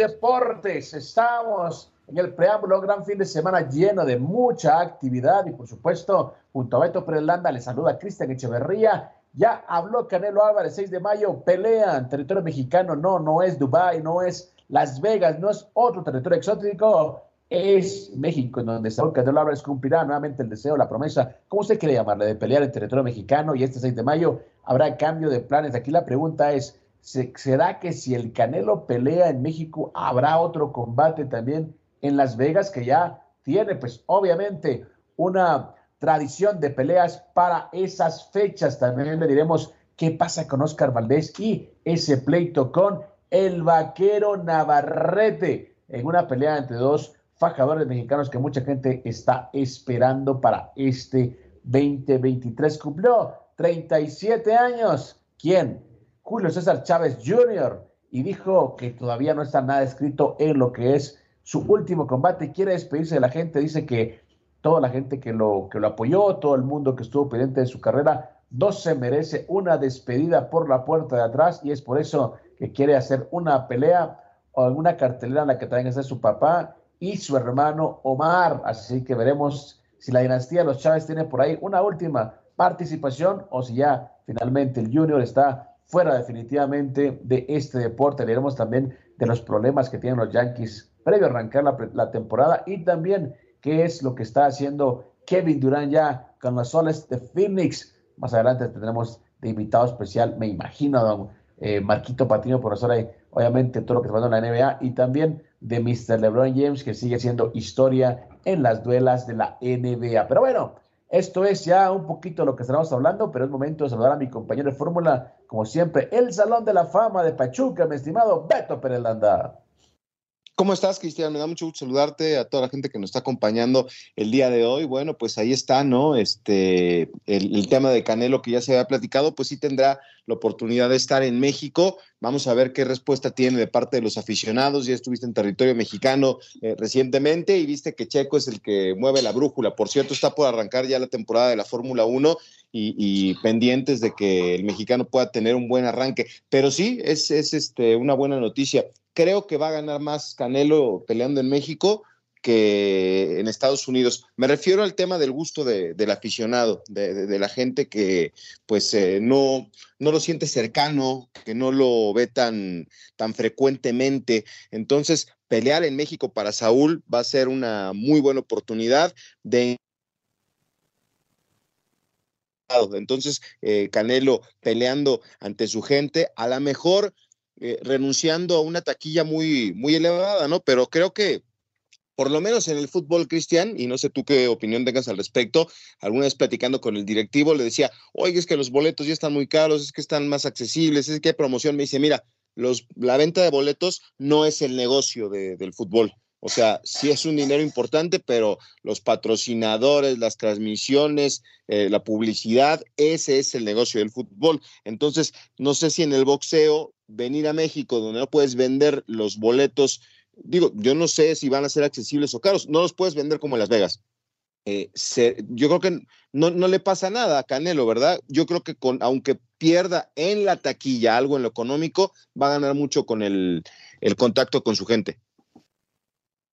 Deportes, 0.00 0.94
estamos 0.94 1.92
en 2.08 2.16
el 2.16 2.32
preámbulo, 2.32 2.80
gran 2.80 3.04
fin 3.04 3.18
de 3.18 3.26
semana 3.26 3.68
lleno 3.68 4.06
de 4.06 4.18
mucha 4.18 4.80
actividad 4.80 5.44
y 5.44 5.50
por 5.50 5.68
supuesto, 5.68 6.32
junto 6.54 6.78
a 6.78 6.80
Beto 6.80 7.04
Perelanda, 7.04 7.52
le 7.52 7.60
saluda 7.60 7.98
Cristian 7.98 8.30
Echeverría. 8.30 9.12
Ya 9.34 9.62
habló 9.68 10.08
Canelo 10.08 10.42
Álvarez, 10.42 10.74
6 10.76 10.90
de 10.90 11.00
mayo, 11.00 11.44
pelea 11.44 11.98
en 11.98 12.08
territorio 12.08 12.42
mexicano, 12.42 12.96
no, 12.96 13.18
no 13.18 13.42
es 13.42 13.58
Dubái, 13.58 14.02
no 14.02 14.22
es 14.22 14.54
Las 14.68 15.02
Vegas, 15.02 15.38
no 15.38 15.50
es 15.50 15.68
otro 15.74 16.02
territorio 16.02 16.38
exótico, 16.38 17.20
es 17.50 18.10
México, 18.16 18.60
en 18.60 18.66
donde 18.66 18.90
Saúl 18.90 19.12
Canelo 19.12 19.40
Álvarez 19.40 19.60
cumplirá 19.60 20.02
nuevamente 20.04 20.42
el 20.42 20.48
deseo, 20.48 20.78
la 20.78 20.88
promesa, 20.88 21.36
¿cómo 21.46 21.60
usted 21.60 21.78
quiere 21.78 21.92
llamarle?, 21.92 22.24
de 22.24 22.36
pelear 22.36 22.62
en 22.62 22.72
territorio 22.72 23.04
mexicano 23.04 23.54
y 23.54 23.64
este 23.64 23.78
6 23.78 23.94
de 23.94 24.02
mayo 24.02 24.40
habrá 24.64 24.96
cambio 24.96 25.28
de 25.28 25.40
planes. 25.40 25.74
Aquí 25.74 25.90
la 25.90 26.06
pregunta 26.06 26.52
es, 26.52 26.80
¿será 27.00 27.78
que 27.80 27.92
si 27.92 28.14
el 28.14 28.32
Canelo 28.32 28.86
pelea 28.86 29.28
en 29.28 29.42
México, 29.42 29.90
habrá 29.94 30.38
otro 30.38 30.72
combate 30.72 31.24
también 31.24 31.74
en 32.02 32.16
Las 32.16 32.36
Vegas 32.36 32.70
que 32.70 32.84
ya 32.84 33.22
tiene, 33.42 33.74
pues 33.76 34.02
obviamente, 34.06 34.86
una 35.16 35.74
tradición 35.98 36.60
de 36.60 36.70
peleas 36.70 37.24
para 37.34 37.68
esas 37.72 38.30
fechas? 38.30 38.78
También 38.78 39.18
le 39.18 39.26
diremos 39.26 39.72
qué 39.96 40.10
pasa 40.10 40.46
con 40.46 40.62
Oscar 40.62 40.92
Valdés 40.92 41.38
y 41.38 41.70
ese 41.84 42.18
pleito 42.18 42.72
con 42.72 43.02
el 43.30 43.62
vaquero 43.62 44.36
Navarrete 44.36 45.76
en 45.88 46.06
una 46.06 46.26
pelea 46.26 46.58
entre 46.58 46.76
dos 46.76 47.14
fajadores 47.34 47.86
mexicanos 47.86 48.28
que 48.28 48.38
mucha 48.38 48.60
gente 48.60 49.02
está 49.04 49.50
esperando 49.52 50.40
para 50.40 50.72
este 50.76 51.58
2023. 51.64 52.78
Cumplió 52.78 53.34
37 53.56 54.54
años. 54.54 55.20
¿Quién? 55.38 55.89
Julio 56.22 56.50
César 56.50 56.82
Chávez 56.82 57.18
Jr. 57.24 57.82
y 58.10 58.22
dijo 58.22 58.76
que 58.76 58.90
todavía 58.90 59.34
no 59.34 59.42
está 59.42 59.62
nada 59.62 59.82
escrito 59.82 60.36
en 60.38 60.58
lo 60.58 60.72
que 60.72 60.94
es 60.94 61.18
su 61.42 61.60
último 61.60 62.06
combate. 62.06 62.52
Quiere 62.52 62.72
despedirse 62.72 63.14
de 63.14 63.20
la 63.20 63.28
gente. 63.28 63.58
Dice 63.60 63.86
que 63.86 64.20
toda 64.60 64.80
la 64.80 64.90
gente 64.90 65.20
que 65.20 65.32
lo, 65.32 65.68
que 65.70 65.80
lo 65.80 65.88
apoyó, 65.88 66.36
todo 66.36 66.54
el 66.54 66.62
mundo 66.62 66.94
que 66.94 67.02
estuvo 67.02 67.28
pendiente 67.28 67.60
de 67.60 67.66
su 67.66 67.80
carrera, 67.80 68.40
no 68.50 68.72
se 68.72 68.94
merece 68.94 69.44
una 69.48 69.78
despedida 69.78 70.50
por 70.50 70.68
la 70.68 70.84
puerta 70.84 71.16
de 71.16 71.22
atrás 71.22 71.60
y 71.62 71.70
es 71.70 71.80
por 71.80 71.98
eso 71.98 72.34
que 72.58 72.72
quiere 72.72 72.96
hacer 72.96 73.28
una 73.30 73.68
pelea 73.68 74.20
o 74.52 74.64
alguna 74.64 74.96
cartelera 74.96 75.42
en 75.42 75.48
la 75.48 75.58
que 75.58 75.66
también 75.66 75.86
esté 75.86 76.02
su 76.02 76.20
papá 76.20 76.76
y 76.98 77.16
su 77.16 77.36
hermano 77.36 78.00
Omar. 78.02 78.62
Así 78.64 79.04
que 79.04 79.14
veremos 79.14 79.80
si 79.98 80.12
la 80.12 80.20
dinastía 80.20 80.60
de 80.60 80.66
los 80.66 80.78
Chávez 80.78 81.06
tiene 81.06 81.24
por 81.24 81.40
ahí 81.40 81.58
una 81.60 81.82
última 81.82 82.34
participación 82.56 83.46
o 83.50 83.62
si 83.62 83.76
ya 83.76 84.12
finalmente 84.26 84.80
el 84.80 84.86
Junior 84.86 85.20
está 85.22 85.69
fuera 85.90 86.16
definitivamente 86.16 87.20
de 87.22 87.44
este 87.48 87.78
deporte. 87.78 88.24
Veremos 88.24 88.56
también 88.56 88.96
de 89.18 89.26
los 89.26 89.42
problemas 89.42 89.90
que 89.90 89.98
tienen 89.98 90.18
los 90.18 90.32
Yankees 90.32 90.90
previo 91.04 91.26
a 91.26 91.30
arrancar 91.30 91.64
la, 91.92 92.10
temporada 92.10 92.62
y 92.66 92.84
también 92.84 93.34
qué 93.60 93.84
es 93.84 94.02
lo 94.02 94.14
que 94.14 94.22
está 94.22 94.46
haciendo 94.46 95.12
Kevin 95.26 95.60
Durant 95.60 95.92
ya 95.92 96.34
con 96.40 96.54
los 96.54 96.70
soles 96.70 97.08
de 97.08 97.18
Phoenix. 97.18 97.94
Más 98.16 98.32
adelante 98.34 98.68
tendremos 98.68 99.20
de 99.40 99.48
invitado 99.48 99.86
especial, 99.86 100.36
me 100.38 100.46
imagino, 100.46 101.02
don 101.02 101.28
eh, 101.58 101.80
Marquito 101.80 102.28
Patino, 102.28 102.60
profesor, 102.60 102.90
ahí, 102.90 103.08
obviamente 103.30 103.82
todo 103.82 103.94
lo 103.94 104.02
que 104.02 104.08
está 104.08 104.18
pasando 104.18 104.36
en 104.36 104.44
la 104.44 104.50
NBA 104.50 104.78
y 104.80 104.90
también 104.92 105.42
de 105.60 105.80
Mr. 105.80 106.20
LeBron 106.20 106.54
James, 106.54 106.84
que 106.84 106.94
sigue 106.94 107.18
siendo 107.18 107.50
historia 107.54 108.26
en 108.44 108.62
las 108.62 108.82
duelas 108.82 109.26
de 109.26 109.34
la 109.34 109.58
NBA. 109.60 110.26
Pero 110.28 110.40
bueno, 110.40 110.74
esto 111.10 111.44
es 111.44 111.64
ya 111.64 111.90
un 111.90 112.06
poquito 112.06 112.44
lo 112.44 112.54
que 112.54 112.62
estaremos 112.62 112.92
hablando, 112.92 113.32
pero 113.32 113.44
es 113.44 113.50
momento 113.50 113.84
de 113.84 113.90
saludar 113.90 114.12
a 114.12 114.16
mi 114.16 114.30
compañero 114.30 114.70
de 114.70 114.76
fórmula, 114.76 115.34
como 115.48 115.66
siempre, 115.66 116.08
el 116.12 116.32
Salón 116.32 116.64
de 116.64 116.72
la 116.72 116.86
Fama 116.86 117.24
de 117.24 117.32
Pachuca, 117.32 117.86
mi 117.86 117.96
estimado 117.96 118.46
Beto 118.46 118.80
Perelanda. 118.80 119.58
¿Cómo 120.54 120.74
estás, 120.74 120.98
Cristian? 120.98 121.32
Me 121.32 121.38
da 121.38 121.46
mucho 121.46 121.64
gusto 121.64 121.86
saludarte 121.86 122.36
a 122.36 122.44
toda 122.44 122.64
la 122.64 122.68
gente 122.68 122.90
que 122.90 122.98
nos 122.98 123.08
está 123.08 123.20
acompañando 123.20 123.88
el 124.14 124.30
día 124.30 124.50
de 124.50 124.66
hoy. 124.66 124.84
Bueno, 124.84 125.16
pues 125.16 125.38
ahí 125.38 125.52
está, 125.52 125.84
¿no? 125.84 126.16
Este, 126.16 127.10
el, 127.24 127.56
el, 127.56 127.68
tema 127.68 127.88
de 127.90 128.04
Canelo 128.04 128.42
que 128.42 128.50
ya 128.50 128.60
se 128.60 128.72
había 128.72 128.84
platicado, 128.86 129.34
pues 129.34 129.48
sí 129.48 129.56
tendrá 129.56 130.00
la 130.30 130.36
oportunidad 130.36 130.88
de 130.88 130.96
estar 130.96 131.22
en 131.22 131.38
México. 131.38 131.98
Vamos 132.20 132.46
a 132.46 132.54
ver 132.54 132.72
qué 132.72 132.84
respuesta 132.84 133.30
tiene 133.32 133.58
de 133.58 133.66
parte 133.66 133.98
de 133.98 134.02
los 134.02 134.16
aficionados. 134.16 134.86
Ya 134.86 134.94
estuviste 134.94 135.26
en 135.26 135.34
territorio 135.34 135.74
mexicano 135.74 136.38
eh, 136.62 136.74
recientemente 136.78 137.58
y 137.58 137.66
viste 137.66 137.94
que 137.94 138.08
Checo 138.08 138.38
es 138.38 138.48
el 138.48 138.60
que 138.60 138.94
mueve 138.96 139.20
la 139.20 139.32
brújula. 139.32 139.76
Por 139.76 139.88
cierto, 139.88 140.14
está 140.14 140.34
por 140.34 140.46
arrancar 140.46 140.86
ya 140.86 140.98
la 140.98 141.08
temporada 141.08 141.50
de 141.50 141.56
la 141.56 141.64
Fórmula 141.64 142.04
1 142.06 142.36
y, 142.72 142.94
y, 142.96 143.34
pendientes 143.42 144.00
de 144.00 144.14
que 144.14 144.54
el 144.54 144.64
mexicano 144.64 145.04
pueda 145.04 145.30
tener 145.30 145.54
un 145.54 145.68
buen 145.68 145.84
arranque. 145.84 146.26
Pero 146.48 146.70
sí, 146.70 147.00
es, 147.02 147.30
es 147.30 147.52
este, 147.52 147.96
una 147.96 148.14
buena 148.14 148.38
noticia 148.38 148.86
creo 149.12 149.46
que 149.46 149.56
va 149.56 149.68
a 149.68 149.72
ganar 149.72 150.00
más 150.00 150.34
Canelo 150.34 151.04
peleando 151.06 151.40
en 151.40 151.48
México 151.48 152.04
que 152.40 153.38
en 153.40 153.48
Estados 153.48 153.88
Unidos. 153.88 154.24
Me 154.36 154.46
refiero 154.46 154.82
al 154.82 154.94
tema 154.94 155.18
del 155.18 155.30
gusto 155.30 155.64
del 155.64 156.10
aficionado, 156.10 156.82
de, 156.88 157.38
la 157.38 157.48
gente 157.48 157.88
que 157.88 158.32
pues 158.66 158.92
eh, 158.94 159.20
no, 159.20 159.70
no 159.98 160.12
lo 160.12 160.20
siente 160.20 160.46
cercano, 160.46 161.30
que 161.44 161.54
no 161.54 161.72
lo 161.72 162.12
ve 162.12 162.26
tan, 162.26 162.88
tan 163.16 163.34
frecuentemente. 163.34 164.44
Entonces, 164.70 165.28
pelear 165.48 165.84
en 165.84 165.96
México 165.96 166.32
para 166.32 166.52
Saúl 166.52 167.02
va 167.12 167.20
a 167.20 167.24
ser 167.24 167.48
una 167.48 167.92
muy 167.94 168.20
buena 168.20 168.40
oportunidad 168.40 169.14
de 169.42 169.76
Entonces, 172.94 173.40
eh, 173.62 173.88
Canelo 173.90 174.42
peleando 174.60 175.22
ante 175.40 175.66
su 175.66 175.82
gente, 175.82 176.28
a 176.36 176.46
lo 176.46 176.60
mejor 176.60 177.14
eh, 177.60 177.78
renunciando 177.82 178.56
a 178.56 178.60
una 178.60 178.80
taquilla 178.80 179.24
muy, 179.24 179.72
muy 179.74 179.94
elevada, 179.94 180.48
¿no? 180.48 180.60
Pero 180.60 180.88
creo 180.88 181.12
que 181.12 181.42
por 182.20 182.30
lo 182.30 182.42
menos 182.42 182.68
en 182.68 182.76
el 182.76 182.86
fútbol 182.86 183.28
cristian, 183.28 183.80
y 183.80 183.86
no 183.86 183.96
sé 183.96 184.10
tú 184.10 184.26
qué 184.26 184.46
opinión 184.46 184.84
tengas 184.84 185.08
al 185.08 185.16
respecto, 185.16 185.70
alguna 186.00 186.24
vez 186.24 186.34
platicando 186.34 186.78
con 186.78 186.98
el 186.98 187.06
directivo 187.06 187.54
le 187.54 187.64
decía, 187.64 187.90
oye, 188.12 188.38
es 188.38 188.44
que 188.44 188.58
los 188.58 188.68
boletos 188.68 189.06
ya 189.06 189.14
están 189.14 189.32
muy 189.32 189.46
caros, 189.46 189.80
es 189.80 189.90
que 189.90 190.02
están 190.02 190.28
más 190.28 190.44
accesibles, 190.44 191.08
es 191.08 191.20
que 191.20 191.30
hay 191.30 191.34
promoción. 191.34 191.76
Me 191.76 191.84
dice, 191.84 191.98
mira, 191.98 192.22
los, 192.54 192.86
la 192.94 193.16
venta 193.16 193.42
de 193.42 193.48
boletos 193.48 194.02
no 194.18 194.44
es 194.44 194.60
el 194.60 194.76
negocio 194.76 195.30
del 195.30 195.72
fútbol. 195.72 196.12
O 196.40 196.50
sea, 196.50 196.82
sí 196.84 197.10
es 197.10 197.24
un 197.24 197.36
dinero 197.36 197.62
importante, 197.62 198.18
pero 198.18 198.58
los 198.82 199.00
patrocinadores, 199.00 200.18
las 200.18 200.36
transmisiones, 200.36 201.42
eh, 201.68 201.88
la 201.88 202.04
publicidad, 202.04 202.82
ese 202.98 203.38
es 203.38 203.54
el 203.54 203.64
negocio 203.64 203.98
del 204.00 204.10
fútbol. 204.10 204.60
Entonces, 204.84 205.32
no 205.56 205.72
sé 205.72 205.88
si 205.88 206.02
en 206.02 206.12
el 206.12 206.26
boxeo, 206.26 206.92
venir 207.06 207.48
a 207.48 207.54
México, 207.54 207.98
donde 207.98 208.20
no 208.20 208.30
puedes 208.30 208.56
vender 208.56 209.04
los 209.06 209.38
boletos, 209.38 210.02
digo, 210.36 210.72
yo 210.74 210.94
no 210.94 211.08
sé 211.08 211.34
si 211.34 211.48
van 211.48 211.64
a 211.64 211.68
ser 211.68 211.84
accesibles 211.84 212.34
o 212.34 212.40
caros, 212.40 212.68
no 212.68 212.80
los 212.80 212.92
puedes 212.92 213.14
vender 213.14 213.38
como 213.38 213.56
Las 213.56 213.68
Vegas. 213.68 214.02
Eh, 214.66 214.90
yo 215.48 215.68
creo 215.68 215.80
que 215.80 216.06
no, 216.32 216.50
no, 216.50 216.68
le 216.68 216.80
pasa 216.80 217.08
nada 217.08 217.38
a 217.38 217.44
Canelo, 217.44 217.86
¿verdad? 217.86 218.20
Yo 218.28 218.46
creo 218.46 218.62
que 218.62 218.74
con, 218.74 218.98
aunque 219.00 219.38
pierda 219.58 220.12
en 220.16 220.44
la 220.44 220.56
taquilla 220.56 221.16
algo 221.16 221.36
en 221.36 221.42
lo 221.42 221.48
económico, 221.48 222.12
va 222.40 222.48
a 222.48 222.58
ganar 222.58 222.74
mucho 222.74 223.06
con 223.06 223.22
el, 223.22 223.62
el 224.00 224.16
contacto 224.16 224.62
con 224.62 224.76
su 224.76 224.84
gente. 224.84 225.18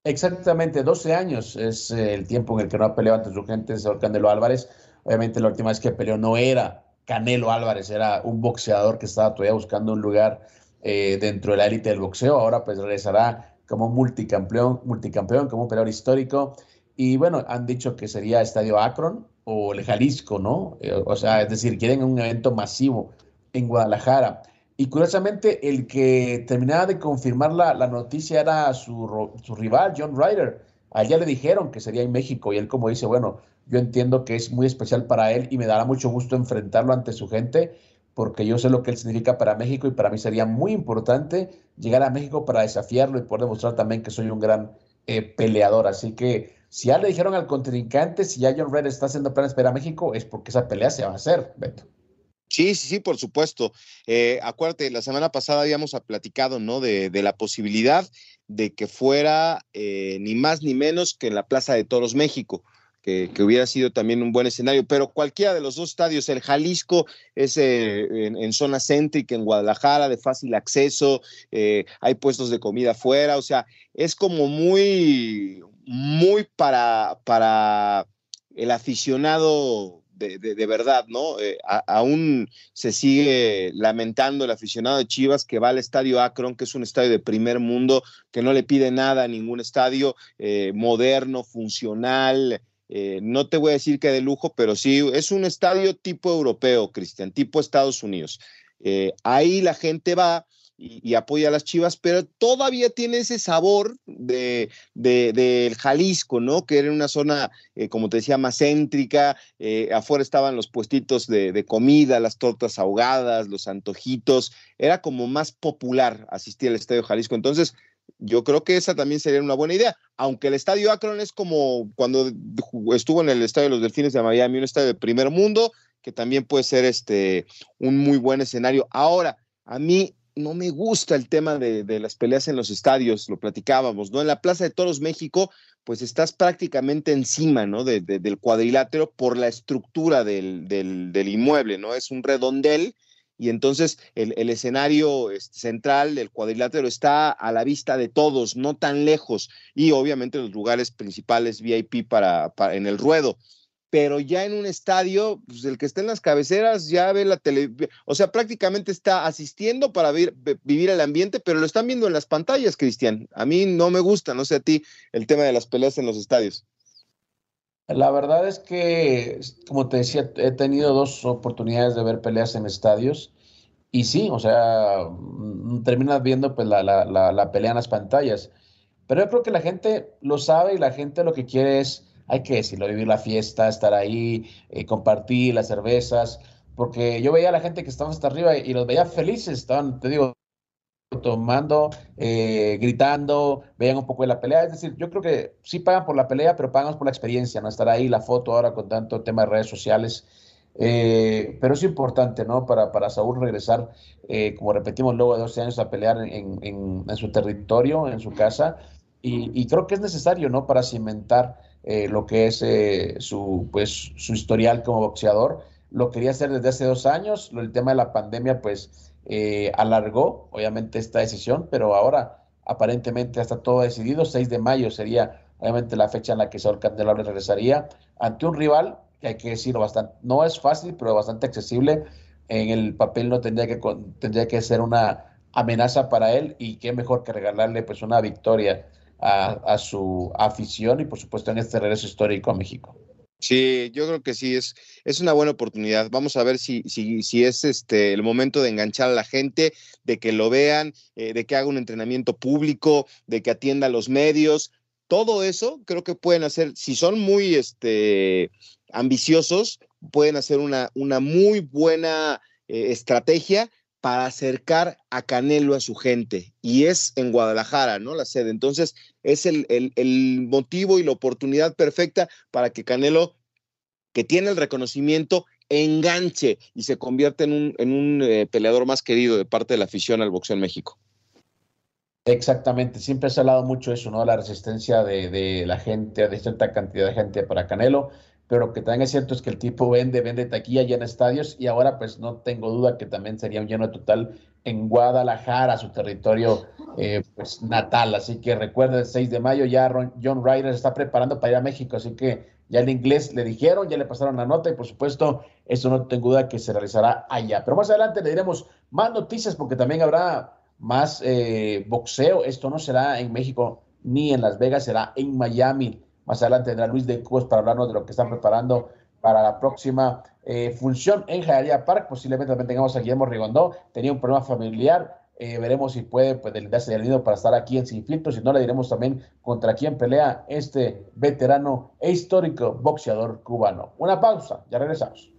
Exactamente, 0.03 0.83
12 0.83 1.13
años 1.13 1.57
es 1.57 1.91
eh, 1.91 2.13
el 2.13 2.27
tiempo 2.27 2.57
en 2.57 2.65
el 2.65 2.71
que 2.71 2.77
no 2.77 2.85
ha 2.85 2.95
peleado 2.95 3.17
ante 3.17 3.33
su 3.33 3.43
gente 3.45 3.77
señor 3.77 3.99
Canelo 3.99 4.29
Álvarez. 4.29 4.69
Obviamente 5.03 5.41
la 5.41 5.49
última 5.49 5.69
vez 5.69 5.81
que 5.81 5.91
peleó 5.91 6.17
no 6.17 6.37
era 6.37 6.85
Canelo 7.03 7.51
Álvarez, 7.51 7.89
era 7.89 8.21
un 8.23 8.39
boxeador 8.39 8.99
que 8.99 9.05
estaba 9.05 9.33
todavía 9.33 9.53
buscando 9.53 9.91
un 9.91 10.01
lugar 10.01 10.47
eh, 10.81 11.17
dentro 11.19 11.51
de 11.51 11.57
la 11.57 11.65
élite 11.65 11.89
del 11.89 11.99
boxeo. 11.99 12.39
Ahora 12.39 12.63
pues 12.63 12.77
regresará 12.77 13.56
como 13.67 13.89
multicampeón, 13.89 14.81
multicampeón, 14.85 15.47
como 15.49 15.63
un 15.63 15.67
peleador 15.67 15.89
histórico. 15.89 16.55
Y 16.95 17.17
bueno, 17.17 17.43
han 17.47 17.65
dicho 17.65 17.95
que 17.95 18.07
sería 18.07 18.41
Estadio 18.41 18.79
Akron 18.79 19.27
o 19.43 19.73
el 19.73 19.83
Jalisco, 19.83 20.39
¿no? 20.39 20.77
Eh, 20.81 21.01
o 21.05 21.15
sea, 21.15 21.41
es 21.41 21.49
decir, 21.49 21.77
quieren 21.77 22.03
un 22.03 22.17
evento 22.19 22.51
masivo 22.51 23.11
en 23.53 23.67
Guadalajara. 23.67 24.41
Y 24.77 24.87
curiosamente, 24.87 25.67
el 25.69 25.87
que 25.87 26.45
terminaba 26.47 26.85
de 26.85 26.99
confirmar 26.99 27.51
la, 27.51 27.73
noticia 27.87 28.41
era 28.41 28.73
su, 28.73 29.31
su, 29.43 29.55
rival, 29.55 29.93
John 29.97 30.15
Ryder. 30.15 30.65
Allá 30.91 31.17
le 31.17 31.25
dijeron 31.25 31.71
que 31.71 31.79
sería 31.79 32.03
en 32.03 32.11
México 32.11 32.53
y 32.53 32.57
él 32.57 32.67
como 32.67 32.89
dice, 32.89 33.05
bueno, 33.05 33.37
yo 33.65 33.79
entiendo 33.79 34.23
que 34.23 34.35
es 34.35 34.51
muy 34.51 34.67
especial 34.67 35.05
para 35.05 35.31
él 35.31 35.47
y 35.51 35.57
me 35.57 35.65
dará 35.65 35.83
mucho 35.83 36.09
gusto 36.09 36.35
enfrentarlo 36.35 36.93
ante 36.93 37.11
su 37.11 37.27
gente 37.27 37.75
porque 38.17 38.47
yo 38.47 38.57
sé 38.57 38.71
lo 38.71 38.81
que 38.81 38.89
él 38.89 38.97
significa 38.97 39.37
para 39.37 39.53
México 39.53 39.85
y 39.85 39.91
para 39.91 40.09
mí 40.09 40.17
sería 40.17 40.47
muy 40.47 40.71
importante 40.71 41.51
llegar 41.77 42.01
a 42.01 42.09
México 42.09 42.45
para 42.45 42.63
desafiarlo 42.63 43.19
y 43.19 43.21
poder 43.21 43.41
demostrar 43.41 43.75
también 43.75 44.01
que 44.01 44.09
soy 44.09 44.31
un 44.31 44.39
gran 44.39 44.71
eh, 45.05 45.21
peleador. 45.21 45.85
Así 45.85 46.13
que 46.13 46.55
si 46.67 46.87
ya 46.87 46.97
le 46.97 47.09
dijeron 47.09 47.35
al 47.35 47.45
contrincante, 47.45 48.25
si 48.25 48.39
ya 48.39 48.55
John 48.57 48.73
Ryder 48.73 48.87
está 48.87 49.05
haciendo 49.05 49.35
planes 49.35 49.53
para 49.53 49.71
México, 49.71 50.15
es 50.15 50.25
porque 50.25 50.49
esa 50.49 50.67
pelea 50.67 50.89
se 50.89 51.05
va 51.05 51.11
a 51.11 51.15
hacer, 51.15 51.53
Beto. 51.57 51.83
Sí, 52.49 52.73
sí, 52.73 52.87
sí, 52.87 52.99
por 52.99 53.17
supuesto. 53.17 53.71
Eh, 54.07 54.39
acuérdate, 54.41 54.89
la 54.89 55.03
semana 55.03 55.31
pasada 55.31 55.61
habíamos 55.61 55.95
platicado, 56.07 56.59
¿no? 56.59 56.79
De, 56.79 57.11
la 57.13 57.37
posibilidad 57.37 58.03
de 58.47 58.73
que 58.73 58.87
fuera 58.87 59.63
eh, 59.73 60.17
ni 60.21 60.33
más 60.33 60.63
ni 60.63 60.73
menos 60.73 61.13
que 61.13 61.27
en 61.27 61.35
la 61.35 61.45
Plaza 61.45 61.75
de 61.75 61.83
Toros 61.83 62.15
México. 62.15 62.63
Que, 63.07 63.41
hubiera 63.41 63.65
sido 63.65 63.91
también 63.91 64.21
un 64.21 64.33
buen 64.33 64.47
escenario, 64.47 64.85
pero 64.85 65.07
cualquiera 65.07 65.53
de 65.53 65.61
los 65.61 65.75
dos 65.75 65.91
estadios, 65.91 66.27
el 66.27 66.41
Jalisco 66.41 67.05
es 67.35 67.55
eh, 67.55 68.05
en, 68.27 68.51
zona 68.51 68.81
céntrica, 68.81 69.33
en 69.33 69.45
Guadalajara, 69.45 70.09
de 70.09 70.17
fácil 70.17 70.53
acceso, 70.53 71.21
hay 72.01 72.15
puestos 72.15 72.49
de 72.49 72.59
comida 72.59 72.91
afuera, 72.91 73.37
o 73.37 73.41
sea, 73.41 73.65
es 73.93 74.13
como 74.13 74.47
muy, 74.47 75.61
muy 75.85 76.45
para, 76.57 77.17
para 77.23 78.05
el 78.55 78.71
aficionado 78.71 80.03
de, 80.17 80.65
verdad, 80.65 81.05
¿no? 81.07 81.39
Eh, 81.39 81.57
aún 81.85 82.49
se 82.73 82.91
sigue 82.91 83.71
lamentando 83.73 84.45
el 84.45 84.51
aficionado 84.51 84.97
de 84.97 85.05
Chivas 85.05 85.45
que 85.45 85.59
va 85.59 85.69
al 85.69 85.77
estadio 85.77 86.21
Akron, 86.21 86.55
que 86.55 86.63
es 86.63 86.75
un 86.75 86.83
estadio 86.83 87.09
de 87.09 87.19
primer 87.19 87.59
mundo, 87.59 88.03
que 88.31 88.41
no 88.41 88.53
le 88.53 88.63
pide 88.63 88.91
nada 88.91 89.23
a 89.23 89.27
ningún 89.27 89.59
estadio 89.59 90.15
eh, 90.39 90.71
moderno, 90.73 91.43
funcional. 91.43 92.61
Eh, 92.89 93.19
no 93.21 93.49
te 93.49 93.57
voy 93.57 93.71
a 93.71 93.73
decir 93.73 93.99
que 93.99 94.09
de 94.09 94.21
lujo, 94.21 94.53
pero 94.55 94.75
sí 94.75 95.03
es 95.13 95.31
un 95.31 95.45
estadio 95.45 95.95
tipo 95.95 96.31
europeo, 96.31 96.91
Cristian, 96.91 97.31
tipo 97.31 97.59
Estados 97.59 98.03
Unidos. 98.03 98.39
ahí 99.23 99.61
la 99.61 99.73
gente 99.73 100.15
va 100.15 100.45
y, 100.77 101.15
apoya 101.15 101.47
a 101.47 101.51
las 101.51 101.63
Chivas, 101.63 101.97
pero 101.97 102.23
todavía 102.25 102.89
tiene 102.89 103.17
ese 103.17 103.39
sabor 103.39 103.97
de, 104.05 104.69
del 104.93 105.75
Jalisco, 105.75 106.39
¿no? 106.39 106.65
Que 106.65 106.77
era 106.77 106.91
una 106.91 107.07
zona, 107.07 107.49
eh, 107.75 107.89
como 107.89 108.09
te 108.09 108.17
decía, 108.17 108.37
más 108.37 108.59
céntrica, 108.59 109.37
eh, 109.57 109.89
afuera 109.91 110.21
estaban 110.21 110.55
los 110.55 110.67
puestitos 110.67 111.25
de, 111.27 111.65
comida, 111.65 112.19
las 112.19 112.37
tortas 112.37 112.77
ahogadas, 112.77 113.47
los 113.47 113.67
antojitos, 113.67 114.53
era 114.77 115.01
como 115.01 115.27
más 115.27 115.51
popular 115.51 116.27
asistir 116.29 116.69
al 116.69 116.75
Estadio 116.75 117.03
Jalisco, 117.03 117.33
entonces 117.33 117.73
yo 118.19 118.43
creo 118.43 118.63
que 118.63 118.77
esa 118.77 118.95
también 118.95 119.19
sería 119.19 119.41
una 119.41 119.53
buena 119.53 119.73
idea, 119.73 119.95
aunque 120.15 120.47
el 120.47 120.53
Estadio 120.53 120.91
Akron 120.91 121.19
es 121.19 121.31
como 121.31 121.91
cuando 121.95 122.31
estuvo 122.93 123.21
en 123.21 123.29
el 123.29 123.41
Estadio 123.41 123.69
de 123.69 123.75
los 123.75 123.81
Delfines 123.81 124.13
de 124.13 124.23
Miami, 124.23 124.57
un 124.57 124.63
estadio 124.63 124.87
de 124.87 124.95
primer 124.95 125.29
mundo, 125.29 125.71
que 126.01 126.11
también 126.11 126.45
puede 126.45 126.63
ser 126.63 126.85
este, 126.85 127.45
un 127.79 127.97
muy 127.97 128.17
buen 128.17 128.41
escenario. 128.41 128.87
Ahora, 128.91 129.37
a 129.65 129.79
mí 129.79 130.15
no 130.37 130.53
me 130.53 130.69
gusta 130.69 131.15
el 131.15 131.27
tema 131.27 131.57
de, 131.57 131.99
las 131.99 132.15
peleas 132.15 132.47
en 132.47 132.55
los 132.55 132.69
estadios, 132.69 133.27
lo 133.29 133.39
platicábamos, 133.39 134.11
¿no? 134.11 134.21
En 134.21 134.27
la 134.27 134.41
Plaza 134.41 134.63
de 134.63 134.69
Toros 134.69 135.01
México, 135.01 135.51
pues 135.83 136.01
estás 136.01 136.33
prácticamente 136.33 137.11
encima, 137.11 137.65
¿no? 137.65 137.83
del 137.83 138.37
cuadrilátero 138.39 139.11
por 139.11 139.37
la 139.37 139.47
estructura 139.47 140.23
del, 140.23 140.67
del, 140.67 141.27
inmueble, 141.27 141.77
¿no? 141.77 141.95
Es 141.95 142.11
un 142.11 142.23
redondel 142.23 142.95
y 143.37 143.49
entonces 143.49 143.99
el, 144.15 144.49
escenario 144.49 145.31
este, 145.31 145.59
central 145.59 146.15
del 146.15 146.31
cuadrilátero 146.31 146.87
está 146.87 147.29
a 147.29 147.51
la 147.51 147.63
vista 147.63 147.97
de 147.97 148.09
todos, 148.09 148.55
no 148.55 148.75
tan 148.75 149.05
lejos, 149.05 149.49
y 149.75 149.91
obviamente 149.91 150.39
los 150.39 150.51
lugares 150.51 150.91
principales 150.91 151.61
VIP 151.61 152.07
para, 152.07 152.53
en 152.73 152.87
el 152.87 152.97
ruedo 152.97 153.37
pero 153.89 154.19
ya 154.19 154.43
en 154.43 154.53
un 154.53 154.65
estadio, 154.65 155.41
pues 155.47 155.63
el 155.63 155.77
que 155.77 155.85
está 155.85 156.01
en 156.01 156.07
las 156.07 156.19
cabeceras 156.19 156.89
ya 156.89 157.11
ve 157.13 157.23
la 157.23 157.37
televisión, 157.37 157.89
o 158.05 158.15
sea, 158.15 158.33
prácticamente 158.33 158.91
está 158.91 159.25
asistiendo 159.25 159.93
para 159.93 160.11
vivir 160.11 160.89
el 160.89 160.99
ambiente, 160.99 161.39
pero 161.39 161.59
lo 161.59 161.65
están 161.65 161.87
viendo 161.87 162.05
en 162.05 162.11
las 162.11 162.25
pantallas, 162.25 162.75
Cristian. 162.75 163.29
A 163.33 163.45
mí 163.45 163.65
no 163.65 163.89
me 163.89 164.01
gusta, 164.01 164.33
no 164.33 164.43
sé 164.43 164.55
a 164.55 164.59
ti, 164.59 164.83
el 165.13 165.25
tema 165.25 165.43
de 165.43 165.53
las 165.53 165.67
peleas 165.67 165.97
en 165.97 166.05
los 166.05 166.17
estadios. 166.17 166.65
La 167.87 168.11
verdad 168.11 168.47
es 168.47 168.59
que, 168.59 169.39
como 169.67 169.87
te 169.87 169.97
decía, 169.97 170.31
he 170.35 170.51
tenido 170.51 170.93
dos 170.93 171.23
oportunidades 171.25 171.95
de 171.95 172.03
ver 172.03 172.21
peleas 172.21 172.55
en 172.55 172.65
estadios 172.65 173.33
y 173.91 174.03
sí, 174.05 174.29
o 174.31 174.39
sea, 174.39 175.07
mm, 175.09 175.83
terminas 175.83 176.21
viendo 176.21 176.53
pues 176.55 176.67
la, 176.67 176.83
la, 176.83 177.31
la 177.31 177.51
pelea 177.51 177.71
en 177.71 177.75
las 177.75 177.87
pantallas. 177.87 178.51
Pero 179.07 179.21
yo 179.21 179.29
creo 179.29 179.43
que 179.43 179.51
la 179.51 179.61
gente 179.61 180.13
lo 180.21 180.37
sabe 180.37 180.75
y 180.75 180.77
la 180.77 180.91
gente 180.91 181.23
lo 181.23 181.33
que 181.33 181.45
quiere 181.45 181.79
es 181.79 182.07
hay 182.27 182.43
que 182.43 182.55
decirlo, 182.55 182.87
vivir 182.87 183.07
la 183.07 183.17
fiesta, 183.17 183.67
estar 183.67 183.93
ahí, 183.93 184.49
eh, 184.69 184.85
compartir 184.85 185.55
las 185.55 185.67
cervezas, 185.67 186.39
porque 186.75 187.21
yo 187.21 187.31
veía 187.31 187.49
a 187.49 187.51
la 187.51 187.61
gente 187.61 187.83
que 187.83 187.89
estaba 187.89 188.09
hasta 188.11 188.27
arriba 188.27 188.57
y, 188.57 188.73
los 188.73 188.85
veía 188.85 189.05
felices, 189.05 189.59
estaban, 189.59 189.99
te 189.99 190.09
digo, 190.09 190.33
tomando, 191.21 191.89
eh, 192.17 192.77
gritando, 192.81 193.63
veían 193.77 193.97
un 193.97 194.05
poco 194.05 194.23
de 194.23 194.27
la 194.27 194.39
pelea. 194.39 194.63
Es 194.63 194.71
decir, 194.71 194.95
yo 194.97 195.09
creo 195.09 195.21
que 195.21 195.55
sí 195.63 195.79
pagan 195.79 196.05
por 196.05 196.15
la 196.15 196.27
pelea, 196.27 196.55
pero 196.55 196.71
pagamos 196.71 196.97
por 196.97 197.05
la 197.05 197.11
experiencia, 197.11 197.61
¿no? 197.61 197.69
Estar 197.69 197.89
ahí, 197.89 198.07
la 198.09 198.21
foto 198.21 198.53
ahora 198.53 198.73
con 198.73 198.89
tanto 198.89 199.21
tema 199.21 199.43
de 199.43 199.49
redes 199.49 199.67
sociales. 199.67 200.25
Eh, 200.79 201.57
pero 201.59 201.73
es 201.73 201.83
importante, 201.83 202.45
¿no? 202.45 202.65
Para, 202.65 202.91
para 202.91 203.09
Saúl 203.09 203.39
regresar, 203.41 203.89
como 204.59 204.73
repetimos, 204.73 205.15
luego 205.15 205.35
de 205.35 205.41
12 205.41 205.61
años 205.61 205.79
a 205.79 205.89
pelear 205.89 206.17
en, 206.19 206.59
en, 206.61 207.17
su 207.17 207.31
territorio, 207.31 208.07
en 208.07 208.19
su 208.19 208.31
casa. 208.31 208.77
Y, 209.21 209.51
y, 209.59 209.65
creo 209.67 209.87
que 209.87 209.95
es 209.95 210.01
necesario, 210.01 210.49
¿no? 210.49 210.67
Para 210.67 210.83
cimentar 210.83 211.57
eh, 211.89 212.09
lo 212.09 212.25
que 212.25 212.47
es 212.47 212.61
eh, 212.61 213.15
su, 213.19 213.69
pues, 213.71 214.11
su 214.17 214.33
historial 214.33 214.83
como 214.83 214.99
boxeador. 214.99 215.63
Lo 215.89 216.11
quería 216.11 216.31
hacer 216.31 216.51
desde 216.51 216.67
hace 216.67 216.83
dos 216.83 217.05
años, 217.05 217.49
el 217.53 217.71
tema 217.71 217.91
de 217.91 217.95
la 217.95 218.11
pandemia 218.11 218.61
pues 218.61 219.13
eh, 219.29 219.71
alargó 219.75 220.47
obviamente 220.51 220.99
esta 220.99 221.19
decisión, 221.19 221.67
pero 221.69 221.95
ahora 221.95 222.43
aparentemente 222.65 223.41
está 223.41 223.61
todo 223.61 223.81
decidido. 223.81 224.25
6 224.25 224.49
de 224.49 224.59
mayo 224.59 224.89
sería 224.89 225.41
obviamente 225.59 225.95
la 225.95 226.09
fecha 226.09 226.33
en 226.33 226.39
la 226.39 226.49
que 226.49 226.59
Saúl 226.59 226.79
Candelabro 226.79 227.23
regresaría 227.23 227.89
ante 228.19 228.45
un 228.45 228.55
rival 228.55 228.99
que 229.19 229.27
hay 229.29 229.37
que 229.37 229.49
decirlo 229.49 229.79
bastante, 229.81 230.13
no 230.21 230.43
es 230.43 230.59
fácil, 230.59 230.95
pero 230.95 231.15
bastante 231.15 231.47
accesible. 231.47 232.05
En 232.49 232.69
el 232.69 232.95
papel 232.95 233.29
no 233.29 233.41
tendría 233.41 233.67
que, 233.67 233.79
tendría 234.19 234.47
que 234.47 234.61
ser 234.61 234.79
una 234.81 235.25
amenaza 235.53 236.07
para 236.07 236.33
él 236.33 236.55
y 236.59 236.77
qué 236.77 236.93
mejor 236.93 237.23
que 237.23 237.33
regalarle 237.33 237.83
pues 237.83 238.01
una 238.01 238.21
victoria 238.21 238.85
a, 239.19 239.77
su 239.79 240.31
afición 240.37 240.99
y 240.99 241.05
por 241.05 241.17
supuesto 241.19 241.49
en 241.51 241.57
este 241.57 241.79
regreso 241.79 242.05
histórico 242.05 242.51
a 242.51 242.53
México. 242.53 242.95
Sí, 243.39 243.91
yo 243.93 244.07
creo 244.07 244.23
que 244.23 244.33
sí, 244.33 244.55
es, 244.55 244.73
es 245.05 245.19
una 245.19 245.31
buena 245.31 245.51
oportunidad. 245.51 246.09
Vamos 246.09 246.35
a 246.35 246.43
ver 246.43 246.57
si, 246.57 246.81
si, 246.83 247.21
si 247.21 247.43
es 247.45 247.63
este 247.63 248.13
el 248.13 248.23
momento 248.23 248.63
de 248.63 248.69
enganchar 248.69 249.09
a 249.09 249.13
la 249.13 249.23
gente, 249.23 249.73
de 250.03 250.17
que 250.17 250.31
lo 250.31 250.49
vean, 250.49 250.93
eh, 251.15 251.33
de 251.33 251.45
que 251.45 251.55
haga 251.55 251.67
un 251.67 251.77
entrenamiento 251.77 252.35
público, 252.35 253.07
de 253.27 253.43
que 253.43 253.51
atienda 253.51 253.87
a 253.87 253.91
los 253.91 254.09
medios. 254.09 254.71
Todo 255.07 255.43
eso 255.43 255.81
creo 255.85 256.03
que 256.03 256.15
pueden 256.15 256.43
hacer, 256.43 256.73
si 256.75 256.95
son 256.95 257.19
muy 257.19 257.55
este, 257.55 258.49
ambiciosos, 258.91 259.79
pueden 260.11 260.35
hacer 260.35 260.57
una, 260.57 260.89
una 260.95 261.19
muy 261.19 261.59
buena 261.59 262.41
eh, 262.67 262.91
estrategia 262.91 263.69
para 264.01 264.25
acercar 264.25 264.97
a 265.09 265.21
Canelo 265.21 265.75
a 265.75 265.79
su 265.79 265.95
gente. 265.95 266.53
Y 266.61 266.85
es 266.85 267.13
en 267.15 267.31
Guadalajara, 267.31 267.99
¿no? 267.99 268.15
La 268.15 268.25
sede. 268.25 268.49
Entonces, 268.49 268.95
es 269.23 269.45
el, 269.45 269.65
el, 269.69 270.47
motivo 270.47 270.99
y 270.99 271.03
la 271.03 271.11
oportunidad 271.11 271.75
perfecta 271.75 272.29
para 272.51 272.69
que 272.69 272.83
Canelo, 272.83 273.35
que 274.13 274.23
tiene 274.23 274.49
el 274.49 274.57
reconocimiento, 274.57 275.45
enganche 275.69 276.59
y 276.73 276.83
se 276.83 276.97
convierta 276.97 277.43
en 277.43 277.53
un, 277.53 277.75
en 277.77 277.91
un 277.91 278.21
eh, 278.23 278.47
peleador 278.47 278.85
más 278.85 279.01
querido 279.01 279.37
de 279.37 279.45
parte 279.45 279.73
de 279.73 279.79
la 279.79 279.85
afición 279.85 280.21
al 280.21 280.31
boxeo 280.31 280.53
en 280.53 280.61
México. 280.61 280.97
Exactamente, 282.25 282.99
siempre 282.99 283.29
se 283.29 283.39
ha 283.39 283.41
hablado 283.41 283.63
mucho 283.63 283.93
eso, 283.93 284.11
¿no? 284.11 284.25
La 284.25 284.35
resistencia 284.35 285.03
de, 285.03 285.29
de 285.29 285.65
la 285.65 285.79
gente, 285.79 286.27
de 286.27 286.39
cierta 286.39 286.73
cantidad 286.73 287.07
de 287.07 287.13
gente 287.13 287.43
para 287.43 287.67
Canelo 287.67 288.11
pero 288.47 288.71
que 288.71 288.81
también 288.81 289.01
es 289.03 289.11
cierto 289.11 289.33
es 289.33 289.41
que 289.41 289.49
el 289.49 289.57
tipo 289.57 289.89
vende, 289.89 290.21
vende 290.21 290.45
taquilla 290.45 290.81
en 290.81 291.03
estadios 291.03 291.57
y 291.59 291.67
ahora 291.67 291.97
pues 291.97 292.19
no 292.19 292.37
tengo 292.37 292.69
duda 292.69 292.97
que 292.97 293.05
también 293.05 293.37
sería 293.37 293.61
un 293.61 293.67
lleno 293.67 293.91
total 293.91 294.39
en 294.63 294.87
Guadalajara, 294.89 295.77
su 295.77 295.89
territorio 295.89 296.65
eh, 296.97 297.23
pues 297.35 297.61
natal. 297.61 298.15
Así 298.15 298.39
que 298.39 298.55
recuerda, 298.55 298.99
el 298.99 299.05
6 299.05 299.29
de 299.29 299.39
mayo 299.39 299.65
ya 299.65 299.91
John 300.21 300.43
Ryder 300.43 300.67
está 300.67 300.93
preparando 300.93 301.39
para 301.39 301.51
ir 301.51 301.57
a 301.57 301.61
México, 301.61 301.97
así 301.97 302.11
que 302.15 302.57
ya 302.69 302.79
el 302.79 302.89
inglés 302.89 303.33
le 303.33 303.43
dijeron, 303.43 303.87
ya 303.89 303.97
le 303.97 304.05
pasaron 304.05 304.35
la 304.37 304.45
nota 304.45 304.69
y 304.69 304.73
por 304.73 304.85
supuesto 304.85 305.41
eso 305.65 305.89
no 305.89 306.07
tengo 306.07 306.29
duda 306.29 306.49
que 306.49 306.59
se 306.59 306.73
realizará 306.73 307.25
allá. 307.29 307.63
Pero 307.63 307.77
más 307.77 307.89
adelante 307.89 308.21
le 308.21 308.29
diremos 308.29 308.65
más 308.91 309.11
noticias 309.11 309.55
porque 309.55 309.75
también 309.75 310.01
habrá 310.01 310.57
más 310.79 311.21
eh, 311.23 311.85
boxeo. 311.87 312.43
Esto 312.43 312.69
no 312.69 312.79
será 312.79 313.19
en 313.19 313.31
México 313.31 313.83
ni 314.03 314.33
en 314.33 314.41
Las 314.41 314.57
Vegas, 314.57 314.85
será 314.85 315.13
en 315.15 315.37
Miami 315.37 316.01
más 316.27 316.41
adelante 316.43 316.71
tendrá 316.71 316.87
Luis 316.87 317.07
de 317.07 317.23
Cubos 317.23 317.45
para 317.45 317.61
hablarnos 317.61 317.87
de 317.87 317.93
lo 317.93 318.05
que 318.05 318.11
están 318.11 318.29
preparando 318.29 318.89
para 319.21 319.41
la 319.41 319.59
próxima 319.59 320.23
eh, 320.43 320.71
función 320.71 321.23
en 321.27 321.41
Jalería 321.41 321.85
Park. 321.85 322.07
Posiblemente 322.09 322.51
también 322.51 322.67
tengamos 322.67 322.95
a 322.95 322.99
Guillermo 322.99 323.25
Rigondó. 323.25 323.75
Tenía 323.93 324.11
un 324.11 324.19
problema 324.19 324.43
familiar. 324.43 325.21
Eh, 325.39 325.57
veremos 325.57 325.93
si 325.93 326.01
puede 326.01 326.35
pues, 326.35 326.53
darse 326.69 326.93
el 326.93 327.03
nido 327.03 327.23
para 327.23 327.35
estar 327.35 327.53
aquí 327.53 327.77
en 327.77 327.87
Sin 327.87 328.05
Filtro. 328.05 328.31
Si 328.31 328.41
no, 328.41 328.51
le 328.51 328.59
diremos 328.59 328.89
también 328.89 329.23
contra 329.41 329.73
quién 329.73 329.97
pelea 329.97 330.43
este 330.49 331.05
veterano 331.15 331.91
e 331.99 332.11
histórico 332.11 332.73
boxeador 332.73 333.41
cubano. 333.43 333.93
Una 333.97 334.19
pausa, 334.19 334.65
ya 334.69 334.79
regresamos. 334.79 335.36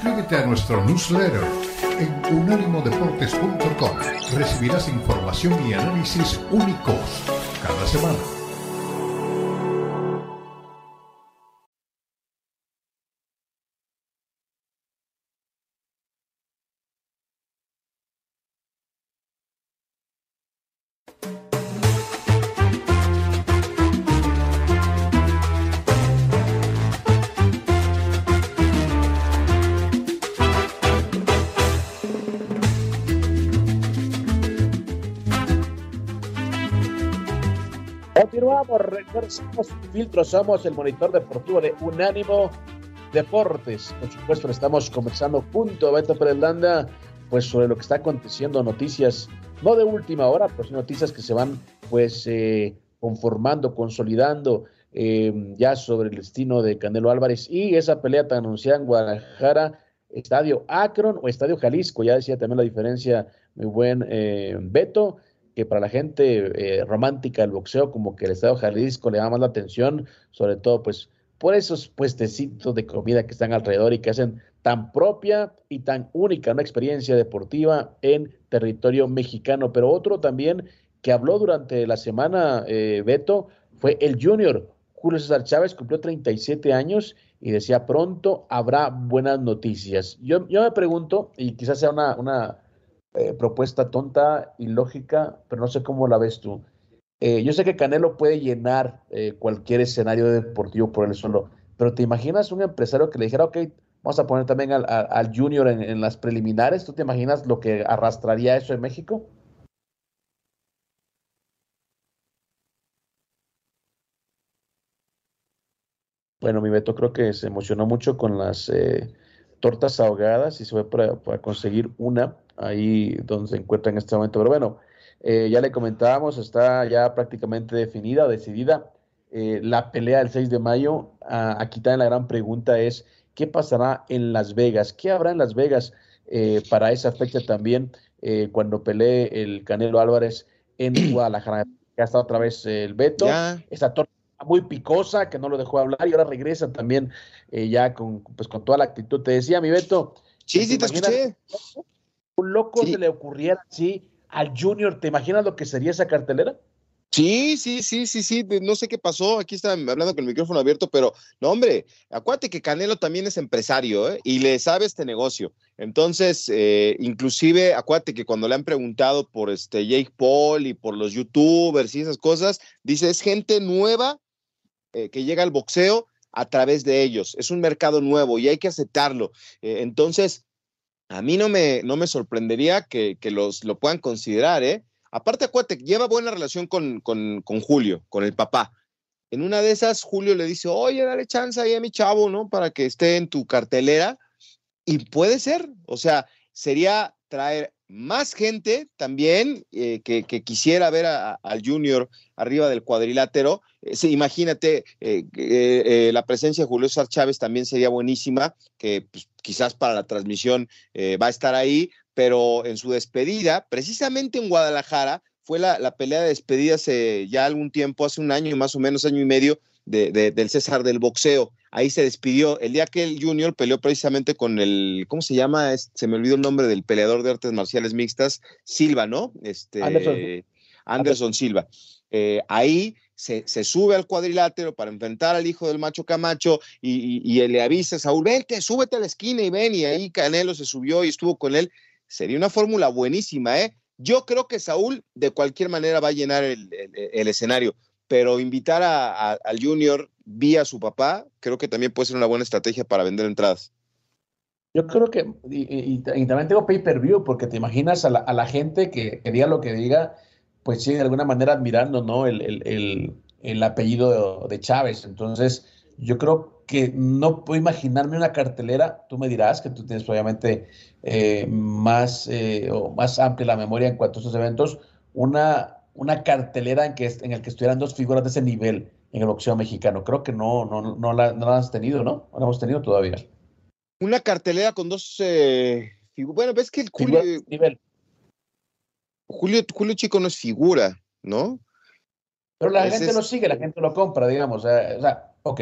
Suscríbete 0.00 0.36
a 0.36 0.46
nuestro 0.46 0.82
newsletter 0.82 1.42
en 1.98 2.34
unánimodeportes.com. 2.34 3.98
Recibirás 4.34 4.88
información 4.88 5.68
y 5.68 5.74
análisis 5.74 6.40
únicos 6.50 6.96
cada 7.62 7.86
semana. 7.86 8.39
Somos 39.30 39.68
Filtro, 39.92 40.24
somos 40.24 40.66
el 40.66 40.74
monitor 40.74 41.12
deportivo 41.12 41.60
de 41.60 41.74
Unánimo 41.80 42.50
Deportes. 43.12 43.94
Por 44.00 44.10
supuesto, 44.10 44.50
estamos 44.50 44.90
conversando 44.90 45.44
junto 45.52 45.88
a 45.88 45.92
Beto 45.92 46.14
Landa, 46.34 46.86
pues 47.28 47.44
sobre 47.44 47.68
lo 47.68 47.76
que 47.76 47.82
está 47.82 47.96
aconteciendo, 47.96 48.62
noticias, 48.62 49.28
no 49.62 49.76
de 49.76 49.84
última 49.84 50.26
hora, 50.26 50.48
pues 50.48 50.70
noticias 50.70 51.12
que 51.12 51.22
se 51.22 51.32
van 51.32 51.58
pues 51.88 52.26
eh, 52.26 52.76
conformando, 52.98 53.74
consolidando 53.74 54.64
eh, 54.92 55.32
ya 55.56 55.76
sobre 55.76 56.08
el 56.08 56.16
destino 56.16 56.62
de 56.62 56.78
Canelo 56.78 57.10
Álvarez 57.10 57.48
y 57.48 57.76
esa 57.76 58.02
pelea 58.02 58.26
tan 58.26 58.38
anunciada 58.38 58.78
en 58.78 58.86
Guadalajara, 58.86 59.78
Estadio 60.08 60.64
Akron 60.66 61.18
o 61.22 61.28
Estadio 61.28 61.56
Jalisco, 61.56 62.02
ya 62.02 62.16
decía 62.16 62.36
también 62.36 62.58
la 62.58 62.64
diferencia, 62.64 63.28
muy 63.54 63.66
buen 63.66 64.04
eh, 64.08 64.56
Beto 64.60 65.18
que 65.60 65.66
para 65.66 65.82
la 65.82 65.90
gente 65.90 66.52
eh, 66.54 66.84
romántica 66.86 67.42
del 67.42 67.50
boxeo, 67.50 67.90
como 67.90 68.16
que 68.16 68.24
el 68.24 68.30
Estado 68.30 68.56
Jalisco 68.56 69.10
le 69.10 69.18
llama 69.18 69.32
más 69.32 69.40
la 69.40 69.46
atención, 69.48 70.06
sobre 70.30 70.56
todo 70.56 70.82
pues 70.82 71.10
por 71.36 71.54
esos 71.54 71.88
puestecitos 71.88 72.74
de 72.74 72.86
comida 72.86 73.26
que 73.26 73.32
están 73.32 73.52
alrededor 73.52 73.92
y 73.92 73.98
que 73.98 74.08
hacen 74.08 74.40
tan 74.62 74.90
propia 74.90 75.52
y 75.68 75.80
tan 75.80 76.08
única 76.14 76.52
una 76.52 76.62
experiencia 76.62 77.14
deportiva 77.14 77.94
en 78.00 78.32
territorio 78.48 79.06
mexicano. 79.06 79.70
Pero 79.70 79.90
otro 79.90 80.18
también 80.18 80.64
que 81.02 81.12
habló 81.12 81.38
durante 81.38 81.86
la 81.86 81.98
semana, 81.98 82.64
eh, 82.66 83.02
Beto, 83.04 83.48
fue 83.76 83.98
el 84.00 84.16
Junior. 84.18 84.66
Julio 84.94 85.18
César 85.18 85.44
Chávez 85.44 85.74
cumplió 85.74 86.00
37 86.00 86.72
años 86.72 87.14
y 87.42 87.50
decía 87.50 87.84
pronto 87.84 88.46
habrá 88.48 88.88
buenas 88.88 89.40
noticias. 89.40 90.18
Yo, 90.22 90.48
yo 90.48 90.62
me 90.62 90.70
pregunto, 90.70 91.32
y 91.36 91.52
quizás 91.52 91.80
sea 91.80 91.90
una 91.90 92.56
eh, 93.14 93.32
propuesta 93.32 93.90
tonta 93.90 94.54
y 94.58 94.68
lógica, 94.68 95.40
pero 95.48 95.60
no 95.60 95.68
sé 95.68 95.82
cómo 95.82 96.06
la 96.06 96.16
ves 96.18 96.40
tú. 96.40 96.62
Eh, 97.20 97.42
yo 97.42 97.52
sé 97.52 97.64
que 97.64 97.76
Canelo 97.76 98.16
puede 98.16 98.40
llenar 98.40 99.02
eh, 99.10 99.34
cualquier 99.38 99.80
escenario 99.80 100.26
deportivo 100.26 100.92
por 100.92 101.08
él 101.08 101.14
solo, 101.14 101.50
pero 101.76 101.92
¿te 101.94 102.02
imaginas 102.02 102.52
un 102.52 102.62
empresario 102.62 103.10
que 103.10 103.18
le 103.18 103.26
dijera, 103.26 103.44
ok, 103.44 103.58
vamos 104.02 104.18
a 104.20 104.26
poner 104.26 104.46
también 104.46 104.72
al, 104.72 105.32
junior 105.34 105.68
en, 105.68 106.00
las 106.00 106.16
preliminares? 106.16 106.84
¿Tú 106.84 106.92
te 106.92 107.02
imaginas 107.02 107.46
lo 107.46 107.58
que 107.60 107.84
arrastraría 107.86 108.56
eso 108.56 108.74
en 108.74 108.80
México? 108.80 109.26
Bueno, 116.40 116.60
mi 116.60 116.70
Beto 116.70 116.94
creo 116.94 117.12
que 117.12 117.32
se 117.32 117.48
emocionó 117.48 117.86
mucho 117.86 118.16
con 118.16 118.38
las 118.38 118.70
tortas 119.60 120.00
ahogadas 120.00 120.60
y 120.60 120.64
se 120.64 120.70
fue 120.70 120.88
para, 120.88 121.16
para 121.16 121.38
conseguir 121.38 121.90
una 121.98 122.36
ahí 122.56 123.14
donde 123.24 123.48
se 123.48 123.56
encuentra 123.56 123.92
en 123.92 123.98
este 123.98 124.14
momento. 124.16 124.38
Pero 124.40 124.50
bueno, 124.50 124.78
eh, 125.22 125.48
ya 125.50 125.60
le 125.60 125.70
comentábamos, 125.70 126.38
está 126.38 126.84
ya 126.86 127.14
prácticamente 127.14 127.76
definida, 127.76 128.26
decidida 128.26 128.90
eh, 129.30 129.60
la 129.62 129.92
pelea 129.92 130.18
del 130.18 130.30
6 130.30 130.50
de 130.50 130.58
mayo. 130.58 131.10
Ah, 131.22 131.56
aquí 131.58 131.80
también 131.80 132.00
la 132.00 132.04
gran 132.06 132.26
pregunta 132.26 132.78
es, 132.78 133.04
¿qué 133.34 133.46
pasará 133.46 134.04
en 134.08 134.32
Las 134.32 134.54
Vegas? 134.54 134.92
¿Qué 134.92 135.10
habrá 135.10 135.30
en 135.30 135.38
Las 135.38 135.54
Vegas 135.54 135.92
eh, 136.26 136.62
para 136.70 136.92
esa 136.92 137.12
fecha 137.12 137.40
también 137.40 137.92
cuando 138.52 138.84
pelee 138.84 139.30
el 139.42 139.64
Canelo 139.64 139.98
Álvarez 139.98 140.46
en 140.78 140.94
Guadalajara? 141.12 141.64
Ya 141.96 142.04
está 142.04 142.18
otra 142.18 142.38
vez 142.38 142.64
el 142.66 142.94
Beto. 142.94 143.26
Esa 143.70 143.92
torta 143.92 144.12
muy 144.44 144.62
picosa 144.62 145.30
que 145.30 145.38
no 145.38 145.48
lo 145.48 145.58
dejó 145.58 145.78
hablar 145.78 146.06
y 146.06 146.12
ahora 146.12 146.24
regresa 146.24 146.72
también 146.72 147.12
ya 147.50 147.94
con, 147.94 148.22
pues, 148.36 148.48
con 148.48 148.64
toda 148.64 148.78
la 148.78 148.84
actitud. 148.84 149.22
Te 149.22 149.32
decía, 149.32 149.60
mi 149.60 149.70
Beto. 149.70 150.14
Sí, 150.44 150.64
sí, 150.64 150.78
te 150.78 150.86
escuché 150.86 151.36
un 152.40 152.52
loco 152.52 152.84
se 152.84 152.98
le 152.98 153.08
ocurriera 153.08 153.62
así 153.70 154.10
al 154.28 154.52
Junior, 154.56 155.00
¿te 155.00 155.08
imaginas 155.08 155.44
lo 155.44 155.56
que 155.56 155.66
sería 155.66 155.90
esa 155.90 156.06
cartelera? 156.06 156.58
Sí, 157.12 157.56
sí, 157.56 157.82
sí, 157.82 158.06
sí, 158.06 158.22
sí, 158.22 158.46
no 158.62 158.76
sé 158.76 158.86
qué 158.86 158.96
pasó, 158.96 159.40
aquí 159.40 159.56
está 159.56 159.72
hablando 159.72 160.14
con 160.14 160.20
el 160.20 160.26
micrófono 160.26 160.60
abierto, 160.60 160.88
pero 160.88 161.12
no, 161.40 161.50
hombre, 161.50 161.84
acuérdate 162.08 162.48
que 162.48 162.62
Canelo 162.62 162.96
también 162.96 163.26
es 163.26 163.36
empresario 163.36 164.12
¿eh? 164.12 164.20
y 164.22 164.38
le 164.38 164.56
sabe 164.60 164.86
este 164.86 165.04
negocio. 165.04 165.52
Entonces, 165.76 166.48
eh, 166.48 166.96
inclusive, 167.00 167.74
acuérdate 167.74 168.14
que 168.14 168.24
cuando 168.24 168.46
le 168.46 168.54
han 168.54 168.62
preguntado 168.62 169.28
por 169.28 169.50
este 169.50 169.88
Jake 169.88 170.12
Paul 170.16 170.68
y 170.68 170.74
por 170.74 170.96
los 170.96 171.12
youtubers 171.12 171.92
y 171.96 172.02
esas 172.02 172.16
cosas, 172.16 172.60
dice, 172.84 173.10
es 173.10 173.20
gente 173.20 173.60
nueva 173.60 174.20
eh, 174.92 175.10
que 175.10 175.24
llega 175.24 175.42
al 175.42 175.50
boxeo 175.50 176.06
a 176.32 176.48
través 176.48 176.84
de 176.84 177.02
ellos, 177.02 177.34
es 177.38 177.50
un 177.50 177.60
mercado 177.60 178.00
nuevo 178.00 178.38
y 178.38 178.48
hay 178.48 178.58
que 178.58 178.68
aceptarlo. 178.68 179.32
entonces, 179.62 180.44
a 181.10 181.22
mí 181.22 181.36
no 181.36 181.48
me, 181.48 181.82
no 181.82 181.96
me 181.96 182.06
sorprendería 182.06 182.82
que, 182.82 183.18
los, 183.24 183.64
lo 183.64 183.80
puedan 183.80 183.98
considerar, 183.98 184.62
¿eh? 184.62 184.84
Aparte, 185.10 185.44
acuérdate, 185.44 185.78
lleva 185.78 186.06
buena 186.06 186.30
relación 186.30 186.68
con, 186.68 187.00
con, 187.00 187.42
Julio, 187.60 188.04
con 188.08 188.22
el 188.22 188.32
papá. 188.32 188.72
en 189.32 189.42
una 189.42 189.60
de 189.60 189.72
esas 189.72 190.04
Julio 190.04 190.36
le 190.36 190.44
dice, 190.44 190.68
oye, 190.68 191.04
dale 191.04 191.26
chance 191.26 191.60
ahí 191.60 191.74
a 191.74 191.80
mi 191.80 191.90
chavo, 191.90 192.30
¿no? 192.30 192.48
Para 192.48 192.70
que 192.70 192.86
esté 192.86 193.16
en 193.16 193.28
tu 193.28 193.44
cartelera. 193.44 194.18
Y 194.84 194.98
puede 195.06 195.40
ser, 195.40 195.68
o 195.86 195.96
sea, 195.96 196.28
sería 196.52 197.16
traer 197.28 197.74
más 197.90 198.34
gente 198.34 198.88
también 198.96 199.66
eh, 199.72 200.00
que, 200.04 200.22
quisiera 200.44 200.90
ver 200.90 201.06
al 201.06 201.62
Junior 201.64 202.08
arriba 202.36 202.68
del 202.68 202.84
cuadrilátero. 202.84 203.62
Eh, 203.82 203.96
imagínate, 204.08 204.84
eh, 205.00 206.10
la 206.12 206.24
presencia 206.24 206.64
de 206.64 206.68
Julio 206.68 206.88
César 206.88 207.08
Chávez 207.08 207.38
también 207.38 207.66
sería 207.66 207.88
buenísima, 207.88 208.54
que 208.78 209.02
pues, 209.10 209.28
quizás 209.42 209.74
para 209.74 209.94
la 209.94 210.04
transmisión 210.04 210.68
va 211.20 211.26
a 211.26 211.30
estar 211.30 211.54
ahí, 211.54 211.90
pero 212.14 212.64
en 212.64 212.76
su 212.76 212.90
despedida, 212.90 213.66
precisamente 213.68 214.38
en 214.38 214.48
Guadalajara, 214.48 215.22
fue 215.42 215.58
la, 215.58 215.96
pelea 215.96 216.20
de 216.20 216.28
despedida 216.28 216.76
hace 216.76 217.26
ya 217.28 217.44
algún 217.44 217.72
tiempo, 217.72 218.04
hace 218.04 218.20
un 218.20 218.30
año, 218.30 218.56
más 218.56 218.76
o 218.76 218.78
menos 218.78 219.04
año 219.04 219.20
y 219.20 219.24
medio, 219.24 219.58
del 219.84 220.48
César 220.48 220.84
del 220.84 221.00
boxeo. 221.00 221.52
Ahí 221.70 221.90
se 221.90 222.02
despidió. 222.02 222.58
El 222.60 222.72
día 222.72 222.86
que 222.86 223.04
el 223.04 223.22
Junior 223.22 223.54
peleó 223.54 223.80
precisamente 223.80 224.34
con 224.34 224.58
el, 224.58 225.04
¿cómo 225.08 225.22
se 225.22 225.34
llama? 225.34 225.76
se 225.76 226.06
me 226.06 226.16
olvidó 226.16 226.34
el 226.34 226.40
nombre 226.40 226.66
del 226.66 226.82
peleador 226.82 227.22
de 227.22 227.30
artes 227.30 227.52
marciales 227.52 227.94
mixtas, 227.94 228.40
Silva, 228.64 229.06
¿no? 229.06 229.32
Este, 229.42 229.82
Anderson, 229.82 230.16
Anderson 230.84 231.34
Silva. 231.34 231.68
Eh, 232.10 232.40
ahí 232.48 232.96
se, 233.14 233.44
sube 233.64 233.94
al 233.94 234.06
cuadrilátero 234.06 234.74
para 234.74 234.90
enfrentar 234.90 235.36
al 235.36 235.46
hijo 235.46 235.68
del 235.68 235.78
macho 235.78 236.04
Camacho 236.04 236.58
y, 236.80 237.20
y, 237.22 237.46
le 237.46 237.62
avisa 237.62 237.96
a 237.96 237.98
Saúl, 237.98 238.24
vente, 238.24 238.60
súbete 238.62 238.96
a 238.96 239.00
la 239.00 239.06
esquina 239.06 239.42
y 239.42 239.50
ven, 239.50 239.74
y 239.74 239.84
ahí 239.84 240.10
Canelo 240.10 240.54
se 240.54 240.64
subió 240.64 241.04
y 241.04 241.08
estuvo 241.08 241.36
con 241.36 241.54
él. 241.54 241.70
Sería 242.08 242.36
una 242.36 242.50
fórmula 242.50 242.88
buenísima, 242.88 243.60
¿eh? 243.60 243.74
Yo 243.98 244.24
creo 244.24 244.48
que 244.48 244.58
Saúl 244.58 245.04
de 245.14 245.30
cualquier 245.30 245.68
manera 245.68 246.00
va 246.00 246.08
a 246.08 246.12
llenar 246.12 246.42
el, 246.42 246.70
escenario, 247.28 247.76
pero 248.08 248.40
invitar 248.40 248.82
al 248.82 249.62
Junior 249.62 250.10
vía 250.38 250.64
su 250.64 250.80
papá, 250.80 251.26
creo 251.40 251.58
que 251.58 251.68
también 251.68 251.92
puede 251.92 252.06
ser 252.06 252.16
una 252.16 252.26
buena 252.26 252.44
estrategia 252.44 252.84
para 252.84 253.04
vender 253.04 253.26
entradas. 253.26 253.72
Yo 254.72 254.86
creo 254.86 255.10
que, 255.10 255.34
y, 255.50 255.98
también 255.98 256.46
tengo 256.46 256.64
pay-per-view, 256.64 257.24
porque 257.24 257.48
te 257.48 257.56
imaginas 257.56 258.04
a 258.04 258.10
la, 258.10 258.46
gente 258.46 258.90
que, 258.90 259.20
diga 259.24 259.48
lo 259.48 259.60
que 259.60 259.72
diga, 259.72 260.14
pues 260.62 260.84
sí, 260.84 260.94
de 260.94 261.00
alguna 261.00 261.24
manera 261.24 261.54
admirando, 261.54 262.04
¿no? 262.04 262.26
El, 262.26 263.62
apellido 263.62 264.46
de, 264.46 264.56
de, 264.56 264.60
Chávez. 264.60 265.04
Entonces, 265.04 265.66
yo 265.98 266.18
creo 266.18 266.62
que 266.66 266.92
no 266.94 267.44
puedo 267.44 267.58
imaginarme 267.58 268.16
una 268.16 268.32
cartelera, 268.32 269.06
tú 269.08 269.18
me 269.18 269.28
dirás 269.28 269.60
que 269.60 269.70
tú 269.70 269.84
tienes 269.84 270.08
obviamente 270.08 270.68
eh, 271.02 271.46
más, 271.48 272.28
eh, 272.28 272.70
o 272.72 272.90
más 272.94 273.18
amplia 273.18 273.48
la 273.48 273.56
memoria 273.56 273.88
en 273.88 273.96
cuanto 273.96 274.18
a 274.18 274.20
estos 274.20 274.36
eventos, 274.36 274.78
una, 275.12 275.78
una 275.94 276.22
cartelera 276.22 276.86
en, 276.86 276.94
que, 276.94 277.12
en 277.22 277.32
el 277.32 277.42
que 277.42 277.50
estuvieran 277.50 277.80
dos 277.80 277.96
figuras 277.96 278.22
de 278.22 278.30
ese 278.30 278.42
nivel 278.42 278.92
en 279.12 279.22
el 279.22 279.26
boxeo 279.26 279.56
mexicano. 279.56 280.04
Creo 280.04 280.22
que 280.22 280.32
no, 280.32 280.64
no, 280.64 280.96
no, 280.96 281.12
la, 281.12 281.32
no 281.32 281.50
has 281.50 281.70
tenido, 281.70 282.04
¿no? 282.04 282.28
No 282.32 282.38
la 282.38 282.44
hemos 282.44 282.60
tenido 282.60 282.82
todavía. 282.82 283.16
Una 284.00 284.20
cartelera 284.20 284.72
con 284.72 284.88
dos 284.88 285.16
eh, 285.18 285.92
figuras. 286.14 286.36
Bueno, 286.36 286.54
ves 286.54 286.70
que 286.70 286.82
el 286.82 286.90
Julio, 286.92 287.22
nivel. 287.46 287.78
Julio, 289.28 289.62
Julio 289.72 289.94
Chico 289.94 290.20
no 290.20 290.28
es 290.28 290.36
figura, 290.36 291.00
¿no? 291.22 291.60
Pero 292.58 292.72
la 292.72 292.90
gente 292.90 293.12
lo 293.12 293.22
sigue, 293.22 293.48
la 293.48 293.56
gente 293.56 293.80
lo 293.80 293.94
compra, 293.94 294.26
digamos. 294.26 294.64
O 294.64 294.68
sea, 294.68 294.96
o 294.98 295.00
sea 295.00 295.34
ok 295.42 295.60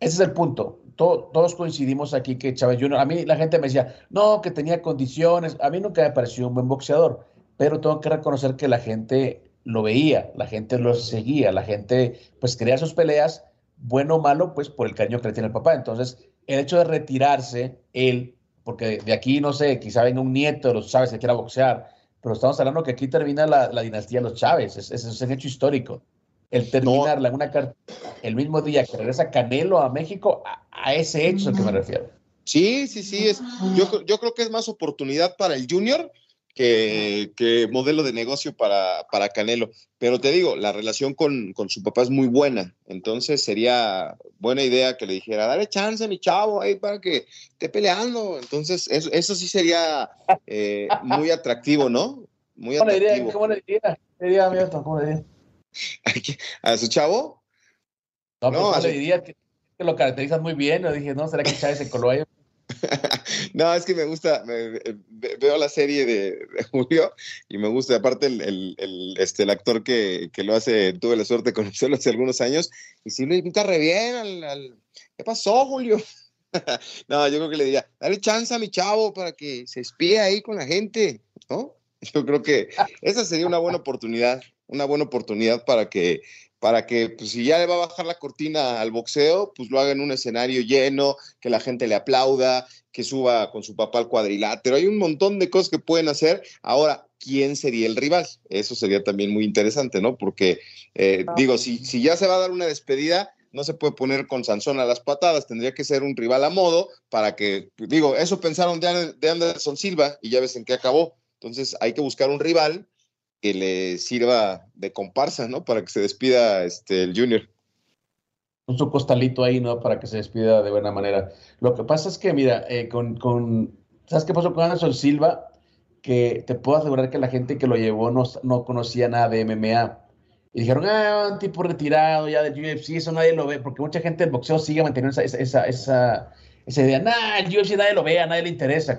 ese 0.00 0.14
es 0.14 0.20
el 0.20 0.32
punto. 0.32 0.80
todos 0.96 1.54
coincidimos 1.54 2.14
aquí 2.14 2.36
que 2.36 2.54
Chávez 2.54 2.78
Jr., 2.80 2.98
a 2.98 3.04
mí 3.04 3.24
la 3.24 3.36
gente 3.36 3.58
me 3.58 3.68
decía, 3.68 3.94
no, 4.10 4.40
que 4.40 4.50
tenía 4.50 4.82
condiciones. 4.82 5.56
A 5.60 5.70
mí 5.70 5.80
nunca 5.80 6.02
me 6.02 6.10
pareció 6.10 6.48
un 6.48 6.54
buen 6.54 6.68
boxeador, 6.68 7.26
pero 7.56 7.80
tengo 7.80 8.00
que 8.00 8.08
reconocer 8.08 8.56
que 8.56 8.68
la 8.68 8.78
gente 8.78 9.49
lo 9.72 9.82
veía, 9.82 10.30
la 10.36 10.46
gente 10.46 10.78
lo 10.78 10.94
seguía, 10.94 11.52
la 11.52 11.62
gente 11.62 12.20
pues 12.40 12.56
quería 12.56 12.78
sus 12.78 12.94
peleas, 12.94 13.44
bueno 13.76 14.16
o 14.16 14.20
malo, 14.20 14.54
pues 14.54 14.68
por 14.68 14.86
el 14.86 14.94
cariño 14.94 15.20
que 15.20 15.28
le 15.28 15.34
tiene 15.34 15.48
el 15.48 15.52
papá. 15.52 15.74
Entonces, 15.74 16.18
el 16.46 16.60
hecho 16.60 16.78
de 16.78 16.84
retirarse, 16.84 17.78
él, 17.92 18.34
porque 18.64 18.98
de 18.98 19.12
aquí, 19.12 19.40
no 19.40 19.52
sé, 19.52 19.78
quizá 19.80 20.02
venga 20.02 20.20
un 20.20 20.32
nieto 20.32 20.68
de 20.68 20.74
los 20.74 20.90
Chávez 20.90 21.10
que 21.10 21.18
quiera 21.18 21.34
boxear, 21.34 21.88
pero 22.20 22.34
estamos 22.34 22.58
hablando 22.60 22.82
que 22.82 22.92
aquí 22.92 23.08
termina 23.08 23.46
la, 23.46 23.82
dinastía 23.82 24.20
de 24.20 24.28
los 24.28 24.38
Chávez, 24.38 24.76
ese 24.76 24.94
es 24.94 25.20
un 25.20 25.32
hecho 25.32 25.48
histórico 25.48 26.02
el 26.50 26.70
terminarla 26.70 27.28
en 27.28 27.34
una 27.34 27.50
carta 27.50 27.74
el 28.22 28.34
mismo 28.34 28.60
día 28.60 28.84
que 28.84 28.96
regresa 28.96 29.30
Canelo 29.30 29.78
a 29.78 29.88
México, 29.88 30.42
a, 30.44 30.94
ese 30.94 31.28
hecho 31.28 31.50
al 31.50 31.56
que 31.56 31.62
me 31.62 31.72
refiero. 31.72 32.10
Sí, 32.44 32.86
sí, 32.86 33.02
sí, 33.02 33.28
es, 33.28 33.40
yo, 33.76 34.04
yo 34.04 34.18
creo 34.18 34.34
que 34.34 34.42
es 34.42 34.50
más 34.50 34.68
oportunidad 34.68 35.36
para 35.36 35.54
el 35.54 35.66
Junior 35.70 36.10
que, 36.54 37.68
modelo 37.70 38.02
de 38.02 38.12
negocio 38.12 38.56
para, 38.56 39.06
para, 39.10 39.28
Canelo. 39.28 39.70
Pero 39.98 40.20
te 40.20 40.30
digo, 40.30 40.56
la 40.56 40.72
relación 40.72 41.14
con, 41.14 41.54
su 41.68 41.82
papá 41.82 42.02
es 42.02 42.10
muy 42.10 42.28
buena, 42.28 42.74
entonces 42.86 43.42
sería 43.42 44.16
buena 44.38 44.62
idea 44.62 44.96
que 44.96 45.06
le 45.06 45.14
dijera, 45.14 45.46
dale 45.46 45.66
chance, 45.68 46.06
mi 46.08 46.18
chavo, 46.18 46.60
ahí 46.60 46.76
para 46.76 47.00
que 47.00 47.26
esté 47.52 47.68
peleando. 47.68 48.38
Entonces, 48.38 48.88
eso, 48.88 49.34
sí 49.34 49.48
sería 49.48 50.10
eh, 50.46 50.88
muy 51.02 51.30
atractivo, 51.30 51.88
¿no? 51.88 52.24
Muy 52.56 52.76
atractivo. 52.76 53.32
¿Cómo 53.32 53.46
le 53.46 53.62
diría? 53.66 53.82
¿Cómo 53.82 54.98
le 54.98 55.08
diría? 55.08 55.20
¿A 56.62 56.76
su 56.76 56.88
chavo? 56.88 57.42
No, 58.40 58.50
no 58.50 58.70
pues, 58.72 58.84
le 58.84 58.92
diría 58.92 59.22
que, 59.22 59.36
lo 59.78 59.96
caracterizas 59.96 60.40
muy 60.40 60.54
bien. 60.54 60.82
Yo 60.82 60.92
dije, 60.92 61.14
no, 61.14 61.28
¿será 61.28 61.42
que 61.42 61.56
Chávez 61.56 61.78
se 61.78 61.90
coló 61.90 62.10
ahí? 62.10 62.22
no, 63.54 63.74
es 63.74 63.84
que 63.84 63.94
me 63.94 64.04
gusta, 64.04 64.44
veo 64.44 65.56
la 65.58 65.68
serie 65.68 66.06
de, 66.06 66.38
Julio 66.70 67.12
y 67.48 67.58
me 67.58 67.68
gusta, 67.68 67.96
aparte 67.96 68.26
el, 68.26 68.74
el, 68.78 69.14
este, 69.18 69.44
el 69.44 69.50
actor 69.50 69.82
que, 69.82 70.30
que, 70.32 70.44
lo 70.44 70.54
hace, 70.54 70.92
tuve 70.94 71.16
la 71.16 71.24
suerte 71.24 71.50
de 71.50 71.54
conocerlo 71.54 71.96
hace 71.96 72.10
algunos 72.10 72.40
años, 72.40 72.70
y 73.04 73.10
sí 73.10 73.26
lo 73.26 73.34
invita 73.34 73.62
re 73.62 73.78
bien 73.78 74.44
al, 74.44 74.76
¿Qué 75.16 75.24
pasó, 75.24 75.66
Julio? 75.66 76.00
no, 77.08 77.28
yo 77.28 77.38
creo 77.38 77.50
que 77.50 77.56
le 77.56 77.64
diría, 77.64 77.88
dale 78.00 78.20
chance 78.20 78.54
a 78.54 78.58
mi 78.58 78.70
chavo 78.70 79.12
para 79.12 79.32
que 79.32 79.66
se 79.66 79.80
espíe 79.80 80.18
ahí 80.18 80.42
con 80.42 80.56
la 80.56 80.66
gente, 80.66 81.20
¿no? 81.48 81.76
Yo 82.14 82.24
creo 82.24 82.42
que 82.42 82.70
esa 83.02 83.26
sería 83.26 83.46
una 83.46 83.58
buena 83.58 83.76
oportunidad 83.76 84.40
una 84.70 84.84
buena 84.84 85.04
oportunidad 85.04 85.64
para 85.64 85.90
que, 85.90 86.22
para 86.60 86.86
que 86.86 87.08
pues, 87.08 87.30
si 87.30 87.44
ya 87.44 87.58
le 87.58 87.66
va 87.66 87.74
a 87.74 87.86
bajar 87.88 88.06
la 88.06 88.18
cortina 88.18 88.80
al 88.80 88.92
boxeo, 88.92 89.52
pues 89.56 89.70
lo 89.70 89.80
haga 89.80 89.90
en 89.90 90.00
un 90.00 90.12
escenario 90.12 90.60
lleno, 90.60 91.16
que 91.40 91.50
la 91.50 91.58
gente 91.58 91.88
le 91.88 91.94
aplauda, 91.94 92.68
que 92.92 93.02
suba 93.02 93.50
con 93.50 93.62
su 93.62 93.74
papá 93.74 93.98
al 93.98 94.08
cuadrilátero. 94.08 94.76
Hay 94.76 94.86
un 94.86 94.98
montón 94.98 95.38
de 95.38 95.50
cosas 95.50 95.70
que 95.70 95.78
pueden 95.78 96.08
hacer. 96.08 96.42
Ahora, 96.62 97.06
¿quién 97.18 97.56
sería 97.56 97.86
el 97.86 97.96
rival? 97.96 98.26
Eso 98.50 98.74
sería 98.74 99.02
también 99.02 99.32
muy 99.32 99.44
interesante, 99.44 100.00
¿no? 100.00 100.16
Porque, 100.16 100.60
eh, 100.94 101.24
digo, 101.36 101.56
si, 101.56 101.78
si 101.78 102.02
ya 102.02 102.16
se 102.16 102.26
va 102.26 102.36
a 102.36 102.40
dar 102.40 102.50
una 102.50 102.66
despedida, 102.66 103.32
no 103.52 103.64
se 103.64 103.74
puede 103.74 103.94
poner 103.94 104.26
con 104.26 104.44
Sansón 104.44 104.80
a 104.80 104.84
las 104.84 105.00
patadas, 105.00 105.46
tendría 105.46 105.74
que 105.74 105.84
ser 105.84 106.02
un 106.02 106.16
rival 106.16 106.44
a 106.44 106.50
modo 106.50 106.88
para 107.08 107.36
que, 107.36 107.70
digo, 107.78 108.16
eso 108.16 108.40
pensaron 108.40 108.80
de, 108.80 109.14
de 109.14 109.30
Anderson 109.30 109.76
Silva 109.76 110.18
y 110.20 110.30
ya 110.30 110.40
ves 110.40 110.56
en 110.56 110.64
qué 110.64 110.74
acabó. 110.74 111.16
Entonces 111.40 111.74
hay 111.80 111.94
que 111.94 112.02
buscar 112.02 112.28
un 112.28 112.38
rival 112.38 112.86
que 113.40 113.54
le 113.54 113.98
sirva 113.98 114.66
de 114.74 114.92
comparsa, 114.92 115.48
¿no? 115.48 115.64
Para 115.64 115.82
que 115.82 115.90
se 115.90 116.00
despida 116.00 116.64
este, 116.64 117.04
el 117.04 117.18
Junior. 117.18 117.42
Un 118.66 118.78
su 118.78 118.90
costalito 118.90 119.42
ahí, 119.42 119.60
¿no? 119.60 119.80
Para 119.80 119.98
que 119.98 120.06
se 120.06 120.18
despida 120.18 120.62
de 120.62 120.70
buena 120.70 120.92
manera. 120.92 121.32
Lo 121.60 121.74
que 121.74 121.84
pasa 121.84 122.08
es 122.08 122.18
que, 122.18 122.32
mira, 122.32 122.64
eh, 122.68 122.88
con, 122.88 123.16
con, 123.16 123.78
¿sabes 124.06 124.24
qué 124.24 124.34
pasó 124.34 124.52
con 124.52 124.64
Anderson 124.64 124.94
Silva? 124.94 125.48
Que 126.02 126.44
te 126.46 126.54
puedo 126.54 126.78
asegurar 126.78 127.10
que 127.10 127.18
la 127.18 127.28
gente 127.28 127.58
que 127.58 127.66
lo 127.66 127.76
llevó 127.76 128.10
no, 128.10 128.24
no 128.42 128.64
conocía 128.64 129.08
nada 129.08 129.28
de 129.28 129.44
MMA. 129.44 129.98
Y 130.52 130.60
dijeron, 130.60 130.84
ah, 130.86 131.30
un 131.32 131.38
tipo 131.38 131.62
retirado 131.62 132.28
ya 132.28 132.42
del 132.42 132.54
UFC, 132.54 132.90
eso 132.90 133.12
nadie 133.12 133.34
lo 133.34 133.46
ve, 133.46 133.60
porque 133.60 133.82
mucha 133.82 134.00
gente 134.00 134.24
del 134.24 134.32
boxeo 134.32 134.58
sigue 134.58 134.82
manteniendo 134.82 135.20
esa, 135.20 135.38
esa, 135.38 135.64
esa, 135.64 136.32
esa 136.66 136.82
idea, 136.82 136.98
nah, 136.98 137.38
el 137.38 137.46
UFC 137.46 137.76
nadie 137.76 137.94
lo 137.94 138.02
ve, 138.02 138.18
a 138.18 138.26
nadie 138.26 138.42
le 138.42 138.48
interesa, 138.48 138.98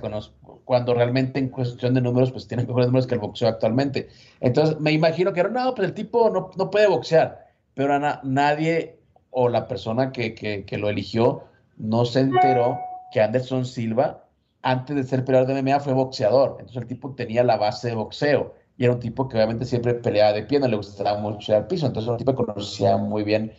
cuando 0.65 0.93
realmente 0.93 1.39
en 1.39 1.49
cuestión 1.49 1.93
de 1.93 2.01
números, 2.01 2.31
pues 2.31 2.47
tiene 2.47 2.63
mejores 2.63 2.87
números 2.87 3.07
que 3.07 3.15
el 3.15 3.21
boxeo 3.21 3.47
actualmente. 3.47 4.09
Entonces, 4.39 4.79
me 4.79 4.91
imagino 4.91 5.33
que 5.33 5.43
no, 5.43 5.73
pues 5.75 5.87
el 5.87 5.93
tipo 5.93 6.29
no, 6.29 6.51
no 6.57 6.69
puede 6.69 6.87
boxear, 6.87 7.47
pero 7.73 7.99
nadie 8.23 8.99
o 9.29 9.49
la 9.49 9.67
persona 9.67 10.11
que, 10.11 10.35
que, 10.35 10.77
lo 10.77 10.89
eligió 10.89 11.43
no 11.77 12.05
se 12.05 12.21
enteró 12.21 12.79
que 13.11 13.21
Anderson 13.21 13.65
Silva, 13.65 14.25
antes 14.61 14.95
de 14.95 15.03
ser 15.03 15.25
peleador 15.25 15.47
de 15.47 15.61
MMA, 15.61 15.79
fue 15.79 15.93
boxeador. 15.93 16.57
Entonces, 16.59 16.77
el 16.77 16.87
tipo 16.87 17.13
tenía 17.15 17.43
la 17.43 17.57
base 17.57 17.89
de 17.89 17.95
boxeo 17.95 18.53
y 18.77 18.83
era 18.85 18.93
un 18.93 18.99
tipo 18.99 19.27
que 19.27 19.37
obviamente 19.37 19.65
siempre 19.65 19.93
peleaba 19.95 20.33
de 20.33 20.43
pie, 20.43 20.59
no 20.59 20.67
le 20.67 20.75
gustaba 20.75 21.19
mucho 21.19 21.55
al 21.55 21.67
piso. 21.67 21.87
Entonces, 21.87 22.07
era 22.07 22.13
un 22.13 22.17
tipo 22.19 22.35
que 22.35 22.45
conocía 22.45 22.97
muy 22.97 23.23
bien, 23.23 23.53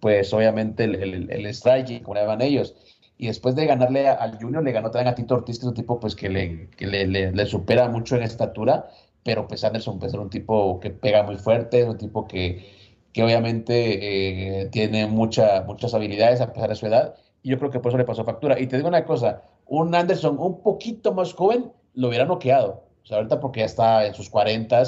pues 0.00 0.32
obviamente, 0.32 0.84
el, 0.84 0.94
el, 0.96 1.30
el 1.30 1.54
striking, 1.54 2.02
como 2.02 2.14
le 2.14 2.22
llaman 2.22 2.42
ellos 2.42 2.74
y 3.18 3.26
después 3.26 3.56
de 3.56 3.66
ganarle 3.66 4.08
al 4.08 4.38
Junior, 4.40 4.62
le 4.62 4.70
ganó 4.70 4.90
también 4.92 5.08
a 5.08 5.14
Tito 5.16 5.34
Ortiz, 5.34 5.58
que 5.58 5.64
es 5.64 5.68
un 5.68 5.74
tipo 5.74 5.98
pues, 5.98 6.14
que, 6.14 6.28
le, 6.28 6.70
que 6.70 6.86
le, 6.86 7.46
supera 7.46 7.88
mucho 7.88 8.14
en 8.14 8.22
estatura, 8.22 8.88
pero 9.24 9.48
pues 9.48 9.64
Anderson 9.64 9.98
pues, 9.98 10.14
es 10.14 10.18
un 10.18 10.30
tipo 10.30 10.78
que 10.78 10.90
pega 10.90 11.24
muy 11.24 11.36
fuerte, 11.36 11.80
es 11.80 11.88
un 11.88 11.98
tipo 11.98 12.28
que, 12.28 12.64
que 13.12 13.24
obviamente 13.24 14.60
eh, 14.62 14.66
tiene 14.66 15.08
mucha, 15.08 15.64
muchas 15.66 15.94
habilidades 15.94 16.40
a 16.40 16.52
pesar 16.52 16.68
de 16.68 16.76
su 16.76 16.86
edad, 16.86 17.16
y 17.42 17.50
yo 17.50 17.58
creo 17.58 17.72
que 17.72 17.80
por 17.80 17.90
eso 17.90 17.98
le 17.98 18.04
pasó 18.04 18.24
factura. 18.24 18.58
Y 18.60 18.68
te 18.68 18.76
digo 18.76 18.88
una 18.88 19.04
cosa, 19.04 19.42
un 19.66 19.94
Anderson 19.94 20.38
un 20.38 20.62
poquito 20.62 21.12
más 21.12 21.34
joven 21.34 21.72
lo 21.94 22.08
hubiera 22.08 22.24
noqueado, 22.24 22.84
o 23.02 23.06
sea, 23.06 23.16
ahorita 23.16 23.40
porque 23.40 23.60
ya 23.60 23.66
está 23.66 24.06
en 24.06 24.14
sus 24.14 24.30
40, 24.30 24.82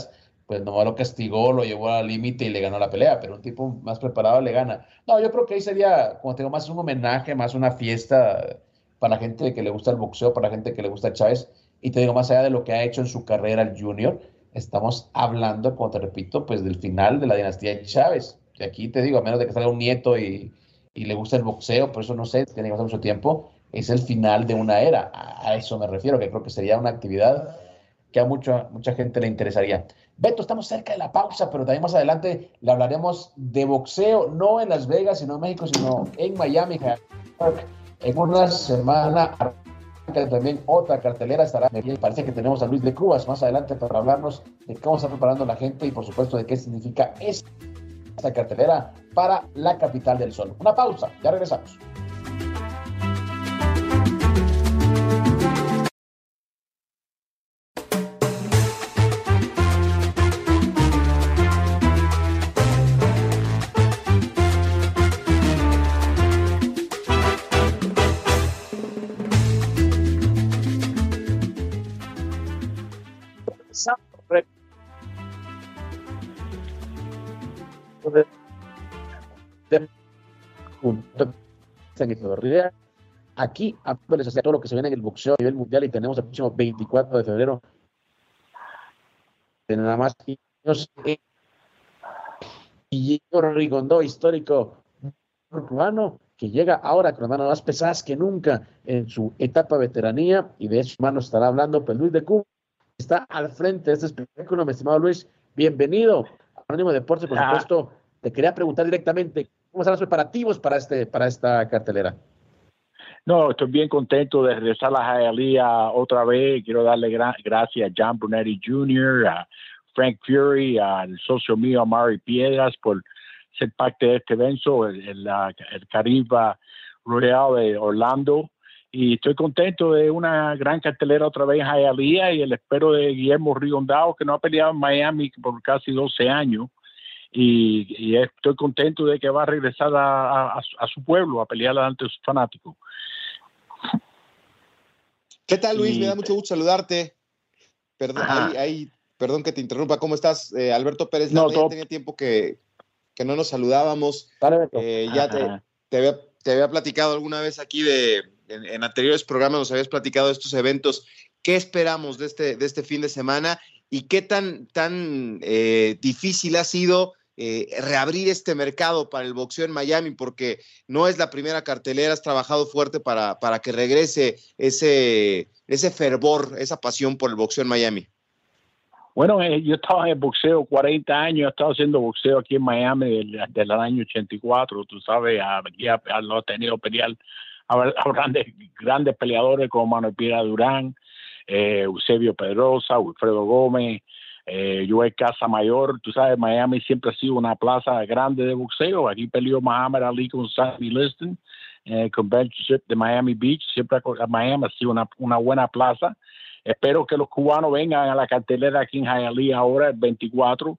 pues 0.50 0.64
nomás 0.64 0.84
lo 0.84 0.96
castigó, 0.96 1.52
lo 1.52 1.62
llevó 1.62 1.90
al 1.90 2.08
límite 2.08 2.46
y 2.46 2.48
le 2.48 2.60
ganó 2.60 2.76
la 2.80 2.90
pelea, 2.90 3.20
pero 3.20 3.36
un 3.36 3.40
tipo 3.40 3.68
más 3.84 4.00
preparado 4.00 4.40
le 4.40 4.50
gana. 4.50 4.84
No, 5.06 5.20
yo 5.20 5.30
creo 5.30 5.46
que 5.46 5.54
ahí 5.54 5.60
sería, 5.60 6.18
como 6.20 6.34
tengo 6.34 6.50
más 6.50 6.68
un 6.68 6.76
homenaje, 6.76 7.36
más 7.36 7.54
una 7.54 7.70
fiesta 7.70 8.58
para 8.98 9.16
gente 9.18 9.54
que 9.54 9.62
le 9.62 9.70
gusta 9.70 9.92
el 9.92 9.96
boxeo, 9.98 10.34
para 10.34 10.50
gente 10.50 10.74
que 10.74 10.82
le 10.82 10.88
gusta 10.88 11.12
Chávez, 11.12 11.48
y 11.80 11.92
te 11.92 12.00
digo, 12.00 12.14
más 12.14 12.32
allá 12.32 12.42
de 12.42 12.50
lo 12.50 12.64
que 12.64 12.72
ha 12.72 12.82
hecho 12.82 13.00
en 13.00 13.06
su 13.06 13.24
carrera 13.24 13.62
el 13.62 13.80
junior, 13.80 14.20
estamos 14.52 15.08
hablando, 15.12 15.76
como 15.76 15.90
te 15.90 16.00
repito, 16.00 16.46
pues 16.46 16.64
del 16.64 16.80
final 16.80 17.20
de 17.20 17.28
la 17.28 17.36
dinastía 17.36 17.80
Chávez. 17.82 18.36
Y 18.54 18.64
aquí 18.64 18.88
te 18.88 19.02
digo, 19.02 19.18
a 19.18 19.22
menos 19.22 19.38
de 19.38 19.46
que 19.46 19.52
salga 19.52 19.68
un 19.68 19.78
nieto 19.78 20.18
y, 20.18 20.52
y 20.94 21.04
le 21.04 21.14
gusta 21.14 21.36
el 21.36 21.44
boxeo, 21.44 21.92
por 21.92 22.02
eso 22.02 22.16
no 22.16 22.24
sé, 22.24 22.44
tiene 22.46 22.70
que 22.70 22.72
pasar 22.72 22.86
mucho 22.86 22.98
tiempo, 22.98 23.52
es 23.70 23.88
el 23.88 24.00
final 24.00 24.48
de 24.48 24.54
una 24.54 24.80
era. 24.80 25.12
A, 25.14 25.54
eso 25.54 25.78
me 25.78 25.86
refiero, 25.86 26.18
que 26.18 26.28
creo 26.28 26.42
que 26.42 26.50
sería 26.50 26.76
una 26.76 26.90
actividad 26.90 27.56
que 28.12 28.20
a 28.20 28.24
mucha, 28.24 28.68
mucha 28.72 28.94
gente 28.94 29.20
le 29.20 29.28
interesaría. 29.28 29.86
Beto, 30.20 30.42
estamos 30.42 30.66
cerca 30.66 30.92
de 30.92 30.98
la 30.98 31.12
pausa, 31.12 31.50
pero 31.50 31.64
también 31.64 31.80
más 31.80 31.94
adelante 31.94 32.52
le 32.60 32.70
hablaremos 32.70 33.32
de 33.36 33.64
boxeo, 33.64 34.28
no 34.28 34.60
en 34.60 34.68
Las 34.68 34.86
Vegas, 34.86 35.20
sino 35.20 35.36
en 35.36 35.40
México, 35.40 35.66
sino 35.66 36.04
en 36.18 36.34
Miami. 36.36 36.78
En 38.00 38.18
una 38.18 38.48
semana 38.48 39.34
también 40.12 40.60
otra 40.66 41.00
cartelera 41.00 41.44
estará. 41.44 41.70
Parece 42.00 42.24
que 42.24 42.32
tenemos 42.32 42.62
a 42.62 42.66
Luis 42.66 42.82
de 42.82 42.94
Cubas 42.94 43.26
más 43.26 43.42
adelante 43.42 43.74
para 43.76 43.98
hablarnos 43.98 44.42
de 44.66 44.76
cómo 44.76 44.96
está 44.96 45.08
preparando 45.08 45.46
la 45.46 45.56
gente 45.56 45.86
y 45.86 45.90
por 45.90 46.04
supuesto 46.04 46.36
de 46.36 46.44
qué 46.44 46.56
significa 46.56 47.14
esta 47.18 48.30
cartelera 48.34 48.92
para 49.14 49.44
la 49.54 49.78
capital 49.78 50.18
del 50.18 50.32
sol. 50.32 50.54
Una 50.58 50.74
pausa, 50.74 51.10
ya 51.22 51.30
regresamos. 51.30 51.78
Aquí 83.36 83.76
les 84.08 84.28
hacía 84.28 84.42
todo 84.42 84.52
lo 84.52 84.60
que 84.60 84.68
se 84.68 84.74
viene 84.74 84.88
en 84.88 84.94
el 84.94 85.00
boxeo 85.00 85.34
a 85.34 85.36
nivel 85.38 85.54
mundial 85.54 85.84
y 85.84 85.88
tenemos 85.88 86.18
el 86.18 86.24
próximo 86.24 86.50
24 86.50 87.18
de 87.18 87.24
febrero. 87.24 87.60
De 89.68 89.76
nada 89.76 89.96
más 89.96 90.14
y 92.92 93.22
Rigondo, 93.30 94.02
histórico 94.02 94.82
cubano, 95.48 96.18
que 96.36 96.50
llega 96.50 96.74
ahora 96.74 97.12
con 97.12 97.22
las 97.22 97.30
manos 97.30 97.48
más 97.48 97.62
pesadas 97.62 98.02
que 98.02 98.16
nunca 98.16 98.66
en 98.84 99.08
su 99.08 99.32
etapa 99.38 99.76
veteranía, 99.76 100.50
y 100.58 100.66
de 100.66 100.80
eso 100.80 100.96
manos 100.98 101.26
estará 101.26 101.46
hablando 101.46 101.84
pues 101.84 101.96
Luis 101.98 102.10
de 102.12 102.24
Cuba, 102.24 102.42
está 102.98 103.26
al 103.28 103.50
frente 103.50 103.90
de 103.90 103.94
este 103.94 104.06
espectáculo, 104.06 104.64
mi 104.64 104.72
estimado 104.72 104.98
Luis, 104.98 105.28
bienvenido 105.54 106.24
a 106.56 106.62
Anónimo 106.68 106.92
Deportes, 106.92 107.28
por 107.28 107.38
ah. 107.38 107.50
supuesto, 107.50 107.92
te 108.20 108.32
quería 108.32 108.54
preguntar 108.54 108.86
directamente, 108.86 109.50
¿cómo 109.70 109.82
están 109.82 109.92
los 109.92 110.00
preparativos 110.00 110.58
para, 110.58 110.76
este, 110.76 111.06
para 111.06 111.26
esta 111.26 111.68
cartelera? 111.68 112.14
No, 113.26 113.50
estoy 113.50 113.70
bien 113.70 113.88
contento 113.88 114.42
de 114.42 114.54
regresar 114.54 114.88
a 114.88 114.92
la 114.92 115.20
Hialeah 115.20 115.90
otra 115.90 116.24
vez. 116.24 116.64
Quiero 116.64 116.82
darle 116.82 117.10
gracias 117.44 117.90
a 117.90 117.92
John 117.96 118.18
Brunetti 118.18 118.60
Jr., 118.64 119.26
a 119.26 119.48
Frank 119.94 120.18
Fury, 120.26 120.78
al 120.78 121.18
socio 121.18 121.56
mío 121.56 121.82
Amari 121.82 122.18
Piedras 122.18 122.74
por 122.82 123.02
ser 123.58 123.72
parte 123.76 124.06
de 124.06 124.16
este 124.16 124.34
evento, 124.34 124.86
el, 124.88 125.06
el, 125.06 125.26
el 125.26 125.88
Caribe 125.88 126.54
Royal 127.04 127.56
de 127.56 127.76
Orlando. 127.76 128.50
Y 128.92 129.14
estoy 129.14 129.34
contento 129.34 129.92
de 129.92 130.10
una 130.10 130.56
gran 130.56 130.80
cartelera 130.80 131.26
otra 131.26 131.44
vez 131.44 131.60
en 131.60 131.66
Hialeah 131.66 132.32
y 132.32 132.42
el 132.42 132.52
espero 132.52 132.92
de 132.92 133.08
Guillermo 133.08 133.54
Rigondao, 133.54 134.16
que 134.16 134.24
no 134.24 134.34
ha 134.34 134.40
peleado 134.40 134.72
en 134.72 134.78
Miami 134.78 135.30
por 135.42 135.60
casi 135.62 135.92
12 135.92 136.28
años 136.28 136.68
y, 137.32 138.16
estoy 138.16 138.56
contento 138.56 139.04
de 139.06 139.18
que 139.18 139.28
va 139.28 139.44
a 139.44 139.46
regresar 139.46 139.90
a, 139.94 140.60
su 140.92 141.02
pueblo 141.04 141.40
a 141.40 141.46
pelear 141.46 141.78
ante 141.78 142.04
sus 142.04 142.20
fanáticos. 142.24 142.76
¿Qué 145.46 145.58
tal, 145.58 145.78
Luis? 145.78 145.98
Me 145.98 146.06
da 146.06 146.14
mucho 146.14 146.34
gusto 146.34 146.54
saludarte. 146.54 147.16
Perdón, 147.96 148.24
perdón 149.16 149.42
que 149.42 149.52
te 149.52 149.60
interrumpa. 149.60 149.98
¿Cómo 149.98 150.14
estás, 150.14 150.52
eh, 150.54 150.72
Alberto 150.72 151.10
Pérez? 151.10 151.32
No, 151.32 151.50
ya 151.50 151.68
tenía 151.68 151.86
tiempo 151.86 152.16
que, 152.16 152.58
no 153.24 153.36
nos 153.36 153.48
saludábamos. 153.48 154.30
Eh, 154.72 155.08
ya 155.14 155.28
te, 155.28 155.98
había, 156.46 156.70
platicado 156.70 157.14
alguna 157.14 157.40
vez 157.40 157.58
aquí 157.58 157.82
de, 157.82 158.22
en, 158.48 158.82
anteriores 158.82 159.24
programas, 159.24 159.58
nos 159.58 159.70
habías 159.70 159.88
platicado 159.88 160.28
de 160.28 160.32
estos 160.32 160.54
eventos. 160.54 161.06
¿Qué 161.42 161.56
esperamos 161.56 162.18
de 162.18 162.26
este, 162.26 162.56
de 162.56 162.66
este 162.66 162.82
fin 162.82 163.00
de 163.00 163.08
semana? 163.08 163.60
¿Y 163.88 164.02
qué 164.02 164.22
tan, 164.22 164.66
tan 164.66 165.40
eh, 165.42 165.98
difícil 166.00 166.56
ha 166.56 166.64
sido 166.64 167.14
eh, 167.42 167.68
reabrir 167.80 168.28
este 168.28 168.54
mercado 168.54 169.08
para 169.08 169.24
el 169.24 169.32
boxeo 169.32 169.64
en 169.64 169.72
Miami, 169.72 170.10
porque 170.10 170.58
no 170.86 171.08
es 171.08 171.16
la 171.16 171.30
primera 171.30 171.64
cartelera, 171.64 172.12
has 172.12 172.20
trabajado 172.20 172.66
fuerte 172.66 173.00
para, 173.00 173.38
para 173.40 173.60
que 173.60 173.72
regrese 173.72 174.36
ese, 174.58 175.48
ese 175.66 175.90
fervor, 175.90 176.50
esa 176.58 176.78
pasión 176.78 177.16
por 177.16 177.30
el 177.30 177.36
boxeo 177.36 177.62
en 177.62 177.68
Miami. 177.68 178.06
Bueno, 179.14 179.40
eh, 179.40 179.62
yo 179.62 179.76
estaba 179.76 180.04
en 180.04 180.12
el 180.12 180.18
boxeo 180.18 180.66
40 180.66 181.18
años, 181.18 181.46
he 181.46 181.48
estado 181.48 181.72
haciendo 181.72 182.00
boxeo 182.00 182.40
aquí 182.40 182.56
en 182.56 182.62
Miami 182.62 183.32
desde, 183.32 183.62
el 183.62 183.70
año 183.70 184.02
84, 184.02 184.84
tú 184.84 185.00
sabes, 185.00 185.40
aquí 185.42 185.86
lo 186.20 186.36
ha 186.36 186.42
tenido 186.42 186.76
pelear 186.76 187.16
a, 187.68 187.90
grandes, 188.12 188.48
grandes 188.78 189.16
peleadores 189.16 189.70
como 189.70 189.86
Manuel 189.86 190.14
Piedra 190.14 190.42
Durán, 190.42 190.94
eh, 191.46 191.84
Eusebio 191.84 192.34
Pedrosa, 192.34 192.98
Wilfredo 192.98 193.44
Gómez, 193.44 194.02
eh, 194.52 194.84
yo 194.84 195.04
en 195.04 195.12
Casa 195.12 195.46
Mayor, 195.46 196.00
tú 196.00 196.10
sabes, 196.10 196.36
Miami 196.36 196.80
siempre 196.80 197.12
ha 197.12 197.14
sido 197.14 197.34
una 197.34 197.54
plaza 197.54 198.04
grande 198.04 198.44
de 198.44 198.54
boxeo. 198.54 199.08
Aquí 199.08 199.28
peleó 199.28 199.60
Muhammad 199.60 200.02
Ali 200.02 200.28
con 200.28 200.48
Sammy 200.48 200.90
Liston, 200.90 201.38
eh, 201.84 202.10
Convention 202.10 202.82
de 202.88 202.96
Miami 202.96 203.34
Beach. 203.34 203.62
Siempre 203.72 204.00
Miami 204.26 204.64
ha 204.66 204.70
sido 204.70 204.90
una, 204.90 205.08
una 205.18 205.36
buena 205.36 205.68
plaza. 205.68 206.16
Espero 206.64 207.06
que 207.06 207.16
los 207.16 207.28
cubanos 207.28 207.70
vengan 207.70 208.08
a 208.08 208.14
la 208.16 208.26
cartelera 208.26 208.80
aquí 208.80 208.98
en 208.98 209.04
Hialeah 209.04 209.56
ahora, 209.56 209.90
el 209.90 209.96
24. 209.96 210.76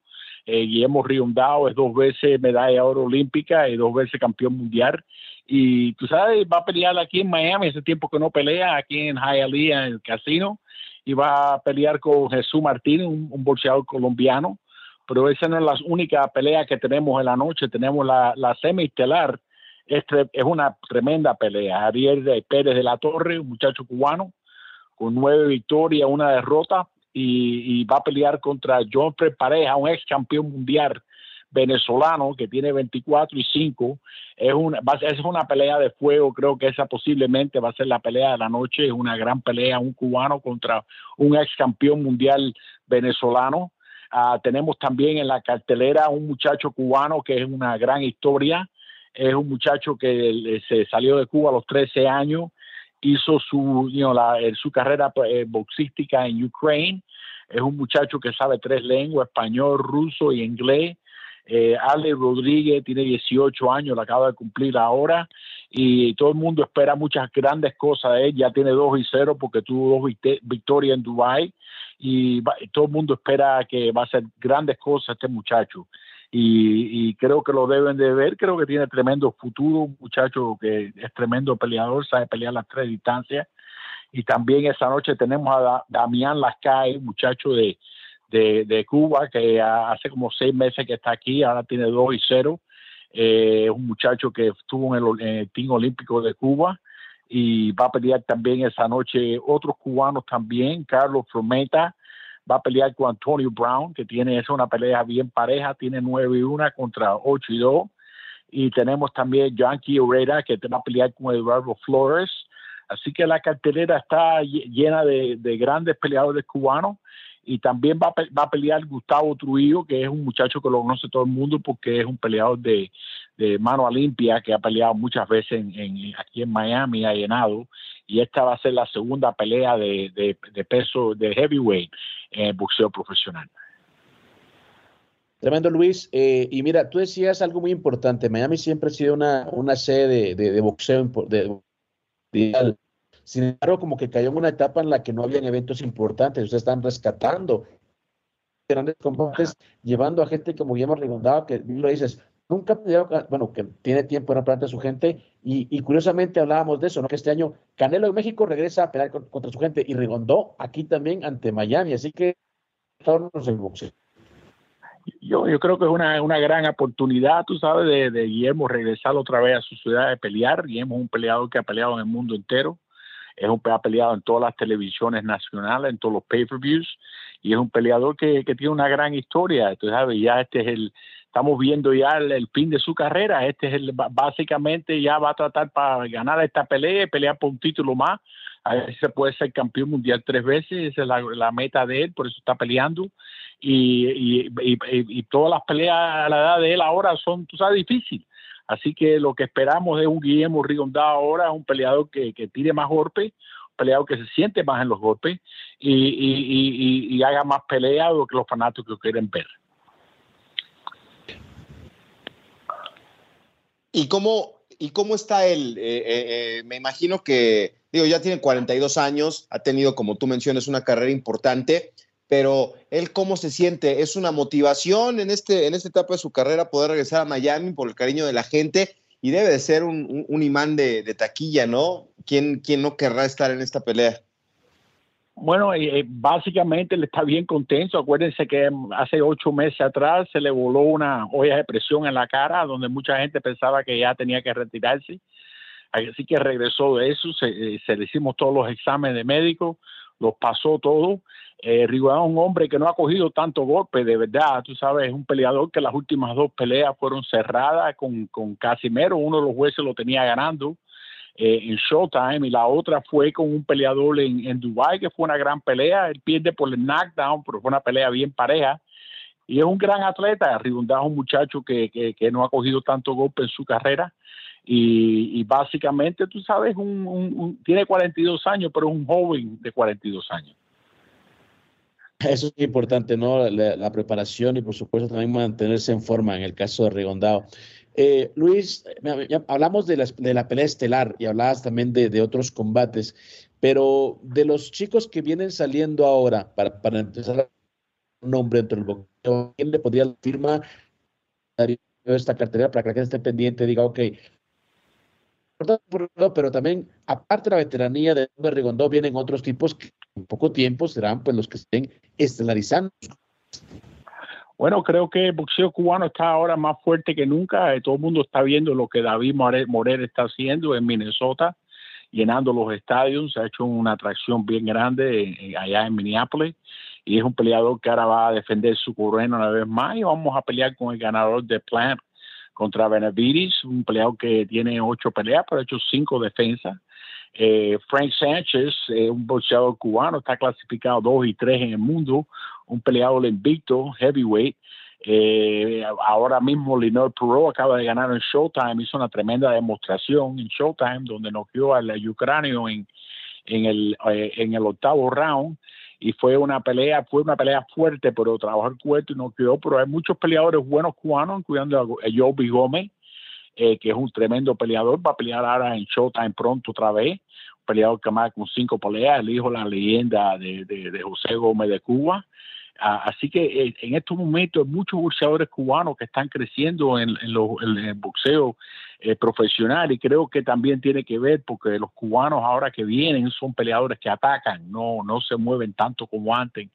Eh, 0.48 0.64
Guillermo 0.64 1.02
Riondao 1.02 1.70
es 1.70 1.76
dos 1.76 1.96
veces 1.96 2.42
medalla 2.42 2.74
de 2.74 2.82
oro 2.82 3.04
olímpica 3.04 3.70
y 3.70 3.78
dos 3.78 3.94
veces 3.94 4.20
campeón 4.20 4.58
mundial. 4.58 5.02
Y 5.48 5.94
tú 5.94 6.08
sabes, 6.08 6.46
va 6.46 6.58
a 6.58 6.66
pelear 6.66 7.00
aquí 7.00 7.22
en 7.22 7.30
Miami, 7.30 7.68
ese 7.68 7.82
tiempo 7.82 8.10
que 8.10 8.20
no 8.20 8.32
pelea, 8.32 8.76
aquí 8.76 9.08
en 9.08 9.16
Hialeah, 9.16 9.88
en 9.88 9.94
el 9.94 10.02
casino 10.02 10.60
va 11.14 11.54
a 11.54 11.60
pelear 11.60 12.00
con 12.00 12.30
Jesús 12.30 12.62
Martínez, 12.62 13.08
un, 13.08 13.28
un 13.32 13.44
boxeador 13.44 13.86
colombiano, 13.86 14.58
pero 15.08 15.30
esa 15.30 15.48
no 15.48 15.58
es 15.58 15.64
la 15.64 15.76
única 15.86 16.28
pelea 16.28 16.66
que 16.66 16.78
tenemos 16.78 17.20
en 17.20 17.26
la 17.26 17.36
noche, 17.36 17.68
tenemos 17.68 18.06
la, 18.06 18.34
la 18.36 18.56
semiestelar, 18.56 19.40
este 19.88 20.30
es 20.32 20.44
una 20.44 20.76
tremenda 20.88 21.34
pelea, 21.34 21.88
Ariel 21.88 22.46
Pérez 22.48 22.76
de 22.76 22.84
la 22.84 22.98
Torre, 22.98 23.40
un 23.40 23.50
muchacho 23.50 23.84
cubano, 23.84 24.32
con 24.96 25.16
nueve 25.16 25.48
victorias, 25.48 26.08
una 26.10 26.32
derrota, 26.32 26.88
y, 27.14 27.82
y 27.82 27.84
va 27.84 27.98
a 27.98 28.04
pelear 28.04 28.40
contra 28.40 28.80
John 28.92 29.14
Pareja, 29.38 29.76
un 29.76 29.90
ex 29.90 30.06
campeón 30.06 30.50
mundial 30.52 31.02
venezolano 31.52 32.34
que 32.36 32.48
tiene 32.48 32.72
24 32.72 33.38
y 33.38 33.44
5. 33.44 34.00
Es 34.38 34.54
una, 34.54 34.80
es 35.02 35.20
una 35.20 35.46
pelea 35.46 35.78
de 35.78 35.92
fuego, 35.92 36.34
creo 36.34 36.58
que 36.58 36.68
esa 36.68 36.86
posiblemente 36.86 37.60
va 37.60 37.70
a 37.70 37.74
ser 37.74 37.88
la 37.88 38.00
pelea 38.00 38.32
de 38.32 38.38
la 38.38 38.50
noche, 38.50 38.86
es 38.86 38.92
una 38.92 39.18
gran 39.18 39.42
pelea, 39.42 39.80
un 39.80 39.94
cubano 39.94 40.40
contra 40.40 40.84
un 41.18 41.36
ex 41.36 41.52
campeón 41.58 42.04
mundial 42.04 42.54
venezolano. 42.88 43.72
Ah, 44.12 44.40
tenemos 44.44 44.78
también 44.80 45.18
en 45.18 45.28
la 45.28 45.42
cartelera 45.42 46.10
un 46.10 46.28
muchacho 46.28 46.72
cubano 46.72 47.22
que 47.22 47.38
es 47.42 47.48
una 47.48 47.78
gran 47.78 48.02
historia, 48.02 48.68
es 49.14 49.34
un 49.34 49.48
muchacho 49.48 49.96
que 49.96 50.62
se 50.68 50.86
salió 50.86 51.18
de 51.18 51.26
Cuba 51.28 51.50
a 51.50 51.54
los 51.54 51.66
13 51.66 52.08
años, 52.08 52.50
hizo 53.02 53.40
su, 53.40 53.90
su 54.62 54.72
carrera 54.72 55.14
eh, 55.26 55.46
boxística 55.48 56.26
en 56.26 56.44
Ucrania, 56.44 57.00
es 57.50 57.62
un 57.62 57.76
muchacho 57.76 58.20
que 58.20 58.32
sabe 58.32 58.60
tres 58.60 58.84
lenguas, 58.84 59.28
español, 59.28 59.80
ruso 59.80 60.32
y 60.32 60.42
inglés, 60.42 60.98
eh, 61.46 61.76
Ale 61.78 62.12
Rodríguez 62.14 62.84
tiene 62.84 63.02
18 63.02 63.72
años, 63.72 63.96
la 63.96 64.04
acaba 64.04 64.28
de 64.28 64.34
cumplir 64.34 64.78
ahora 64.78 65.28
y 65.70 66.14
todo 66.16 66.30
el 66.30 66.36
mundo 66.36 66.64
espera 66.64 66.96
muchas 66.96 67.32
grandes 67.32 67.76
cosas 67.78 68.14
de 68.14 68.28
él. 68.28 68.36
Ya 68.36 68.52
tiene 68.52 68.72
2 68.72 69.00
y 69.00 69.06
0 69.10 69.38
porque 69.40 69.62
tuvo 69.62 70.00
dos 70.00 70.12
victorias 70.44 70.98
en 70.98 71.04
Dubai 71.04 71.54
y 71.98 72.44
todo 72.72 72.86
el 72.86 72.92
mundo 72.92 73.14
espera 73.14 73.66
que 73.70 73.92
va 73.92 74.02
a 74.02 74.06
hacer 74.06 74.24
grandes 74.40 74.78
cosas 74.78 75.16
este 75.16 75.28
muchacho. 75.28 75.88
Y, 76.34 77.14
creo 77.16 77.44
que 77.44 77.52
lo 77.52 77.68
deben 77.68 77.98
de 77.98 78.14
ver, 78.14 78.38
creo 78.38 78.58
que 78.58 78.66
tiene 78.66 78.88
tremendo 78.88 79.34
futuro, 79.34 79.80
un 79.80 79.98
muchacho 80.00 80.58
que 80.62 80.94
es 80.96 81.14
tremendo 81.14 81.58
peleador, 81.58 82.08
sabe 82.08 82.26
pelear 82.26 82.54
las 82.54 82.68
tres 82.68 82.88
distancias. 82.88 83.48
Y 84.14 84.24
también 84.24 84.66
esa 84.66 84.88
noche 84.90 85.16
tenemos 85.16 85.50
a 85.54 85.84
Damián 85.90 86.40
Lascay, 86.40 87.00
muchacho 87.00 87.50
de 87.50 87.78
de, 88.32 88.86
Cuba, 88.90 89.30
que 89.30 89.62
hace 89.62 90.10
como 90.10 90.32
seis 90.32 90.54
meses 90.54 90.86
que 90.88 90.94
está 90.94 91.12
aquí, 91.12 91.44
ahora 91.44 91.64
tiene 91.64 91.86
dos 91.86 92.14
y 92.16 92.20
cero. 92.28 92.60
Eh, 93.14 93.66
es 93.66 93.70
un 93.70 93.88
muchacho 93.88 94.32
que 94.32 94.48
estuvo 94.48 94.96
en 94.96 95.04
el, 95.04 95.28
en 95.28 95.50
Team 95.50 95.72
Olímpico 95.72 96.22
de 96.22 96.34
Cuba 96.34 96.80
y 97.28 97.72
va 97.72 97.86
a 97.86 97.92
pelear 97.92 98.22
también 98.24 98.66
esa 98.66 98.88
noche 98.88 99.40
otros 99.46 99.78
cubanos 99.78 100.26
también, 100.26 100.84
Carlos 100.84 101.26
Frometa, 101.32 101.96
va 102.50 102.56
a 102.56 102.62
pelear 102.62 102.94
con 102.96 103.10
Antonio 103.10 103.50
Brown, 103.50 103.94
que 103.94 104.06
tiene 104.06 104.38
es 104.38 104.50
una 104.50 104.68
pelea 104.68 105.04
bien 105.04 105.30
pareja, 105.30 105.74
tiene 105.74 106.02
9 106.02 106.40
y 106.40 106.44
1 106.44 106.66
contra 106.76 107.16
8 107.16 107.54
y 107.54 107.58
2. 107.60 107.84
Y 108.52 108.70
tenemos 108.72 109.14
también 109.14 109.56
Yankee 109.56 109.98
Herrera, 109.98 110.44
que 110.44 110.58
va 110.68 110.78
a 110.78 110.84
pelear 110.84 111.14
con 111.14 111.34
Eduardo 111.34 111.76
Flores. 111.86 112.30
Así 112.92 113.14
que 113.14 113.26
la 113.26 113.40
cartelera 113.40 113.98
está 113.98 114.42
llena 114.42 115.06
de, 115.06 115.38
de 115.40 115.58
grandes 115.58 115.96
peleadores 115.98 116.46
cubanos 116.46 116.98
y 117.44 117.58
también 117.60 117.98
va 117.98 118.14
a, 118.36 118.50
pelear 118.50 118.86
Gustavo 118.86 119.34
Trujillo, 119.38 119.86
que 119.86 120.04
es 120.04 120.10
un 120.10 120.26
muchacho 120.26 120.60
que 120.60 120.70
lo 120.70 120.82
conoce 120.82 121.08
todo 121.10 121.24
el 121.24 121.32
mundo 121.32 121.60
porque 121.60 122.02
es 122.02 122.06
un 122.06 122.18
peleador 122.18 122.60
de, 122.60 122.92
de 123.38 123.58
mano 123.58 123.90
limpia 123.90 124.42
que 124.42 124.54
ha 124.54 124.60
peleado 124.60 124.94
muchas 124.94 125.28
veces 125.30 125.64
en, 125.74 126.14
aquí 126.18 126.42
en 126.42 126.52
Miami, 126.52 127.06
ha 127.06 127.14
llenado, 127.14 127.66
y 128.06 128.20
esta 128.20 128.44
va 128.44 128.56
a 128.56 128.60
ser 128.60 128.74
la 128.74 128.86
segunda 128.88 129.32
pelea 129.32 129.78
de, 129.78 130.12
de, 130.54 130.66
peso 130.66 131.16
de 131.16 131.34
heavyweight 131.34 131.92
en 132.32 132.58
boxeo 132.58 132.90
profesional. 132.90 133.48
Tremendo, 135.40 135.70
Luis. 135.70 136.10
Eh, 136.12 136.50
y 136.52 136.62
mira, 136.62 136.90
tú 136.90 137.00
decías 137.00 137.42
algo 137.42 137.62
muy 137.62 137.72
importante. 137.72 138.30
Miami 138.30 138.58
siempre 138.58 138.88
ha 138.88 138.92
sido 138.92 139.14
una, 139.14 139.76
sede 139.78 140.36
de, 140.36 140.52
de, 140.52 140.62
boxeo 140.62 141.06
de, 141.28 141.58
sin 143.24 143.44
embargo, 143.44 143.80
como 143.80 143.98
que 143.98 144.10
cayó 144.10 144.30
en 144.30 144.38
una 144.38 144.50
etapa 144.50 144.82
en 144.82 144.90
la 144.90 145.04
que 145.04 145.14
no 145.14 145.24
habían 145.24 145.44
eventos 145.44 145.82
importantes, 145.82 146.44
ustedes 146.44 146.62
están 146.62 146.82
rescatando 146.82 147.66
grandes 148.68 148.96
combates, 149.02 149.54
llevando 149.84 150.24
a 150.24 150.28
gente 150.28 150.56
como 150.56 150.74
Guillermo 150.74 150.96
Rigondado, 150.96 151.46
que 151.46 151.60
lo 151.60 151.90
dices, 151.90 152.20
nunca, 152.48 152.80
bueno, 153.30 153.52
que 153.52 153.64
tiene 153.64 154.04
tiempo 154.04 154.34
en 154.34 154.44
planta 154.44 154.68
su 154.68 154.80
gente, 154.80 155.24
y, 155.44 155.82
curiosamente 155.82 156.40
hablábamos 156.40 156.80
de 156.80 156.88
eso, 156.88 157.02
¿no? 157.02 157.08
Que 157.08 157.16
este 157.16 157.32
año 157.32 157.54
Canelo 157.76 158.08
de 158.08 158.14
México 158.14 158.46
regresa 158.46 158.84
a 158.84 158.92
pelear 158.92 159.12
contra 159.12 159.52
su 159.52 159.60
gente, 159.60 159.84
y 159.86 159.94
Rigondó 159.94 160.56
aquí 160.58 160.84
también 160.86 161.26
ante 161.26 161.52
Miami, 161.52 161.94
así 161.94 162.12
que 162.12 162.36
el 163.06 163.58
boxeo. 163.58 163.92
Yo, 165.22 165.48
yo 165.48 165.60
creo 165.60 165.78
que 165.78 165.86
es 165.86 165.92
una, 165.92 166.22
una 166.22 166.40
gran 166.40 166.66
oportunidad, 166.66 167.44
tú 167.46 167.58
sabes, 167.58 167.88
de, 167.88 168.12
de 168.12 168.24
Guillermo 168.26 168.68
regresar 168.68 169.16
otra 169.16 169.40
vez 169.40 169.58
a 169.58 169.62
su 169.62 169.76
ciudad 169.76 170.10
de 170.10 170.18
pelear. 170.18 170.66
Guillermo 170.66 170.96
es 170.96 171.02
un 171.02 171.08
peleador 171.10 171.50
que 171.50 171.58
ha 171.58 171.64
peleado 171.64 171.94
en 171.94 172.00
el 172.00 172.06
mundo 172.06 172.36
entero 172.36 172.78
es 173.42 173.50
un 173.50 173.62
ha 173.64 173.82
peleado 173.82 174.14
en 174.14 174.22
todas 174.22 174.42
las 174.42 174.56
televisiones 174.56 175.24
nacionales, 175.24 175.92
en 175.92 175.98
todos 175.98 176.14
los 176.14 176.24
pay-per-views, 176.24 176.88
y 177.42 177.54
es 177.54 177.58
un 177.58 177.70
peleador 177.70 178.16
que, 178.16 178.44
que, 178.46 178.56
tiene 178.56 178.72
una 178.72 178.88
gran 178.88 179.14
historia. 179.14 179.72
Entonces, 179.72 179.98
¿sabes? 179.98 180.20
ya 180.22 180.42
este 180.42 180.62
es 180.62 180.68
el, 180.68 180.94
estamos 181.26 181.58
viendo 181.58 181.94
ya 181.94 182.18
el, 182.18 182.48
fin 182.54 182.70
de 182.70 182.80
su 182.80 182.94
carrera. 182.94 183.48
Este 183.48 183.68
es 183.68 183.74
el, 183.74 183.92
básicamente 183.94 185.02
ya 185.02 185.18
va 185.18 185.32
a 185.32 185.34
tratar 185.34 185.72
para 185.72 186.08
ganar 186.08 186.44
esta 186.44 186.66
pelea, 186.66 187.08
pelear 187.08 187.38
por 187.38 187.50
un 187.50 187.58
título 187.58 187.96
más. 187.96 188.20
A 188.64 188.76
ver 188.76 188.94
si 188.94 189.00
se 189.00 189.10
puede 189.10 189.34
ser 189.34 189.52
campeón 189.52 189.90
mundial 189.90 190.24
tres 190.26 190.44
veces, 190.44 190.92
esa 190.92 191.02
es 191.02 191.08
la, 191.08 191.22
la 191.22 191.52
meta 191.52 191.86
de 191.86 192.04
él, 192.04 192.14
por 192.14 192.28
eso 192.28 192.36
está 192.38 192.56
peleando. 192.56 193.10
Y, 193.60 194.08
y, 194.10 194.52
y, 194.60 195.24
todas 195.24 195.52
las 195.52 195.62
peleas 195.68 195.96
a 195.96 196.30
la 196.30 196.38
edad 196.38 196.60
de 196.60 196.74
él 196.74 196.82
ahora 196.82 197.16
son, 197.18 197.46
tú 197.46 197.58
sabes, 197.58 197.76
difíciles 197.76 198.26
Así 198.72 198.94
que 198.94 199.20
lo 199.20 199.34
que 199.34 199.44
esperamos 199.44 200.00
es 200.00 200.08
un 200.08 200.22
Guillermo 200.22 200.64
Rigondá 200.64 201.04
ahora, 201.04 201.52
un 201.52 201.66
peleador 201.66 202.10
que, 202.10 202.32
que 202.34 202.48
tire 202.48 202.72
más 202.72 202.88
golpes, 202.88 203.34
un 203.72 203.76
peleador 203.76 204.06
que 204.06 204.16
se 204.16 204.26
siente 204.28 204.64
más 204.64 204.82
en 204.82 204.88
los 204.88 204.98
golpes 204.98 205.40
y, 205.78 207.22
haga 207.22 207.44
más 207.44 207.62
peleas 207.68 208.14
lo 208.14 208.26
que 208.26 208.38
los 208.38 208.48
fanáticos 208.48 208.98
quieren 209.00 209.30
ver. 209.30 209.46
¿Y 213.92 214.08
cómo, 214.08 214.54
y 214.80 214.92
cómo 214.92 215.16
está 215.16 215.46
él? 215.46 215.78
Eh, 215.78 215.98
eh, 215.98 216.60
eh, 216.60 216.64
me 216.64 216.78
imagino 216.78 217.24
que, 217.26 217.76
digo, 217.92 218.06
ya 218.06 218.22
tiene 218.22 218.42
42 218.42 218.98
años, 218.98 219.48
ha 219.50 219.60
tenido, 219.60 219.96
como 219.96 220.16
tú 220.16 220.28
mencionas, 220.28 220.68
una 220.68 220.84
carrera 220.84 221.12
importante 221.12 221.92
pero 222.32 222.76
él 222.92 223.12
cómo 223.12 223.36
se 223.36 223.52
siente, 223.52 224.02
es 224.02 224.16
una 224.16 224.32
motivación 224.32 225.20
en, 225.20 225.30
este, 225.30 225.68
en 225.68 225.74
esta 225.74 225.90
etapa 225.90 226.14
de 226.14 226.18
su 226.18 226.32
carrera 226.32 226.70
poder 226.70 226.92
regresar 226.92 227.20
a 227.20 227.26
Miami 227.26 227.74
por 227.74 227.90
el 227.90 227.94
cariño 227.94 228.26
de 228.26 228.32
la 228.32 228.44
gente 228.44 228.96
y 229.22 229.32
debe 229.32 229.50
de 229.50 229.60
ser 229.60 229.84
un, 229.84 230.26
imán 230.42 230.78
de, 230.78 231.04
taquilla, 231.14 231.68
¿no? 231.68 232.08
¿Quién, 232.26 232.62
¿Quién 232.62 232.84
no 232.84 232.96
querrá 232.96 233.26
estar 233.26 233.52
en 233.52 233.60
esta 233.60 233.82
pelea? 233.82 234.22
Bueno, 235.36 235.74
eh, 235.74 236.06
básicamente 236.08 236.96
él 236.96 237.04
está 237.04 237.26
bien 237.26 237.46
contento. 237.46 238.00
Acuérdense 238.00 238.48
que 238.48 238.70
hace 238.96 239.22
ocho 239.22 239.52
meses 239.52 239.82
atrás 239.82 240.30
se 240.32 240.40
le 240.40 240.52
voló 240.52 240.80
una 240.80 241.26
olla 241.34 241.58
de 241.58 241.66
presión 241.66 242.08
en 242.08 242.14
la 242.14 242.28
cara, 242.28 242.66
donde 242.66 242.88
mucha 242.88 243.18
gente 243.18 243.42
pensaba 243.42 243.84
que 243.84 244.00
ya 244.00 244.16
tenía 244.16 244.42
que 244.42 244.54
retirarse. 244.54 245.20
Así 245.92 246.26
que 246.26 246.40
regresó 246.40 246.96
de 246.96 247.10
eso, 247.10 247.34
se, 247.34 247.48
eh, 247.48 247.82
se 247.86 247.96
le 247.98 248.06
hicimos 248.06 248.36
todos 248.38 248.54
los 248.54 248.70
exámenes 248.70 249.16
de 249.16 249.24
médico, 249.24 249.78
los 250.20 250.36
pasó 250.36 250.80
todo. 250.80 251.20
Eh, 251.64 251.84
es 251.84 252.02
un 252.02 252.38
hombre 252.38 252.68
que 252.68 252.80
no 252.80 252.88
ha 252.88 252.96
cogido 252.96 253.30
tanto 253.30 253.62
golpe, 253.64 254.04
de 254.04 254.18
verdad, 254.18 254.64
tú 254.64 254.74
sabes, 254.74 255.08
es 255.08 255.14
un 255.14 255.26
peleador 255.26 255.70
que 255.70 255.80
las 255.80 255.94
últimas 255.94 256.36
dos 256.36 256.52
peleas 256.54 256.98
fueron 256.98 257.24
cerradas 257.24 257.96
con, 257.96 258.26
con 258.28 258.56
Casimero, 258.56 259.18
uno 259.18 259.40
de 259.40 259.48
los 259.48 259.56
jueces 259.56 259.86
lo 259.86 259.94
tenía 259.94 260.26
ganando 260.26 260.76
eh, 261.36 261.60
en 261.62 261.76
Showtime 261.76 262.48
y 262.48 262.50
la 262.50 262.66
otra 262.66 263.02
fue 263.02 263.32
con 263.32 263.54
un 263.54 263.64
peleador 263.64 264.20
en, 264.20 264.48
en 264.48 264.60
Dubai 264.60 265.00
que 265.00 265.12
fue 265.12 265.26
una 265.26 265.38
gran 265.38 265.62
pelea, 265.62 266.10
él 266.10 266.20
pierde 266.24 266.52
por 266.52 266.70
el 266.70 266.84
knockdown, 266.84 267.44
pero 267.44 267.62
fue 267.62 267.70
una 267.70 267.80
pelea 267.80 268.10
bien 268.10 268.32
pareja 268.32 268.82
y 269.46 269.60
es 269.60 269.66
un 269.66 269.78
gran 269.78 270.02
atleta, 270.02 270.58
Rigondá 270.58 271.00
es 271.00 271.06
un 271.06 271.16
muchacho 271.16 271.62
que, 271.62 271.90
que, 271.90 272.16
que, 272.16 272.32
no 272.32 272.44
ha 272.44 272.50
cogido 272.50 272.82
tanto 272.82 273.14
golpe 273.14 273.44
en 273.44 273.50
su 273.50 273.66
carrera 273.66 274.12
y, 274.64 275.40
y 275.40 275.44
básicamente, 275.44 276.28
tú 276.28 276.40
sabes, 276.42 276.76
un, 276.76 277.08
un, 277.08 277.40
un, 277.40 277.64
tiene 277.64 277.86
42 277.86 278.46
años, 278.46 278.72
pero 278.74 278.90
es 278.90 278.96
un 278.96 279.06
joven 279.06 279.60
de 279.62 279.72
42 279.72 280.28
años. 280.32 280.56
Eso 282.20 282.48
es 282.56 282.64
importante, 282.64 283.18
¿no? 283.18 283.50
La, 283.50 283.92
preparación 283.92 284.58
y 284.58 284.62
por 284.62 284.76
supuesto 284.76 285.10
también 285.10 285.32
mantenerse 285.32 285.92
en 285.92 286.02
forma 286.02 286.38
en 286.38 286.44
el 286.44 286.54
caso 286.54 286.84
de 286.84 286.92
Rigondado. 286.92 287.46
Eh, 287.96 288.32
Luis, 288.36 288.86
hablamos 289.48 289.88
de 289.88 289.98
la, 289.98 290.06
de 290.18 290.34
la, 290.34 290.48
pelea 290.48 290.66
estelar 290.66 291.16
y 291.20 291.26
hablabas 291.26 291.64
también 291.64 291.92
de, 291.92 292.10
de, 292.10 292.22
otros 292.22 292.52
combates, 292.52 293.16
pero 293.60 294.20
de 294.24 294.46
los 294.46 294.72
chicos 294.72 295.08
que 295.08 295.22
vienen 295.22 295.52
saliendo 295.52 296.06
ahora, 296.06 296.54
para, 296.56 296.82
para 296.82 297.00
empezar 297.00 297.50
un 298.22 298.32
nombre 298.32 298.60
dentro 298.60 298.78
del 298.78 298.86
boxeo, 298.86 299.54
¿quién 299.58 299.72
le 299.72 299.80
podría 299.80 300.16
firmar 300.22 300.62
esta 302.06 302.36
cartera 302.36 302.72
para 302.72 302.84
que 302.84 302.90
la 302.90 302.94
gente 302.94 303.18
esté 303.18 303.20
pendiente 303.20 303.66
diga, 303.66 303.84
ok, 303.84 304.00
pero 306.34 306.52
también, 306.52 306.90
aparte 307.08 307.50
de 307.50 307.56
la 307.56 307.64
veteranía 307.64 308.16
de 308.16 308.30
Rigondó, 308.38 308.90
vienen 308.90 309.16
otros 309.16 309.42
tipos 309.42 309.76
que 309.76 309.90
en 310.16 310.26
poco 310.26 310.52
tiempo 310.52 310.88
serán 310.88 311.24
pues 311.24 311.36
los 311.36 311.48
que 311.48 311.58
estén 311.58 311.90
estelarizando. 312.18 312.92
Bueno, 314.58 314.84
creo 314.84 315.10
que 315.10 315.30
el 315.30 315.32
boxeo 315.32 315.72
cubano 315.72 316.06
está 316.06 316.30
ahora 316.30 316.56
más 316.56 316.78
fuerte 316.84 317.16
que 317.16 317.26
nunca. 317.26 317.74
Eh, 317.74 317.82
todo 317.82 317.96
el 317.96 318.02
mundo 318.02 318.22
está 318.22 318.44
viendo 318.44 318.76
lo 318.76 318.88
que 318.88 319.02
David 319.02 319.34
Morel 319.34 320.04
está 320.04 320.24
haciendo 320.26 320.76
en 320.76 320.86
Minnesota, 320.86 321.58
llenando 322.12 322.54
los 322.54 322.72
estadios. 322.72 323.34
Se 323.34 323.40
ha 323.40 323.48
hecho 323.48 323.66
una 323.66 323.94
atracción 323.94 324.46
bien 324.46 324.66
grande 324.66 325.56
allá 325.60 325.88
en 325.88 325.96
Minneapolis. 325.96 326.56
Y 327.04 327.18
es 327.18 327.24
un 327.24 327.34
peleador 327.34 327.82
que 327.82 327.90
ahora 327.90 328.06
va 328.06 328.28
a 328.28 328.34
defender 328.34 328.76
su 328.76 328.94
corona 328.94 329.36
una 329.38 329.50
vez 329.50 329.66
más. 329.66 329.98
Y 329.98 330.04
vamos 330.04 330.38
a 330.38 330.44
pelear 330.44 330.76
con 330.76 330.94
el 330.94 331.00
ganador 331.00 331.44
de 331.44 331.60
Plant 331.60 332.00
contra 332.62 332.88
Benavides, 332.88 333.64
un 333.64 333.84
peleador 333.84 334.16
que 334.20 334.46
tiene 334.46 334.80
ocho 334.80 335.10
peleas, 335.10 335.44
pero 335.50 335.62
ha 335.62 335.64
hecho 335.64 335.80
cinco 335.90 336.20
defensas. 336.20 336.78
Eh, 337.34 337.80
Frank 337.90 338.12
Sánchez, 338.14 338.76
eh, 338.90 339.10
un 339.10 339.26
boxeador 339.26 339.80
cubano, 339.80 340.20
está 340.20 340.38
clasificado 340.38 341.02
2 341.02 341.26
y 341.26 341.34
3 341.34 341.60
en 341.60 341.70
el 341.72 341.80
mundo, 341.80 342.28
un 342.68 342.80
peleador 342.80 343.26
invicto, 343.26 343.92
heavyweight. 343.94 344.56
Eh, 345.04 345.84
ahora 346.06 346.40
mismo 346.40 346.80
Linor 346.80 347.12
Pro 347.14 347.50
acaba 347.50 347.78
de 347.78 347.86
ganar 347.86 348.12
en 348.12 348.20
Showtime, 348.20 348.84
hizo 348.84 348.96
una 348.96 349.10
tremenda 349.10 349.50
demostración 349.50 350.38
en 350.38 350.46
Showtime 350.46 351.06
donde 351.06 351.32
noqueó 351.32 351.74
al 351.74 352.08
ucranio 352.08 352.70
en 352.70 352.86
el 353.48 354.66
octavo 354.68 355.10
round 355.10 355.58
y 356.04 356.14
fue 356.14 356.36
una 356.36 356.60
pelea, 356.60 357.04
fue 357.04 357.22
una 357.22 357.36
pelea 357.36 357.64
fuerte, 357.76 358.12
pero 358.12 358.36
trabajó 358.40 358.68
el 358.68 358.78
cuerpo 358.80 359.14
y 359.14 359.16
no 359.16 359.30
quedó, 359.30 359.60
pero 359.60 359.78
hay 359.78 359.86
muchos 359.86 360.18
peleadores 360.18 360.68
buenos 360.68 360.96
cubanos, 360.96 361.40
incluyendo 361.40 361.80
a 361.80 361.86
Joby 362.12 362.50
Gómez, 362.50 362.90
eh, 363.56 363.78
que 363.78 363.92
es 363.92 363.96
un 363.96 364.10
tremendo 364.10 364.56
peleador, 364.56 365.00
va 365.06 365.12
a 365.12 365.16
pelear 365.16 365.46
ahora 365.46 365.78
en 365.78 365.86
Showtime 365.86 366.32
pronto 366.32 366.72
otra 366.72 366.92
vez, 366.92 367.20
un 367.20 367.66
peleador 367.68 368.02
que 368.02 368.10
más 368.10 368.34
con 368.34 368.48
cinco 368.48 368.80
peleas, 368.80 369.20
el 369.20 369.30
hijo 369.30 369.52
la 369.52 369.64
leyenda 369.64 370.40
de, 370.40 370.66
de, 370.66 371.02
José 371.04 371.36
Gómez 371.36 371.70
de 371.70 371.80
Cuba. 371.80 372.26
Así 372.80 373.30
que 373.30 373.44
eh, 373.44 373.76
en 373.82 373.96
estos 373.96 374.18
momentos 374.18 374.66
hay 374.66 374.72
muchos 374.72 375.00
boxeadores 375.00 375.50
cubanos 375.50 375.96
que 375.98 376.06
están 376.06 376.28
creciendo 376.30 376.98
en, 376.98 377.10
en, 377.22 377.78
el 377.78 377.94
boxeo 377.94 378.56
eh, 379.00 379.16
profesional 379.16 379.92
y 379.92 380.00
creo 380.00 380.28
que 380.28 380.42
también 380.42 380.82
tiene 380.82 381.04
que 381.04 381.20
ver 381.20 381.44
porque 381.46 381.78
los 381.78 381.92
cubanos 381.92 382.44
ahora 382.44 382.72
que 382.72 382.84
vienen 382.84 383.30
son 383.30 383.54
peleadores 383.54 384.00
que 384.00 384.10
atacan, 384.10 384.72
no, 384.72 385.04
no 385.04 385.22
se 385.22 385.36
mueven 385.38 385.74
tanto 385.74 386.08
como 386.08 386.36
antes 386.36 386.70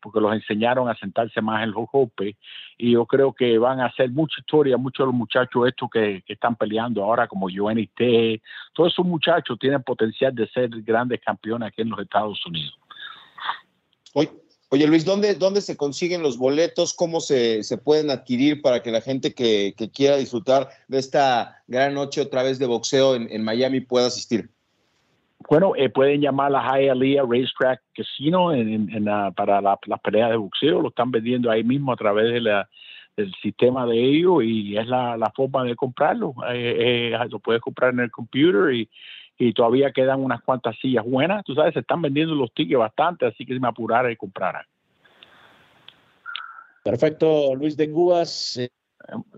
porque 0.00 0.20
los 0.20 0.32
enseñaron 0.34 0.88
a 0.88 0.94
sentarse 0.94 1.40
más 1.40 1.64
en 1.64 1.72
los 1.72 1.86
golpes 1.90 2.36
y 2.78 2.92
yo 2.92 3.06
creo 3.06 3.32
que 3.32 3.58
van 3.58 3.80
a 3.80 3.86
hacer 3.86 4.10
mucha 4.10 4.40
historia, 4.40 4.76
muchos 4.76 5.04
de 5.04 5.06
los 5.06 5.14
muchachos 5.14 5.66
estos 5.66 5.90
que, 5.90 6.22
están 6.26 6.54
peleando 6.54 7.02
ahora 7.02 7.26
como 7.26 7.48
T, 7.48 8.40
todos 8.72 8.92
esos 8.92 9.04
muchachos 9.04 9.58
tienen 9.58 9.82
potencial 9.82 10.34
de 10.34 10.46
ser 10.48 10.68
grandes 10.82 11.20
campeones 11.20 11.68
aquí 11.68 11.82
en 11.82 11.90
los 11.90 11.98
Estados 12.00 12.44
Unidos. 12.46 12.78
Hoy, 14.14 14.28
Oye 14.68 14.86
Luis, 14.88 15.04
¿dónde, 15.04 15.34
¿dónde 15.34 15.60
se 15.60 15.76
consiguen 15.76 16.22
los 16.22 16.38
boletos? 16.38 16.92
¿Cómo 16.92 17.20
se, 17.20 17.62
se 17.62 17.78
pueden 17.78 18.10
adquirir 18.10 18.62
para 18.62 18.82
que 18.82 18.90
la 18.90 19.00
gente 19.00 19.32
que, 19.32 19.74
que, 19.76 19.90
quiera 19.90 20.16
disfrutar 20.16 20.68
de 20.88 20.98
esta 20.98 21.62
gran 21.68 21.94
noche 21.94 22.20
otra 22.20 22.42
vez 22.42 22.58
de 22.58 22.66
boxeo 22.66 23.14
en, 23.14 23.28
en 23.30 23.44
Miami 23.44 23.80
pueda 23.80 24.08
asistir? 24.08 24.50
Bueno, 25.48 25.74
eh, 25.76 25.88
pueden 25.88 26.20
llamar 26.20 26.48
a 26.48 26.50
la 26.50 26.78
Hialeah 26.80 27.22
Racetrack 27.22 27.80
Casino 27.94 28.52
en, 28.52 28.90
en, 28.90 29.04
para 29.36 29.60
las 29.60 29.78
la 29.86 29.96
peleas 29.98 30.30
de 30.30 30.36
boxeo. 30.36 30.82
Lo 30.82 30.88
están 30.88 31.12
vendiendo 31.12 31.48
ahí 31.48 31.62
mismo 31.62 31.92
a 31.92 31.96
través 31.96 32.32
de 32.32 32.40
la, 32.40 32.68
del 33.16 33.32
sistema 33.40 33.86
de 33.86 33.96
ellos 33.96 34.42
y 34.42 34.76
es 34.76 34.88
la, 34.88 35.16
la 35.16 35.30
forma 35.30 35.62
de 35.62 35.76
comprarlo. 35.76 36.34
Eh, 36.52 37.12
eh, 37.12 37.18
lo 37.30 37.38
puedes 37.38 37.62
comprar 37.62 37.92
en 37.92 38.00
el 38.00 38.10
computer 38.10 38.74
y, 38.74 38.88
y 39.38 39.52
todavía 39.52 39.92
quedan 39.92 40.22
unas 40.22 40.42
cuantas 40.42 40.76
sillas 40.80 41.04
buenas. 41.04 41.44
Tú 41.44 41.54
sabes, 41.54 41.74
se 41.74 41.80
están 41.80 42.02
vendiendo 42.02 42.34
los 42.34 42.52
tickets 42.52 42.78
bastante, 42.78 43.26
así 43.26 43.44
que 43.44 43.54
si 43.54 43.60
me 43.60 43.68
apurara 43.68 44.10
y 44.10 44.16
comprara. 44.16 44.66
Perfecto, 46.82 47.54
Luis 47.54 47.76
de 47.76 47.90
Cubas, 47.90 48.60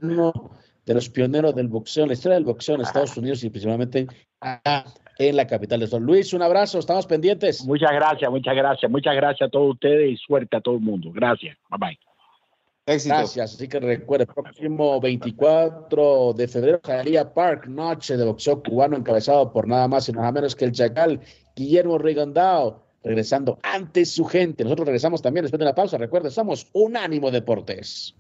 uno 0.03 0.51
de 0.85 0.95
los 0.95 1.09
pioneros 1.09 1.55
del 1.55 1.69
boxeo, 1.69 2.07
la 2.07 2.13
historia 2.13 2.35
del 2.35 2.45
boxeo 2.45 2.75
en 2.75 2.83
Estados 2.83 3.17
Unidos 3.17 3.43
y 3.43 3.51
principalmente 3.51 4.07
acá 4.41 4.85
en 5.19 5.37
la 5.37 5.47
capital 5.47 5.81
de 5.81 5.87
Sol. 5.87 6.03
Luis, 6.03 6.33
un 6.33 6.43
abrazo, 6.43 6.79
estamos 6.79 7.07
pendientes. 7.07 7.65
Muchas 7.65 7.93
gracias, 7.93 8.31
muchas 8.31 8.55
gracias, 8.55 8.91
muchas 8.91 9.17
gracias 9.17 9.49
a 9.49 9.51
todos 9.51 9.75
ustedes 9.75 10.13
y 10.13 10.17
suerte 10.17 10.57
a 10.57 10.61
todo 10.61 10.77
el 10.77 10.81
mundo. 10.81 11.11
Gracias, 11.13 11.57
bye 11.71 11.79
bye. 11.79 12.08
Gracias. 12.89 13.55
Así 13.55 13.69
que 13.69 13.81
recuerde, 13.81 14.27
próximo 14.27 14.99
24 14.99 16.33
de 16.33 16.49
febrero, 16.49 16.81
Jalía 16.83 17.35
Park, 17.35 17.67
noche 17.67 18.17
de 18.17 18.25
boxeo 18.25 18.63
cubano 18.63 18.97
encabezado 18.97 19.53
por 19.53 19.69
nada 19.69 19.87
más 19.89 20.09
y 20.09 20.13
nada 20.13 20.33
menos 20.33 20.57
que 20.57 20.65
el 20.65 20.73
chacal 20.73 21.21
Guillermo 21.55 21.99
Rigondao, 21.99 22.83
regresando 23.05 23.59
ante 23.63 24.07
su 24.07 24.25
gente. 24.25 24.65
Nosotros 24.65 24.87
regresamos 24.87 25.21
también 25.21 25.45
después 25.45 25.59
de 25.59 25.67
la 25.67 25.75
pausa. 25.75 25.99
Recuerde, 25.99 26.31
somos 26.31 26.69
Unánimo 26.73 27.31
Deportes. 27.31 28.17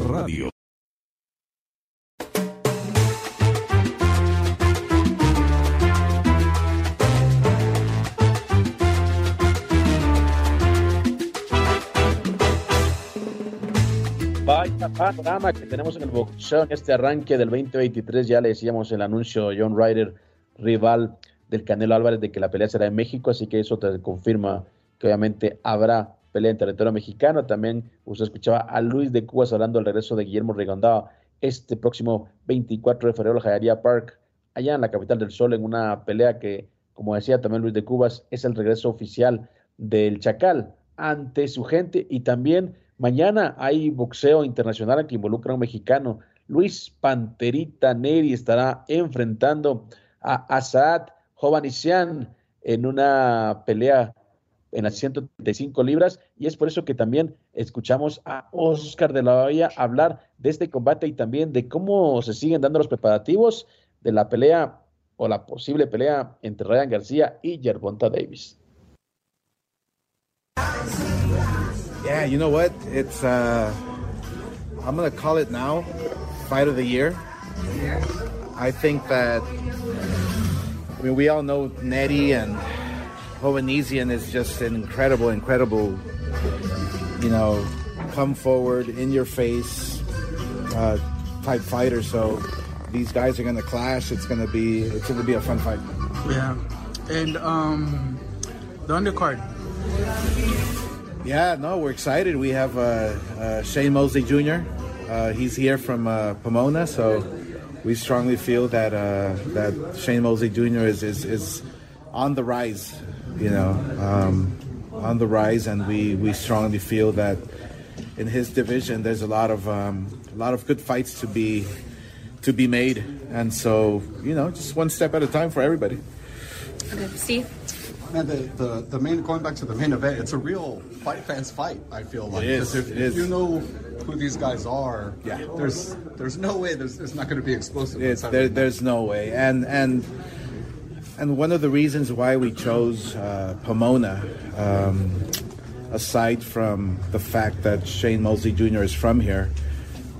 Radio. 0.00 0.50
Vaya 14.44 14.88
panorama 14.88 15.52
que 15.52 15.60
tenemos 15.66 15.96
en 15.96 16.02
el 16.02 16.10
boxeo 16.10 16.64
en 16.64 16.72
este 16.72 16.92
arranque 16.92 17.38
del 17.38 17.50
2023. 17.50 18.26
Ya 18.26 18.40
le 18.40 18.48
decíamos 18.48 18.90
el 18.90 19.00
anuncio 19.00 19.50
John 19.56 19.76
Ryder, 19.78 20.14
rival 20.58 21.16
del 21.48 21.64
Canelo 21.64 21.94
Álvarez, 21.94 22.20
de 22.20 22.32
que 22.32 22.40
la 22.40 22.50
pelea 22.50 22.68
será 22.68 22.86
en 22.86 22.94
México, 22.96 23.30
así 23.30 23.46
que 23.46 23.60
eso 23.60 23.78
te 23.78 24.00
confirma 24.00 24.64
que 24.98 25.06
obviamente 25.06 25.60
habrá 25.62 26.16
pelea 26.34 26.50
en 26.50 26.58
territorio 26.58 26.92
mexicano. 26.92 27.46
También 27.46 27.92
usted 28.04 28.24
escuchaba 28.24 28.58
a 28.58 28.80
Luis 28.80 29.12
de 29.12 29.24
Cubas 29.24 29.52
hablando 29.52 29.78
del 29.78 29.86
regreso 29.86 30.16
de 30.16 30.24
Guillermo 30.24 30.52
Rigondao 30.52 31.08
este 31.40 31.76
próximo 31.76 32.28
24 32.46 33.08
de 33.08 33.14
febrero, 33.14 33.40
Jayaría 33.40 33.80
Park, 33.80 34.18
allá 34.54 34.74
en 34.74 34.80
la 34.80 34.90
capital 34.90 35.18
del 35.18 35.30
Sol, 35.30 35.54
en 35.54 35.62
una 35.62 36.04
pelea 36.04 36.40
que, 36.40 36.68
como 36.92 37.14
decía 37.14 37.40
también 37.40 37.62
Luis 37.62 37.72
de 37.72 37.84
Cubas, 37.84 38.26
es 38.32 38.44
el 38.44 38.56
regreso 38.56 38.88
oficial 38.88 39.48
del 39.76 40.18
Chacal 40.18 40.74
ante 40.96 41.46
su 41.46 41.62
gente. 41.62 42.04
Y 42.10 42.20
también 42.20 42.74
mañana 42.98 43.54
hay 43.56 43.90
boxeo 43.90 44.44
internacional 44.44 45.06
que 45.06 45.14
involucra 45.14 45.52
a 45.52 45.54
un 45.54 45.60
mexicano. 45.60 46.18
Luis 46.48 46.90
Panterita 47.00 47.94
Neri 47.94 48.32
estará 48.32 48.84
enfrentando 48.88 49.86
a 50.20 50.46
Asad 50.56 51.06
Jovanisian 51.34 52.34
en 52.62 52.86
una 52.86 53.62
pelea 53.66 54.12
en 54.74 54.84
las 54.84 54.96
135 54.96 55.82
libras 55.82 56.20
y 56.36 56.46
es 56.46 56.56
por 56.56 56.68
eso 56.68 56.84
que 56.84 56.94
también 56.94 57.36
escuchamos 57.52 58.20
a 58.24 58.48
Oscar 58.52 59.12
de 59.12 59.22
la 59.22 59.44
Hoya 59.44 59.70
hablar 59.76 60.30
de 60.38 60.50
este 60.50 60.68
combate 60.68 61.06
y 61.06 61.12
también 61.12 61.52
de 61.52 61.68
cómo 61.68 62.20
se 62.22 62.34
siguen 62.34 62.60
dando 62.60 62.78
los 62.78 62.88
preparativos 62.88 63.66
de 64.00 64.12
la 64.12 64.28
pelea 64.28 64.80
o 65.16 65.28
la 65.28 65.46
posible 65.46 65.86
pelea 65.86 66.36
entre 66.42 66.66
Ryan 66.66 66.90
García 66.90 67.38
y 67.42 67.60
Gervonta 67.62 68.10
Davis. 68.10 68.58
Yeah, 72.04 72.26
you 72.26 72.36
know 72.36 72.50
what? 72.50 72.70
It's 72.92 73.24
uh 73.24 73.72
I'm 74.86 74.96
to 74.96 75.10
call 75.10 75.38
it 75.38 75.50
now 75.50 75.82
fight 76.48 76.68
of 76.68 76.76
the 76.76 76.84
year. 76.84 77.16
I 78.56 78.70
think 78.70 79.08
that 79.08 79.40
I 80.98 81.02
mean 81.02 81.14
we 81.14 81.30
all 81.30 81.42
know 81.42 81.72
Nettie 81.82 82.32
and 82.32 82.54
Hovhannissian 83.44 84.10
is 84.10 84.32
just 84.32 84.62
an 84.62 84.74
incredible, 84.74 85.28
incredible, 85.28 85.98
you 87.20 87.28
know, 87.28 87.62
come 88.12 88.32
forward, 88.32 88.88
in 88.88 89.12
your 89.12 89.26
face 89.26 90.02
uh, 90.74 90.98
type 91.42 91.60
fighter. 91.60 92.02
So 92.02 92.42
these 92.90 93.12
guys 93.12 93.38
are 93.38 93.42
going 93.42 93.56
to 93.56 93.62
clash. 93.62 94.10
It's 94.10 94.24
going 94.24 94.40
to 94.40 94.50
be 94.50 94.84
it's 94.84 95.06
going 95.06 95.20
to 95.20 95.26
be 95.26 95.34
a 95.34 95.42
fun 95.42 95.58
fight. 95.58 95.78
Yeah, 96.30 96.56
and 97.10 97.36
um, 97.36 98.18
the 98.86 98.94
undercard. 98.94 99.36
Yeah, 101.26 101.56
no, 101.60 101.76
we're 101.76 101.90
excited. 101.90 102.36
We 102.36 102.48
have 102.48 102.78
uh, 102.78 102.80
uh, 102.80 103.62
Shane 103.62 103.92
Mosley 103.92 104.22
Jr. 104.22 104.64
Uh, 105.10 105.32
he's 105.34 105.54
here 105.54 105.76
from 105.76 106.06
uh, 106.06 106.32
Pomona, 106.42 106.86
so 106.86 107.22
we 107.84 107.94
strongly 107.94 108.36
feel 108.36 108.68
that 108.68 108.94
uh, 108.94 109.34
that 109.52 109.98
Shane 109.98 110.22
Mosley 110.22 110.48
Jr. 110.48 110.86
is, 110.88 111.02
is 111.02 111.26
is 111.26 111.62
on 112.10 112.34
the 112.36 112.44
rise 112.44 112.94
you 113.36 113.50
know, 113.50 113.70
um, 114.00 114.58
on 114.92 115.18
the 115.18 115.26
rise, 115.26 115.66
and 115.66 115.86
we, 115.86 116.14
we 116.14 116.32
strongly 116.32 116.78
feel 116.78 117.12
that 117.12 117.38
in 118.16 118.26
his 118.26 118.50
division 118.50 119.02
there's 119.02 119.22
a 119.22 119.26
lot 119.26 119.50
of 119.50 119.68
um, 119.68 120.06
a 120.32 120.36
lot 120.36 120.54
of 120.54 120.66
good 120.66 120.80
fights 120.80 121.20
to 121.20 121.26
be 121.26 121.66
to 122.42 122.52
be 122.52 122.66
made, 122.66 122.98
and 123.30 123.52
so 123.52 124.02
you 124.22 124.34
know, 124.34 124.50
just 124.50 124.76
one 124.76 124.90
step 124.90 125.14
at 125.14 125.22
a 125.22 125.26
time 125.26 125.50
for 125.50 125.62
everybody. 125.62 125.98
Okay, 126.92 127.06
Steve. 127.16 127.50
Man, 128.12 128.26
the, 128.28 128.34
the, 128.34 128.80
the 128.90 129.00
main 129.00 129.22
going 129.22 129.42
back 129.42 129.56
to 129.56 129.64
the 129.64 129.74
main 129.74 129.92
event, 129.92 130.20
it's 130.20 130.32
a 130.32 130.38
real 130.38 130.80
fight 131.02 131.18
fans 131.24 131.50
fight. 131.50 131.80
I 131.90 132.04
feel 132.04 132.28
like 132.28 132.44
it 132.44 132.50
is. 132.50 132.74
If, 132.74 132.90
it 132.90 132.98
is. 132.98 133.16
you 133.16 133.26
know 133.26 133.58
who 133.58 134.14
these 134.14 134.36
guys 134.36 134.66
are, 134.66 135.14
yeah. 135.24 135.44
There's 135.56 135.96
there's 136.16 136.36
no 136.36 136.56
way 136.56 136.74
there's, 136.74 137.00
it's 137.00 137.14
not 137.14 137.28
going 137.28 137.40
to 137.40 137.46
be 137.46 137.54
explosive. 137.54 138.00
There, 138.30 138.48
there's 138.48 138.82
no 138.82 139.02
way, 139.02 139.32
and 139.32 139.64
and 139.66 140.04
and 141.18 141.36
one 141.36 141.52
of 141.52 141.60
the 141.60 141.70
reasons 141.70 142.12
why 142.12 142.36
we 142.36 142.52
chose 142.52 143.14
uh, 143.16 143.56
Pomona, 143.62 144.22
um, 144.56 145.10
aside 145.92 146.42
from 146.42 146.98
the 147.12 147.18
fact 147.18 147.62
that 147.62 147.86
Shane 147.86 148.22
Mosley 148.22 148.52
Jr. 148.52 148.82
is 148.82 148.92
from 148.92 149.20
here, 149.20 149.50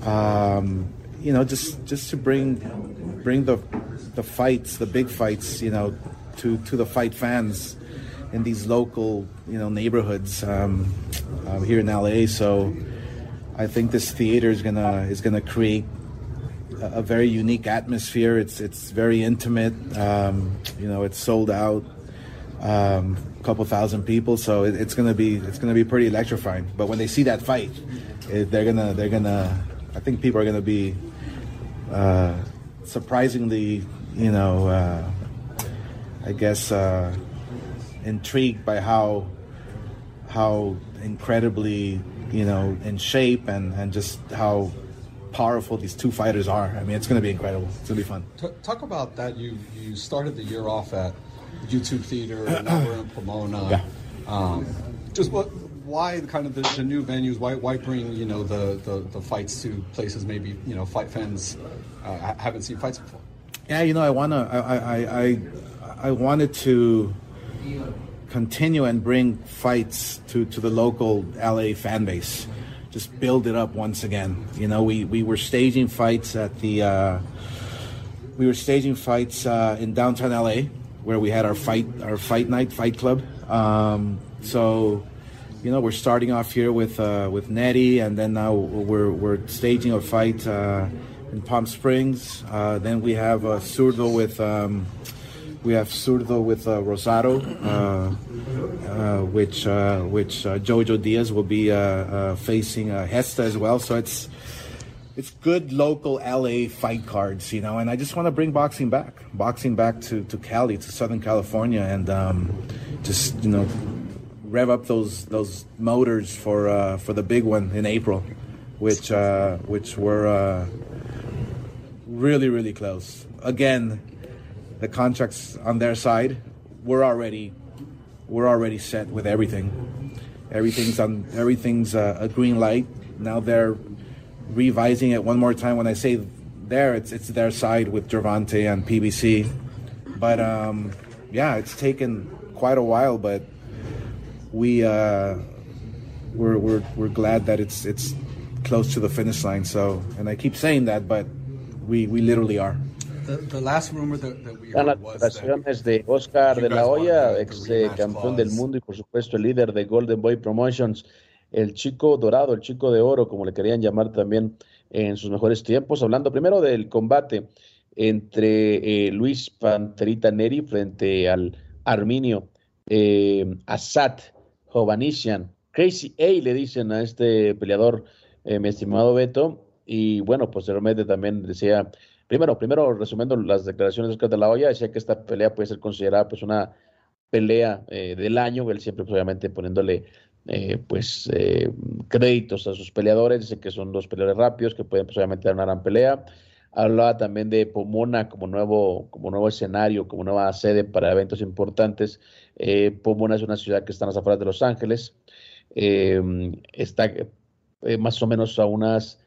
um, 0.03 0.87
you 1.21 1.33
know, 1.33 1.43
just 1.43 1.83
just 1.85 2.09
to 2.11 2.17
bring 2.17 2.55
bring 3.23 3.45
the 3.45 3.57
the 4.15 4.23
fights, 4.23 4.77
the 4.77 4.85
big 4.85 5.09
fights, 5.09 5.61
you 5.61 5.71
know, 5.71 5.97
to 6.37 6.57
to 6.59 6.77
the 6.77 6.85
fight 6.85 7.13
fans 7.13 7.75
in 8.31 8.43
these 8.43 8.65
local, 8.65 9.27
you 9.47 9.57
know, 9.57 9.69
neighborhoods 9.69 10.43
um, 10.43 10.93
uh, 11.47 11.59
here 11.59 11.79
in 11.79 11.87
LA. 11.87 12.25
So 12.27 12.75
I 13.57 13.67
think 13.67 13.91
this 13.91 14.11
theater 14.11 14.49
is 14.49 14.61
gonna 14.61 15.07
is 15.09 15.21
gonna 15.21 15.41
create 15.41 15.85
a 16.93 17.01
very 17.01 17.27
unique 17.27 17.67
atmosphere. 17.67 18.37
It's 18.37 18.59
it's 18.59 18.91
very 18.91 19.23
intimate. 19.23 19.73
Um, 19.97 20.57
you 20.79 20.87
know, 20.87 21.03
it's 21.03 21.17
sold 21.17 21.49
out. 21.49 21.83
Um, 22.61 23.17
a 23.39 23.43
couple 23.43 23.65
thousand 23.65 24.03
people, 24.03 24.37
so 24.37 24.63
it, 24.63 24.75
it's 24.75 24.95
gonna 24.95 25.13
be 25.13 25.35
it's 25.35 25.59
gonna 25.59 25.73
be 25.73 25.83
pretty 25.83 26.07
electrifying. 26.07 26.67
But 26.75 26.87
when 26.87 26.97
they 26.97 27.07
see 27.07 27.23
that 27.23 27.41
fight, 27.41 27.71
it, 28.29 28.51
they're 28.51 28.65
gonna 28.65 28.93
they're 28.93 29.09
gonna. 29.09 29.63
I 29.93 29.99
think 29.99 30.21
people 30.21 30.41
are 30.41 30.45
gonna 30.45 30.61
be 30.61 30.95
uh, 31.91 32.35
surprisingly, 32.83 33.83
you 34.15 34.31
know, 34.31 34.67
uh, 34.67 35.09
I 36.25 36.31
guess 36.31 36.71
uh, 36.71 37.15
intrigued 38.03 38.65
by 38.65 38.79
how 38.79 39.27
how 40.29 40.75
incredibly 41.03 42.01
you 42.31 42.45
know 42.45 42.77
in 42.83 42.97
shape 42.97 43.47
and 43.47 43.73
and 43.73 43.93
just 43.93 44.19
how 44.31 44.71
powerful 45.35 45.75
these 45.75 45.93
two 45.93 46.11
fighters 46.11 46.47
are. 46.47 46.67
I 46.79 46.83
mean, 46.85 46.95
it's 46.95 47.07
going 47.07 47.17
to 47.17 47.21
be 47.21 47.29
incredible. 47.29 47.67
It's 47.67 47.89
going 47.89 47.99
to 47.99 48.03
be 48.03 48.03
fun. 48.03 48.23
Talk 48.63 48.81
about 48.81 49.17
that. 49.17 49.35
You 49.35 49.57
you 49.77 49.95
started 49.95 50.37
the 50.37 50.43
year 50.43 50.67
off 50.67 50.93
at 50.93 51.13
YouTube 51.67 52.03
Theater, 52.05 52.45
and 52.47 52.65
now 52.65 52.83
we're 52.85 52.99
in 52.99 53.09
Pomona. 53.15 53.69
Yeah. 53.69 53.83
Um, 54.27 54.65
just 55.13 55.31
what 55.31 55.51
why 55.83 56.21
the 56.21 56.27
kind 56.27 56.47
of 56.47 56.55
the, 56.55 56.61
the, 56.77 56.83
new 56.83 57.03
venues? 57.03 57.37
Why 57.37 57.53
why 57.55 57.75
bring 57.75 58.13
you 58.13 58.25
know 58.25 58.43
the, 58.43 58.79
the, 58.83 59.01
the 59.11 59.21
fights 59.21 59.61
to 59.63 59.83
places 59.91 60.25
maybe 60.25 60.57
you 60.65 60.73
know 60.73 60.85
fight 60.85 61.09
fans 61.09 61.57
uh, 62.05 62.33
haven't 62.35 62.61
seen 62.61 62.77
fights 62.77 62.99
before? 62.99 63.19
Yeah, 63.69 63.81
you 63.81 63.93
know, 63.93 64.01
I 64.01 64.11
wanna 64.11 64.47
I 64.51 64.77
I 64.77 64.97
I, 65.21 65.41
I 66.07 66.11
wanted 66.11 66.53
to 66.65 67.13
continue 68.29 68.85
and 68.85 69.03
bring 69.03 69.37
fights 69.37 70.21
to 70.29 70.45
to 70.45 70.61
the 70.61 70.69
local 70.69 71.25
LA 71.35 71.73
fan 71.73 72.05
base. 72.05 72.47
Just 72.95 73.19
build 73.19 73.45
it 73.45 73.55
up 73.55 73.75
once 73.75 74.05
again. 74.05 74.47
You 74.55 74.69
know, 74.69 74.81
we 74.81 75.03
we 75.03 75.21
were 75.21 75.35
staging 75.35 75.89
fights 75.89 76.33
at 76.33 76.61
the. 76.61 76.81
Uh, 76.81 77.19
we 78.37 78.47
were 78.47 78.53
staging 78.53 78.95
fights 78.95 79.45
uh, 79.45 79.75
in 79.81 79.93
downtown 79.93 80.31
LA, 80.31 80.69
where 81.03 81.19
we 81.19 81.29
had 81.29 81.43
our 81.43 81.55
fight 81.55 81.85
our 82.01 82.15
fight 82.15 82.47
night, 82.47 82.71
fight 82.71 82.97
club. 82.97 83.21
Um, 83.49 84.17
so, 84.43 85.05
you 85.61 85.71
know, 85.71 85.81
we're 85.81 85.91
starting 85.91 86.31
off 86.31 86.53
here 86.53 86.71
with 86.71 86.97
uh, 86.97 87.27
with 87.29 87.49
Nettie, 87.49 87.99
and 87.99 88.17
then 88.17 88.31
now 88.31 88.53
we're 88.53 89.11
we're 89.11 89.45
staging 89.47 89.91
a 89.91 89.99
fight 89.99 90.47
uh, 90.47 90.87
in 91.33 91.41
Palm 91.41 91.65
Springs. 91.65 92.45
Uh, 92.49 92.79
then 92.79 93.01
we 93.01 93.15
have 93.15 93.43
uh, 93.43 93.59
Surdo 93.59 94.07
with. 94.07 94.39
Um, 94.39 94.85
we 95.65 95.73
have 95.73 95.89
Surdo 95.89 96.41
with 96.41 96.65
uh, 96.65 96.79
Rosado, 96.79 97.41
uh, 97.65 98.11
which 99.25 99.67
uh, 99.67 100.01
which 100.01 100.45
uh, 100.45 100.59
Jojo 100.59 101.01
Diaz 101.01 101.31
will 101.31 101.43
be 101.43 101.71
uh, 101.71 102.35
facing 102.35 102.89
Hesta 102.89 103.43
as 103.43 103.57
well. 103.57 103.79
So 103.79 103.95
it's 103.95 104.29
it's 105.17 105.31
good 105.41 105.71
local 105.71 106.15
LA 106.15 106.67
fight 106.67 107.05
cards, 107.05 107.53
you 107.53 107.61
know. 107.61 107.77
And 107.77 107.89
I 107.89 107.95
just 107.95 108.15
want 108.15 108.27
to 108.27 108.31
bring 108.31 108.51
boxing 108.51 108.89
back, 108.89 109.23
boxing 109.33 109.75
back 109.75 110.01
to, 110.01 110.23
to 110.25 110.37
Cali, 110.37 110.77
to 110.77 110.91
Southern 110.91 111.21
California, 111.21 111.81
and 111.81 112.09
um, 112.09 112.67
just 113.03 113.43
you 113.43 113.49
know 113.49 113.67
rev 114.43 114.69
up 114.69 114.85
those 114.85 115.25
those 115.25 115.65
motors 115.77 116.35
for 116.35 116.97
for 116.97 117.13
the 117.13 117.23
big 117.23 117.43
one 117.43 117.71
in 117.71 117.85
April, 117.85 118.23
which 118.79 119.09
which 119.67 119.97
were 119.97 120.67
really 122.07 122.49
really 122.49 122.73
close. 122.73 123.25
Again, 123.43 123.99
the 124.79 124.87
contracts 124.87 125.57
on 125.57 125.79
their 125.79 125.95
side, 125.95 126.37
we're 126.83 127.03
already 127.03 127.53
we're 128.27 128.47
already 128.47 128.77
set 128.77 129.07
with 129.07 129.27
everything. 129.27 130.19
Everything's 130.51 130.99
on 130.99 131.25
everything's 131.33 131.95
uh, 131.95 132.17
a 132.19 132.27
green 132.27 132.59
light. 132.59 132.87
Now 133.19 133.39
they're 133.39 133.75
revising 134.49 135.11
it 135.11 135.23
one 135.23 135.39
more 135.39 135.53
time. 135.53 135.77
When 135.77 135.87
I 135.87 135.93
say 135.93 136.19
there, 136.63 136.93
it's 136.95 137.11
it's 137.11 137.29
their 137.29 137.51
side 137.51 137.89
with 137.89 138.09
Gervonta 138.09 138.71
and 138.71 138.85
PBC. 138.85 139.49
But 140.17 140.39
um, 140.39 140.91
yeah, 141.31 141.55
it's 141.55 141.75
taken 141.75 142.29
quite 142.55 142.77
a 142.77 142.83
while, 142.83 143.17
but 143.17 143.43
we 144.51 144.83
uh, 144.83 145.37
we're, 146.33 146.57
we're 146.57 146.83
we're 146.95 147.09
glad 147.09 147.45
that 147.47 147.59
it's 147.59 147.85
it's 147.85 148.13
close 148.63 148.93
to 148.93 148.99
the 148.99 149.09
finish 149.09 149.43
line. 149.43 149.65
So, 149.65 150.03
and 150.17 150.29
I 150.29 150.35
keep 150.35 150.55
saying 150.55 150.85
that, 150.85 151.07
but 151.07 151.27
we 151.87 152.07
we 152.07 152.21
literally 152.21 152.57
are. 152.57 152.77
Las 153.61 153.91
declaraciones 153.91 155.83
de 155.83 156.03
Oscar 156.07 156.61
de 156.61 156.69
la 156.69 156.85
Hoya, 156.85 157.39
ex 157.39 157.69
eh, 157.69 157.89
campeón 157.95 158.35
del 158.35 158.51
mundo 158.51 158.77
y 158.77 158.81
por 158.81 158.95
supuesto 158.95 159.37
el 159.37 159.43
líder 159.43 159.73
de 159.73 159.85
Golden 159.85 160.21
Boy 160.21 160.35
Promotions, 160.35 161.05
el 161.51 161.73
chico 161.73 162.17
dorado, 162.17 162.53
el 162.53 162.61
chico 162.61 162.91
de 162.91 163.01
oro, 163.01 163.27
como 163.27 163.45
le 163.45 163.53
querían 163.53 163.81
llamar 163.81 164.11
también 164.11 164.57
en 164.89 165.17
sus 165.17 165.31
mejores 165.31 165.63
tiempos, 165.63 166.03
hablando 166.03 166.31
primero 166.31 166.61
del 166.61 166.89
combate 166.89 167.47
entre 167.95 169.07
eh, 169.07 169.11
Luis 169.11 169.49
Panterita 169.49 170.31
Neri 170.31 170.61
frente 170.61 171.29
al 171.29 171.57
Arminio 171.85 172.49
eh, 172.87 173.45
Assad 173.65 174.19
Jovanisian. 174.67 175.51
Crazy 175.71 176.13
A 176.19 176.41
le 176.43 176.53
dicen 176.53 176.91
a 176.91 177.01
este 177.01 177.55
peleador, 177.55 178.05
eh, 178.43 178.59
mi 178.59 178.69
estimado 178.69 179.13
Beto, 179.13 179.65
y 179.85 180.21
bueno, 180.21 180.49
posteriormente 180.49 181.05
también 181.05 181.43
decía 181.43 181.91
Primero, 182.27 182.57
primero 182.57 182.93
resumiendo 182.93 183.35
las 183.35 183.65
declaraciones 183.65 184.09
de 184.09 184.13
Oscar 184.13 184.29
de 184.29 184.37
la 184.37 184.49
Hoya, 184.49 184.69
decía 184.69 184.91
que 184.91 184.97
esta 184.97 185.23
pelea 185.25 185.53
puede 185.53 185.67
ser 185.67 185.79
considerada 185.79 186.27
pues 186.27 186.41
una 186.41 186.73
pelea 187.29 187.83
eh, 187.87 188.15
del 188.15 188.37
año, 188.37 188.69
él 188.71 188.79
siempre 188.79 189.03
pues, 189.03 189.13
obviamente 189.13 189.49
poniéndole 189.49 190.05
eh, 190.47 190.77
pues 190.77 191.29
eh, 191.33 191.69
créditos 192.07 192.67
a 192.67 192.73
sus 192.73 192.91
peleadores, 192.91 193.41
dice 193.41 193.59
que 193.59 193.71
son 193.71 193.91
dos 193.91 194.07
peleadores 194.07 194.37
rápidos 194.37 194.73
que 194.73 194.83
pueden 194.83 195.05
pues, 195.05 195.17
obviamente 195.17 195.47
dar 195.47 195.55
una 195.55 195.65
gran 195.65 195.83
pelea. 195.83 196.25
Hablaba 196.71 197.17
también 197.17 197.49
de 197.49 197.65
Pomona 197.65 198.27
como 198.27 198.47
nuevo, 198.47 199.09
como 199.09 199.31
nuevo 199.31 199.47
escenario, 199.47 200.07
como 200.07 200.23
nueva 200.23 200.51
sede 200.51 200.83
para 200.83 201.11
eventos 201.11 201.39
importantes. 201.41 202.19
Pomona 203.01 203.35
es 203.35 203.43
una 203.43 203.55
ciudad 203.55 203.85
que 203.85 203.93
está 203.93 204.03
en 204.03 204.09
las 204.09 204.17
afueras 204.17 204.39
de 204.39 204.45
Los 204.45 204.61
Ángeles. 204.61 205.15
está 205.73 207.13
más 207.97 208.21
o 208.21 208.27
menos 208.27 208.59
a 208.59 208.65
unas 208.65 209.24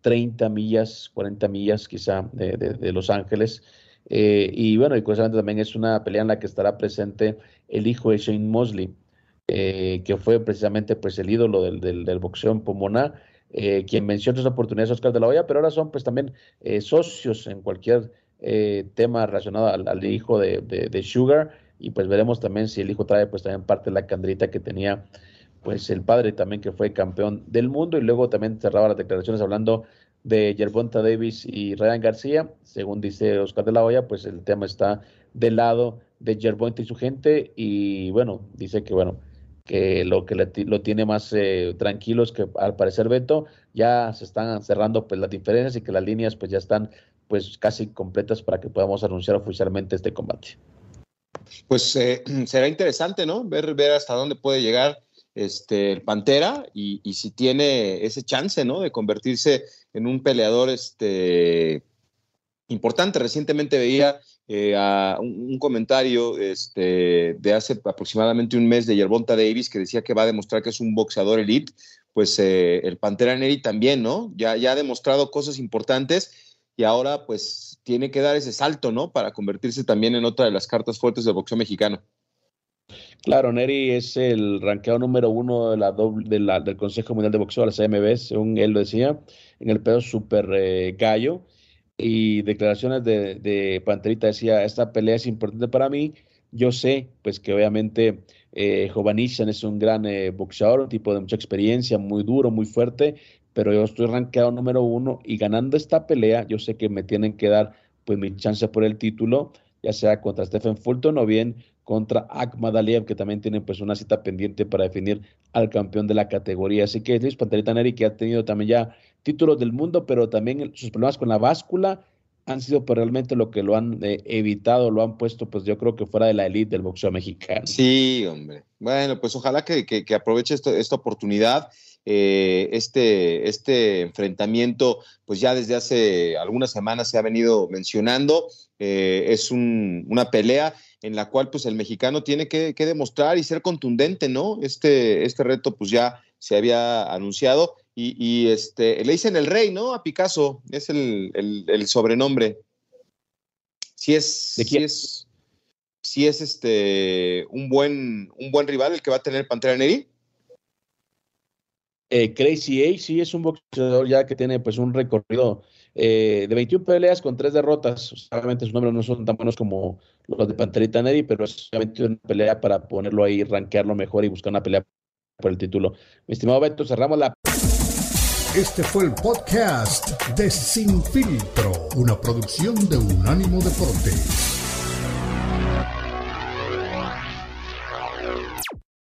30 0.00 0.48
millas, 0.48 1.10
40 1.14 1.48
millas 1.48 1.88
quizá 1.88 2.28
de, 2.32 2.92
Los 2.92 3.10
Ángeles. 3.10 3.62
Eh, 4.08 4.50
y 4.52 4.76
bueno, 4.76 4.96
y 4.96 5.02
curiosamente 5.02 5.38
también 5.38 5.58
es 5.58 5.74
una 5.76 6.02
pelea 6.02 6.22
en 6.22 6.28
la 6.28 6.38
que 6.38 6.46
estará 6.46 6.78
presente 6.78 7.38
el 7.68 7.86
hijo 7.86 8.10
de 8.10 8.18
Shane 8.18 8.48
Mosley, 8.48 8.94
eh, 9.46 10.02
que 10.04 10.16
fue 10.16 10.44
precisamente 10.44 10.96
pues 10.96 11.18
el 11.18 11.30
ídolo 11.30 11.62
del, 11.62 12.18
boxeo 12.18 12.52
en 12.52 12.60
Pomona, 12.62 13.14
eh, 13.52 13.84
quien 13.88 14.06
mencionó 14.06 14.40
otras 14.40 14.52
oportunidades 14.52 14.90
Oscar 14.90 15.12
de 15.12 15.20
la 15.20 15.26
Hoya, 15.26 15.46
pero 15.46 15.60
ahora 15.60 15.70
son 15.70 15.90
pues 15.90 16.04
también 16.04 16.32
socios 16.80 17.46
en 17.46 17.62
cualquier 17.62 18.12
tema 18.94 19.26
relacionado 19.26 19.66
al, 19.66 20.04
hijo 20.04 20.38
de, 20.38 20.60
de, 20.62 21.02
Sugar, 21.02 21.50
y 21.78 21.90
pues 21.90 22.08
veremos 22.08 22.40
también 22.40 22.68
si 22.68 22.80
el 22.80 22.90
hijo 22.90 23.04
trae 23.04 23.26
pues 23.26 23.42
también 23.42 23.64
parte 23.64 23.90
de 23.90 23.94
la 23.94 24.06
candrita 24.06 24.50
que 24.50 24.60
tenía 24.60 25.04
pues 25.62 25.90
el 25.90 26.02
padre 26.02 26.32
también 26.32 26.60
que 26.60 26.72
fue 26.72 26.92
campeón 26.92 27.44
del 27.46 27.68
mundo 27.68 27.98
y 27.98 28.02
luego 28.02 28.28
también 28.28 28.60
cerraba 28.60 28.88
las 28.88 28.96
declaraciones 28.96 29.40
hablando 29.40 29.84
de 30.24 30.54
Yerbonta 30.54 31.02
Davis 31.02 31.46
y 31.46 31.74
Ryan 31.74 32.00
García, 32.00 32.50
según 32.62 33.00
dice 33.00 33.38
Oscar 33.38 33.64
de 33.64 33.72
la 33.72 33.84
Hoya, 33.84 34.06
pues 34.06 34.24
el 34.24 34.42
tema 34.42 34.66
está 34.66 35.00
del 35.32 35.56
lado 35.56 36.00
de 36.18 36.36
Yerbonta 36.36 36.82
y 36.82 36.86
su 36.86 36.94
gente 36.94 37.52
y 37.56 38.10
bueno, 38.10 38.40
dice 38.54 38.82
que 38.84 38.92
bueno, 38.92 39.18
que 39.64 40.04
lo 40.04 40.26
que 40.26 40.34
lo 40.34 40.80
tiene 40.80 41.04
más 41.04 41.32
eh, 41.32 41.74
tranquilo 41.78 42.22
es 42.22 42.32
que 42.32 42.46
al 42.58 42.76
parecer 42.76 43.08
Beto 43.08 43.46
ya 43.72 44.12
se 44.12 44.24
están 44.24 44.62
cerrando 44.62 45.06
pues 45.06 45.20
las 45.20 45.30
diferencias 45.30 45.76
y 45.76 45.80
que 45.80 45.92
las 45.92 46.02
líneas 46.02 46.36
pues 46.36 46.50
ya 46.50 46.58
están 46.58 46.90
pues 47.28 47.56
casi 47.58 47.86
completas 47.86 48.42
para 48.42 48.60
que 48.60 48.68
podamos 48.68 49.04
anunciar 49.04 49.36
oficialmente 49.36 49.94
este 49.94 50.12
combate. 50.12 50.58
Pues 51.68 51.94
eh, 51.96 52.24
será 52.46 52.66
interesante, 52.66 53.24
¿no? 53.24 53.44
Ver, 53.44 53.74
ver 53.74 53.92
hasta 53.92 54.14
dónde 54.14 54.34
puede 54.34 54.62
llegar 54.62 54.98
este, 55.34 55.92
el 55.92 56.02
Pantera 56.02 56.66
y, 56.74 57.00
si 57.14 57.30
tiene 57.30 58.04
ese 58.04 58.22
chance, 58.22 58.64
¿no? 58.64 58.80
De 58.80 58.90
convertirse 58.90 59.64
en 59.92 60.06
un 60.06 60.22
peleador 60.22 60.70
este, 60.70 61.82
importante. 62.68 63.18
Recientemente 63.18 63.78
veía 63.78 64.20
eh, 64.48 64.74
un, 65.20 65.58
comentario 65.58 66.38
este, 66.38 67.36
de 67.38 67.52
hace 67.52 67.80
aproximadamente 67.84 68.56
un 68.56 68.68
mes 68.68 68.86
de 68.86 68.96
Yerbonta 68.96 69.36
Davis 69.36 69.70
que 69.70 69.78
decía 69.78 70.02
que 70.02 70.14
va 70.14 70.22
a 70.22 70.26
demostrar 70.26 70.62
que 70.62 70.70
es 70.70 70.80
un 70.80 70.94
boxeador 70.94 71.38
elite. 71.38 71.72
Pues 72.12 72.38
eh, 72.40 72.80
el 72.84 72.98
Pantera 72.98 73.36
Neri 73.36 73.62
también, 73.62 74.02
¿no? 74.02 74.32
Ya, 74.36 74.56
ya 74.56 74.72
ha 74.72 74.76
demostrado 74.76 75.30
cosas 75.30 75.58
importantes 75.58 76.56
y 76.76 76.82
ahora 76.82 77.24
pues 77.24 77.78
tiene 77.84 78.10
que 78.10 78.20
dar 78.20 78.36
ese 78.36 78.52
salto, 78.52 78.90
¿no? 78.90 79.12
Para 79.12 79.32
convertirse 79.32 79.84
también 79.84 80.14
en 80.16 80.24
otra 80.24 80.46
de 80.46 80.50
las 80.50 80.66
cartas 80.66 80.98
fuertes 80.98 81.24
del 81.24 81.34
boxeo 81.34 81.56
mexicano. 81.56 82.02
Claro, 83.22 83.52
Neri 83.52 83.90
es 83.90 84.16
el 84.16 84.60
ranqueado 84.60 84.98
número 84.98 85.30
uno 85.30 85.70
de 85.70 85.76
la 85.76 85.94
la, 86.40 86.60
del 86.60 86.76
Consejo 86.76 87.14
Mundial 87.14 87.32
de 87.32 87.38
Boxeo, 87.38 87.66
la 87.66 87.72
CMB, 87.72 88.16
según 88.16 88.56
él 88.58 88.70
lo 88.72 88.80
decía, 88.80 89.20
en 89.58 89.70
el 89.70 89.80
pedo 89.82 90.00
super 90.00 90.48
eh, 90.54 90.96
gallo. 90.98 91.42
Y 91.96 92.42
declaraciones 92.42 93.04
de, 93.04 93.82
Panterita 93.84 94.28
decía, 94.28 94.64
esta 94.64 94.92
pelea 94.92 95.16
es 95.16 95.26
importante 95.26 95.68
para 95.68 95.90
mí. 95.90 96.14
Yo 96.50 96.72
sé, 96.72 97.10
pues 97.22 97.40
que 97.40 97.52
obviamente 97.52 98.24
eh, 98.52 98.90
es 98.92 99.64
un 99.64 99.78
gran 99.78 100.06
eh, 100.06 100.30
boxeador, 100.30 100.80
un 100.80 100.88
tipo 100.88 101.12
de 101.14 101.20
mucha 101.20 101.36
experiencia, 101.36 101.98
muy 101.98 102.22
duro, 102.24 102.50
muy 102.50 102.66
fuerte, 102.66 103.16
pero 103.52 103.72
yo 103.72 103.84
estoy 103.84 104.06
ranqueado 104.06 104.50
número 104.50 104.82
uno 104.82 105.20
y 105.24 105.36
ganando 105.36 105.76
esta 105.76 106.06
pelea, 106.06 106.46
yo 106.48 106.58
sé 106.58 106.76
que 106.76 106.88
me 106.88 107.02
tienen 107.02 107.36
que 107.36 107.48
dar 107.48 107.74
pues 108.04 108.18
mi 108.18 108.34
chance 108.36 108.66
por 108.68 108.84
el 108.84 108.98
título, 108.98 109.52
ya 109.82 109.92
sea 109.92 110.20
contra 110.20 110.46
Stephen 110.46 110.76
Fulton 110.76 111.18
o 111.18 111.26
bien 111.26 111.56
contra 111.84 112.26
Akmad 112.30 112.76
Aliyev, 112.76 113.04
que 113.04 113.14
también 113.14 113.40
tiene 113.40 113.60
pues 113.60 113.80
una 113.80 113.96
cita 113.96 114.22
pendiente 114.22 114.66
para 114.66 114.84
definir 114.84 115.22
al 115.52 115.70
campeón 115.70 116.06
de 116.06 116.14
la 116.14 116.28
categoría. 116.28 116.84
Así 116.84 117.00
que 117.00 117.18
Luis 117.18 117.36
Panterita 117.36 117.74
Neri, 117.74 117.94
que 117.94 118.06
ha 118.06 118.16
tenido 118.16 118.44
también 118.44 118.68
ya 118.68 118.96
títulos 119.22 119.58
del 119.58 119.72
mundo, 119.72 120.06
pero 120.06 120.28
también 120.28 120.72
sus 120.74 120.90
problemas 120.90 121.18
con 121.18 121.28
la 121.28 121.38
báscula 121.38 122.04
han 122.46 122.60
sido 122.60 122.84
pues, 122.84 122.96
realmente 122.96 123.36
lo 123.36 123.50
que 123.50 123.62
lo 123.62 123.76
han 123.76 123.98
eh, 124.02 124.22
evitado, 124.24 124.90
lo 124.90 125.02
han 125.02 125.18
puesto, 125.18 125.48
pues 125.48 125.64
yo 125.64 125.78
creo 125.78 125.96
que 125.96 126.06
fuera 126.06 126.26
de 126.26 126.34
la 126.34 126.46
élite 126.46 126.70
del 126.70 126.82
boxeo 126.82 127.10
mexicano. 127.10 127.66
Sí, 127.66 128.24
hombre. 128.26 128.64
Bueno, 128.78 129.20
pues 129.20 129.36
ojalá 129.36 129.64
que, 129.64 129.84
que, 129.84 130.14
aproveche 130.14 130.54
esta 130.54 130.96
oportunidad. 130.96 131.68
Eh, 132.06 132.70
este, 132.72 133.48
este 133.48 134.00
enfrentamiento, 134.00 135.00
pues 135.26 135.38
ya 135.38 135.54
desde 135.54 135.74
hace 135.74 136.38
algunas 136.38 136.70
semanas 136.70 137.10
se 137.10 137.18
ha 137.18 137.22
venido 137.22 137.68
mencionando 137.68 138.48
eh, 138.82 139.26
es 139.28 139.50
una 139.50 140.30
pelea 140.30 140.74
en 141.02 141.14
la 141.14 141.28
cual 141.28 141.50
pues 141.50 141.66
el 141.66 141.74
mexicano 141.74 142.24
tiene 142.24 142.48
que, 142.48 142.74
demostrar 142.74 143.36
y 143.36 143.44
ser 143.44 143.60
contundente, 143.60 144.30
¿no? 144.30 144.58
Este, 144.62 145.24
este 145.24 145.44
reto 145.44 145.76
pues 145.76 145.90
ya 145.90 146.22
se 146.38 146.56
había 146.56 147.04
anunciado 147.12 147.76
y, 147.94 148.48
este, 148.48 149.04
le 149.04 149.12
dicen 149.12 149.36
el 149.36 149.44
rey, 149.44 149.70
¿no? 149.70 149.92
A 149.92 150.02
Picasso, 150.02 150.62
es 150.70 150.88
el, 150.88 151.84
sobrenombre. 151.86 152.58
Si 153.94 154.14
es, 154.14 154.54
¿De 154.56 154.64
quién? 154.64 154.84
es, 154.84 155.28
si 156.00 156.26
es 156.26 156.40
este 156.40 157.44
un 157.50 157.68
buen, 157.68 158.32
un 158.38 158.50
buen 158.50 158.66
rival 158.66 158.94
el 158.94 159.02
que 159.02 159.10
va 159.10 159.18
a 159.18 159.22
tener 159.22 159.46
Pantera 159.46 159.76
Neri. 159.76 160.08
Eh, 162.08 162.32
Crazy 162.32 162.82
A 162.82 162.98
sí 162.98 163.20
es 163.20 163.34
un 163.34 163.42
boxeador 163.42 164.08
ya 164.08 164.24
que 164.24 164.34
tiene 164.34 164.58
pues 164.58 164.78
un 164.78 164.94
recorrido 164.94 165.62
eh, 165.94 166.46
de 166.48 166.54
21 166.54 166.84
peleas 166.84 167.20
con 167.20 167.36
3 167.36 167.52
derrotas. 167.52 168.28
Obviamente 168.30 168.64
sus 168.64 168.74
números 168.74 168.94
no 168.94 169.02
son 169.02 169.24
tan 169.24 169.36
buenos 169.36 169.56
como 169.56 169.98
los 170.26 170.48
de 170.48 170.54
Panterita 170.54 171.02
Neri, 171.02 171.22
pero 171.22 171.44
es 171.44 171.68
obviamente 171.72 172.04
una 172.04 172.16
pelea 172.16 172.60
para 172.60 172.86
ponerlo 172.86 173.24
ahí, 173.24 173.42
rankearlo 173.44 173.94
mejor 173.94 174.24
y 174.24 174.28
buscar 174.28 174.50
una 174.50 174.62
pelea 174.62 174.84
por 175.36 175.50
el 175.50 175.58
título. 175.58 175.94
Mi 176.26 176.34
estimado 176.34 176.60
Beto, 176.60 176.84
cerramos 176.84 177.18
la... 177.18 177.32
Este 178.56 178.82
fue 178.82 179.04
el 179.04 179.14
podcast 179.14 180.10
de 180.36 180.50
Sin 180.50 181.02
Filtro, 181.04 181.72
una 181.96 182.20
producción 182.20 182.74
de 182.88 182.96
Unánimo 182.96 183.60
Deportes. 183.60 184.59